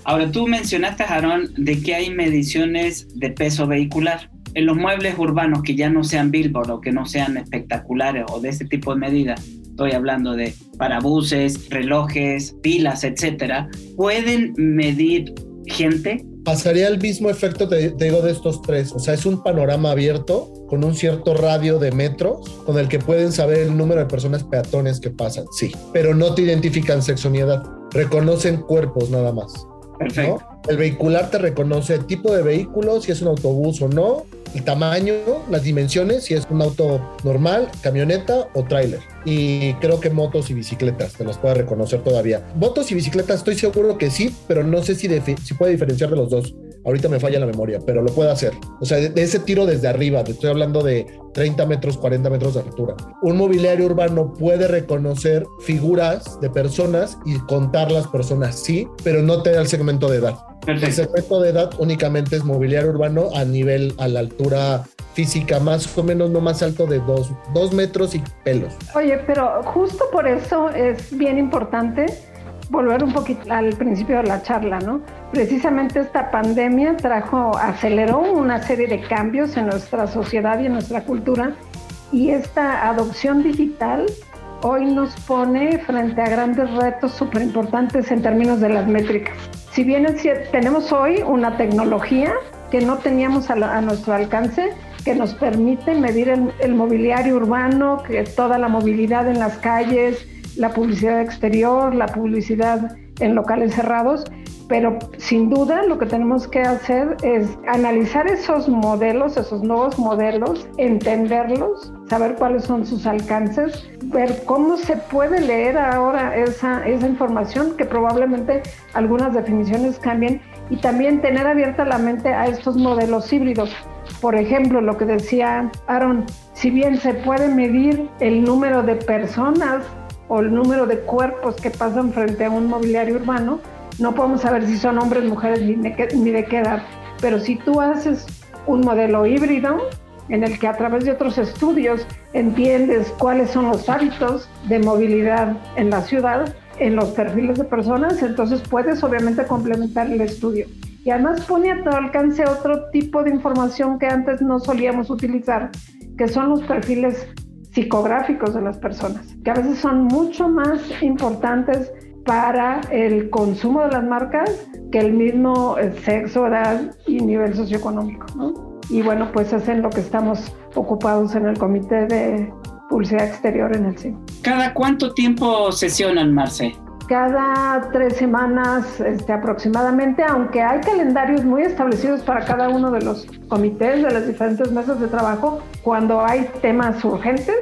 Ahora, 0.05 0.31
tú 0.31 0.49
mencionaste, 0.49 1.05
Aaron, 1.05 1.53
de 1.57 1.81
que 1.81 1.95
hay 1.95 2.11
mediciones 2.11 3.07
de 3.19 3.31
peso 3.31 3.69
vehicular. 3.69 4.32
En 4.55 4.67
los 4.67 4.77
muebles 4.77 5.19
urbanos 5.19 5.63
que 5.63 5.75
ya 5.75 5.89
no 5.89 6.05
sean 6.05 6.31
billboard 6.31 6.71
o 6.71 6.81
que 6.81 6.93
no 6.93 7.07
sean 7.07 7.37
espectaculares 7.37 8.25
o 8.31 8.41
de 8.41 8.51
ese 8.51 8.67
tipo 8.67 8.93
de 8.93 9.01
medidas, 9.01 9.43
estoy 9.47 9.93
hablando 9.93 10.35
de 10.35 10.55
parabuses, 10.77 11.71
relojes, 11.71 12.55
pilas, 12.63 13.05
etcétera, 13.05 13.69
¿pueden 13.97 14.53
medir 14.57 15.35
gente? 15.67 16.25
Pasaría 16.45 16.89
el 16.89 16.99
mismo 17.01 17.31
efecto, 17.31 17.69
te, 17.69 17.91
te, 17.91 18.05
digo, 18.05 18.21
de 18.21 18.33
estos 18.33 18.61
tres. 18.63 18.93
O 18.93 18.99
sea, 18.99 19.15
es 19.15 19.25
un 19.25 19.43
panorama 19.43 19.93
abierto 19.93 20.53
con 20.69 20.85
un 20.85 20.95
cierto 20.95 21.35
radio 21.35 21.79
de 21.79 21.93
metros 21.93 22.49
con 22.67 22.79
el 22.79 22.89
que 22.89 22.99
pueden 22.99 23.33
saber 23.33 23.59
el 23.59 23.77
número 23.77 24.01
de 24.01 24.07
personas 24.07 24.43
peatones 24.45 25.01
que 25.01 25.11
pasan, 25.11 25.45
sí. 25.53 25.73
Pero 25.93 26.15
no 26.15 26.35
te 26.35 26.43
identifican 26.43 27.03
sexo 27.03 27.31
ni 27.31 27.39
edad. 27.39 27.63
Reconocen 27.93 28.59
cuerpos 28.59 29.11
nada 29.11 29.33
más. 29.33 29.67
Perfecto. 29.99 30.39
¿no? 30.41 30.52
El 30.69 30.77
vehicular 30.77 31.31
te 31.31 31.39
reconoce 31.39 31.95
el 31.95 32.07
tipo 32.07 32.33
de 32.33 32.43
vehículo, 32.43 33.01
si 33.01 33.11
es 33.11 33.21
un 33.21 33.29
autobús 33.29 33.83
o 33.83 33.89
no, 33.89 34.27
el 34.55 34.63
tamaño, 34.63 35.15
las 35.51 35.65
dimensiones, 35.65 36.25
si 36.25 36.35
es 36.35 36.47
un 36.51 36.63
auto 36.63 37.17
normal, 37.25 37.69
camioneta 37.81 38.49
o 38.55 38.65
tráiler. 38.65 39.01
Y 39.25 39.75
creo 39.75 39.99
que 39.99 40.11
motos 40.11 40.51
y 40.51 40.55
bicicletas 40.55 41.15
te 41.15 41.25
las 41.25 41.39
puede 41.39 41.55
reconocer 41.55 42.03
todavía. 42.03 42.47
Motos 42.55 42.93
y 42.93 42.95
bicicletas 42.95 43.39
estoy 43.39 43.57
seguro 43.57 43.99
que 43.99 44.11
sí, 44.11 44.35
pero 44.47 44.63
no 44.63 44.83
sé 44.83 44.95
si, 44.95 45.09
si 45.43 45.55
puede 45.55 45.73
diferenciar 45.73 46.11
de 46.11 46.17
los 46.17 46.31
dos. 46.31 46.55
Ahorita 46.85 47.09
me 47.09 47.21
falla 47.21 47.39
la 47.39 47.47
memoria, 47.47 47.79
pero 47.85 48.03
lo 48.03 48.13
puede 48.13 48.31
hacer. 48.31 48.53
O 48.81 48.85
sea, 48.85 48.99
de, 48.99 49.11
de 49.11 49.23
ese 49.23 49.39
tiro 49.39 49.67
desde 49.67 49.89
arriba, 49.89 50.25
te 50.25 50.33
estoy 50.33 50.51
hablando 50.51 50.83
de 50.83 51.07
30 51.33 51.67
metros, 51.67 51.97
40 51.99 52.29
metros 52.31 52.55
de 52.55 52.61
altura. 52.61 52.95
Un 53.23 53.37
mobiliario 53.37 53.87
urbano 53.87 54.33
puede 54.33 54.69
reconocer 54.69 55.47
figuras 55.61 56.41
de 56.41 56.51
personas 56.51 57.19
y 57.25 57.39
contar 57.41 57.91
las 57.91 58.07
personas, 58.09 58.57
sí, 58.57 58.89
pero 59.05 59.23
no 59.23 59.43
te 59.43 59.53
da 59.53 59.61
el 59.61 59.69
segmento 59.69 60.09
de 60.09 60.19
edad. 60.19 60.37
Perfecto. 60.65 60.87
El 60.87 60.93
segmento 60.93 61.41
de 61.41 61.51
edad 61.51 61.71
únicamente 61.79 62.37
es 62.37 62.45
mobiliario 62.45 62.91
urbano 62.91 63.31
a 63.35 63.45
nivel, 63.45 63.95
a 63.99 64.09
la 64.09 64.21
altura 64.21 64.85
física, 65.15 65.61
más 65.61 65.97
o 65.97 66.03
menos 66.03 66.31
no 66.31 66.41
más 66.41 66.63
alto 66.63 66.87
de 66.87 66.99
dos, 67.01 67.31
dos 67.55 67.73
metros 67.73 68.15
y 68.15 68.23
pelos. 68.45 68.75
Oye, 68.95 69.19
pero 69.27 69.63
justo 69.65 70.05
por 70.11 70.27
eso 70.27 70.71
es 70.71 71.17
bien 71.17 71.39
importante 71.39 72.07
volver 72.73 73.05
un 73.05 73.13
poquito 73.13 73.53
al 73.53 73.69
principio 73.75 74.17
de 74.17 74.23
la 74.25 74.43
charla, 74.43 74.81
¿no? 74.81 75.03
Precisamente 75.31 76.01
esta 76.01 76.31
pandemia 76.31 76.97
trajo, 76.97 77.57
aceleró 77.57 78.21
una 78.21 78.63
serie 78.63 78.89
de 78.89 79.03
cambios 79.03 79.57
en 79.59 79.67
nuestra 79.67 80.07
sociedad 80.07 80.59
y 80.59 80.67
en 80.67 80.73
nuestra 80.73 81.05
cultura 81.05 81.55
y 82.13 82.31
esta 82.31 82.89
adopción 82.89 83.43
digital 83.43 84.07
hoy 84.63 84.87
nos 84.87 85.15
pone 85.21 85.79
frente 85.81 86.23
a 86.23 86.29
grandes 86.31 86.71
retos 86.75 87.13
súper 87.13 87.43
importantes 87.43 88.11
en 88.11 88.23
términos 88.23 88.61
de 88.61 88.71
las 88.71 88.87
métricas. 88.87 89.37
Si 89.73 89.85
bien 89.85 90.07
es 90.07 90.23
cierto, 90.23 90.51
tenemos 90.51 90.93
hoy 90.93 91.23
una 91.27 91.59
tecnología 91.59 92.33
que 92.71 92.81
no 92.81 92.97
teníamos 92.99 93.51
a, 93.51 93.57
la, 93.57 93.77
a 93.77 93.83
nuestro 93.83 94.15
alcance, 94.15 94.71
que 95.05 95.15
nos 95.15 95.35
permite 95.35 95.95
medir 95.95 96.31
el, 96.31 96.53
el 96.61 96.75
mobiliario 96.75 97.37
urbano, 97.37 98.03
que 98.03 98.23
toda 98.25 98.57
la 98.57 98.69
movilidad 98.69 99.29
en 99.29 99.41
las 99.41 99.59
calles, 99.59 100.27
la 100.57 100.71
publicidad 100.71 101.21
exterior, 101.21 101.95
la 101.95 102.07
publicidad 102.07 102.97
en 103.21 103.35
locales 103.35 103.75
cerrados, 103.75 104.25
pero 104.69 104.99
sin 105.19 105.51
duda 105.51 105.83
lo 105.83 105.99
que 105.99 106.07
tenemos 106.07 106.49
que 106.49 106.61
hacer 106.61 107.17
es 107.23 107.47
analizar 107.69 108.27
esos 108.27 108.69
modelos, 108.69 109.37
esos 109.37 109.63
nuevos 109.63 109.99
modelos, 109.99 110.67
entenderlos, 110.79 111.93
saber 112.09 112.37
cuáles 112.37 112.65
son 112.65 112.87
sus 112.87 113.07
alcances, 113.07 113.87
ver 114.05 114.45
cómo 114.47 114.77
se 114.77 114.97
puede 114.97 115.41
leer 115.41 115.77
ahora 115.77 116.37
esa, 116.37 116.87
esa 116.87 117.07
información, 117.07 117.77
que 117.77 117.85
probablemente 117.85 118.63
algunas 118.95 119.35
definiciones 119.35 119.99
cambien, 119.99 120.41
y 120.71 120.77
también 120.77 121.21
tener 121.21 121.47
abierta 121.47 121.85
la 121.85 121.99
mente 121.99 122.33
a 122.33 122.47
estos 122.47 122.77
modelos 122.77 123.31
híbridos. 123.31 123.71
Por 124.23 124.35
ejemplo, 124.35 124.81
lo 124.81 124.97
que 124.97 125.05
decía 125.05 125.71
Aaron, 125.87 126.25
si 126.55 126.71
bien 126.71 126.97
se 126.97 127.13
puede 127.13 127.49
medir 127.49 128.09
el 128.21 128.43
número 128.43 128.83
de 128.83 128.97
personas 128.97 129.85
o 130.29 130.41
el 130.41 130.55
número 130.55 130.87
de 130.87 130.99
cuerpos 131.01 131.57
que 131.57 131.71
pasan 131.71 132.13
frente 132.13 132.45
a 132.45 132.51
un 132.51 132.67
mobiliario 132.67 133.17
urbano, 133.17 133.61
no 133.99 134.15
podemos 134.15 134.41
saber 134.41 134.67
si 134.67 134.79
son 134.79 134.99
hombres, 134.99 135.25
mujeres 135.25 135.63
ni 135.63 135.75
de, 135.75 136.45
qué, 136.45 136.59
edad. 136.59 136.83
Pero 137.21 137.39
si 137.39 137.57
tú 137.57 137.81
haces 137.81 138.27
un 138.67 138.81
modelo 138.81 139.27
híbrido 139.27 139.79
en 140.29 140.45
el 140.45 140.59
que 140.59 140.69
a 140.69 140.77
través 140.77 141.05
de 141.05 141.13
otros 141.13 141.37
estudios 141.39 142.07
entiendes 142.33 143.13
cuáles 143.19 143.51
son 143.51 143.69
los 143.69 143.89
hábitos 143.89 144.49
de 144.69 144.79
movilidad 144.79 145.57
en 145.77 145.91
la 145.91 146.01
ciudad, 146.01 146.55
en 146.79 146.97
los 146.97 147.11
perfiles 147.11 147.59
de 147.59 147.65
personas, 147.65 148.23
entonces 148.23 148.63
puedes 148.69 149.03
obviamente 149.05 149.45
complementar 149.45 150.11
el 150.11 150.21
estudio. 150.21 150.67
Y 151.05 151.11
además 151.11 151.45
pone 151.45 151.71
a 151.71 151.83
tu 151.83 151.91
alcance 151.91 152.45
otro 152.45 152.89
tipo 152.91 153.23
de 153.23 153.31
información 153.31 153.99
que 153.99 154.07
antes 154.07 154.41
no 154.41 154.61
solíamos 154.61 155.11
utilizar, 155.11 155.71
que 156.17 156.29
son 156.29 156.49
los 156.49 156.63
perfiles 156.63 157.27
psicográficos 157.73 158.55
de 158.55 158.63
las 158.63 158.79
personas, 158.79 159.27
que 159.45 159.51
a 159.51 159.55
veces 159.55 159.79
son 159.79 160.05
mucho 160.05 160.49
más 160.49 160.81
importantes 161.03 161.93
para 162.25 162.81
el 162.91 163.31
consumo 163.31 163.81
de 163.83 163.89
las 163.89 164.05
marcas 164.05 164.69
que 164.91 164.99
el 164.99 165.13
mismo 165.13 165.77
sexo, 166.05 166.47
edad 166.47 166.95
y 167.07 167.21
nivel 167.21 167.55
socioeconómico. 167.55 168.27
¿no? 168.37 168.73
Y 168.91 169.03
bueno, 169.03 169.31
pues 169.33 169.53
es 169.53 169.69
en 169.69 169.83
lo 169.83 169.91
que 169.91 170.01
estamos 170.01 170.55
ocupados 170.75 171.35
en 171.35 171.47
el 171.47 171.59
Comité 171.59 172.07
de 172.07 172.53
Publicidad 172.89 173.27
Exterior 173.27 173.75
en 173.75 173.87
el 173.87 173.99
CIM. 173.99 174.19
¿Cada 174.43 174.75
cuánto 174.75 175.15
tiempo 175.15 175.73
sesionan, 175.73 176.35
Marce? 176.35 176.77
Cada 177.13 177.91
tres 177.93 178.17
semanas 178.17 178.99
este, 178.99 179.35
aproximadamente, 179.35 180.25
aunque 180.25 180.63
hay 180.63 180.81
calendarios 180.81 181.45
muy 181.45 181.61
establecidos 181.61 182.23
para 182.23 182.43
cada 182.43 182.71
uno 182.71 182.91
de 182.91 183.03
los 183.03 183.27
comités 183.49 184.03
de 184.03 184.11
las 184.11 184.27
diferentes 184.27 184.73
mesas 184.73 184.99
de 184.99 185.09
trabajo, 185.09 185.61
cuando 185.83 186.25
hay 186.25 186.49
temas 186.63 187.05
urgentes, 187.05 187.55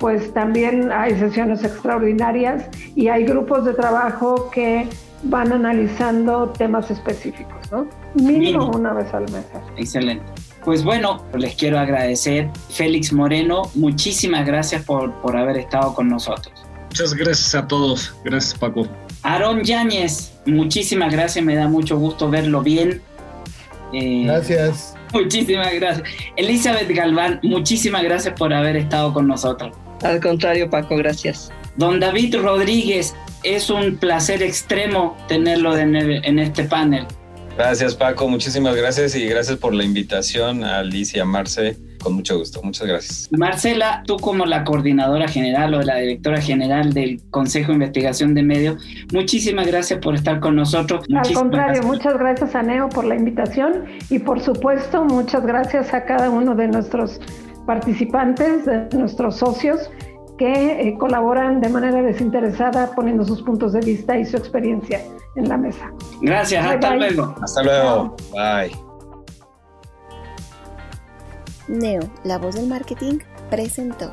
pues 0.00 0.34
también 0.34 0.90
hay 0.90 1.16
sesiones 1.16 1.62
extraordinarias 1.62 2.64
y 2.96 3.06
hay 3.06 3.24
grupos 3.24 3.64
de 3.64 3.74
trabajo 3.74 4.50
que 4.50 4.88
van 5.22 5.52
analizando 5.52 6.48
temas 6.48 6.90
específicos, 6.90 7.70
¿no? 7.70 7.86
Mínimo 8.16 8.64
Bien. 8.64 8.80
una 8.80 8.94
vez 8.94 9.14
al 9.14 9.30
mes. 9.30 9.46
Excelente. 9.76 10.24
Pues 10.64 10.82
bueno, 10.82 11.22
les 11.34 11.54
quiero 11.54 11.78
agradecer. 11.78 12.50
Félix 12.68 13.12
Moreno, 13.12 13.62
muchísimas 13.76 14.44
gracias 14.44 14.82
por, 14.82 15.12
por 15.20 15.36
haber 15.36 15.58
estado 15.58 15.94
con 15.94 16.08
nosotros. 16.08 16.61
Muchas 16.92 17.14
gracias 17.14 17.54
a 17.54 17.66
todos. 17.66 18.14
Gracias, 18.22 18.52
Paco. 18.52 18.86
Aarón 19.22 19.64
Yáñez, 19.64 20.30
muchísimas 20.44 21.10
gracias. 21.10 21.42
Me 21.42 21.54
da 21.54 21.66
mucho 21.66 21.96
gusto 21.96 22.28
verlo 22.28 22.60
bien. 22.60 23.00
Eh, 23.94 24.24
gracias. 24.26 24.94
Muchísimas 25.14 25.72
gracias. 25.72 26.06
Elizabeth 26.36 26.90
Galván, 26.90 27.40
muchísimas 27.42 28.02
gracias 28.02 28.34
por 28.38 28.52
haber 28.52 28.76
estado 28.76 29.14
con 29.14 29.26
nosotros. 29.26 29.74
Al 30.02 30.20
contrario, 30.20 30.68
Paco, 30.68 30.96
gracias. 30.98 31.50
Don 31.76 31.98
David 31.98 32.36
Rodríguez, 32.36 33.14
es 33.42 33.70
un 33.70 33.96
placer 33.96 34.42
extremo 34.42 35.16
tenerlo 35.28 35.78
en, 35.78 35.96
el, 35.96 36.22
en 36.22 36.38
este 36.38 36.64
panel. 36.64 37.06
Gracias, 37.56 37.94
Paco. 37.94 38.28
Muchísimas 38.28 38.76
gracias 38.76 39.14
y 39.16 39.24
gracias 39.24 39.56
por 39.56 39.72
la 39.72 39.84
invitación 39.84 40.62
a 40.62 40.80
Alicia 40.80 41.24
Marce. 41.24 41.78
Con 42.02 42.14
mucho 42.14 42.38
gusto. 42.38 42.60
Muchas 42.62 42.86
gracias. 42.86 43.28
Marcela, 43.32 44.02
tú 44.06 44.16
como 44.16 44.44
la 44.44 44.64
coordinadora 44.64 45.28
general 45.28 45.74
o 45.74 45.82
la 45.82 45.96
directora 45.96 46.40
general 46.40 46.92
del 46.92 47.20
Consejo 47.30 47.68
de 47.68 47.74
Investigación 47.74 48.34
de 48.34 48.42
Medios, 48.42 48.82
muchísimas 49.12 49.66
gracias 49.66 50.00
por 50.00 50.14
estar 50.14 50.40
con 50.40 50.56
nosotros. 50.56 51.04
Al 51.14 51.32
contrario, 51.32 51.82
gracias. 51.82 51.86
muchas 51.86 52.18
gracias 52.18 52.54
a 52.54 52.62
Neo 52.62 52.88
por 52.88 53.04
la 53.04 53.14
invitación 53.14 53.84
y 54.10 54.18
por 54.18 54.40
supuesto 54.40 55.04
muchas 55.04 55.44
gracias 55.46 55.94
a 55.94 56.04
cada 56.04 56.30
uno 56.30 56.54
de 56.54 56.68
nuestros 56.68 57.20
participantes, 57.66 58.64
de 58.64 58.88
nuestros 58.96 59.36
socios 59.36 59.90
que 60.38 60.88
eh, 60.88 60.96
colaboran 60.98 61.60
de 61.60 61.68
manera 61.68 62.02
desinteresada 62.02 62.94
poniendo 62.94 63.24
sus 63.24 63.42
puntos 63.42 63.72
de 63.72 63.80
vista 63.80 64.18
y 64.18 64.24
su 64.24 64.36
experiencia 64.36 65.00
en 65.36 65.48
la 65.48 65.56
mesa. 65.56 65.90
Gracias, 66.20 66.64
bye, 66.64 66.74
hasta 66.74 66.90
bye. 66.90 66.98
luego. 66.98 67.34
Hasta 67.40 67.62
luego. 67.62 68.16
Bye. 68.32 68.91
Neo, 71.68 72.02
la 72.24 72.38
voz 72.38 72.54
del 72.54 72.66
marketing, 72.66 73.18
presentó. 73.50 74.12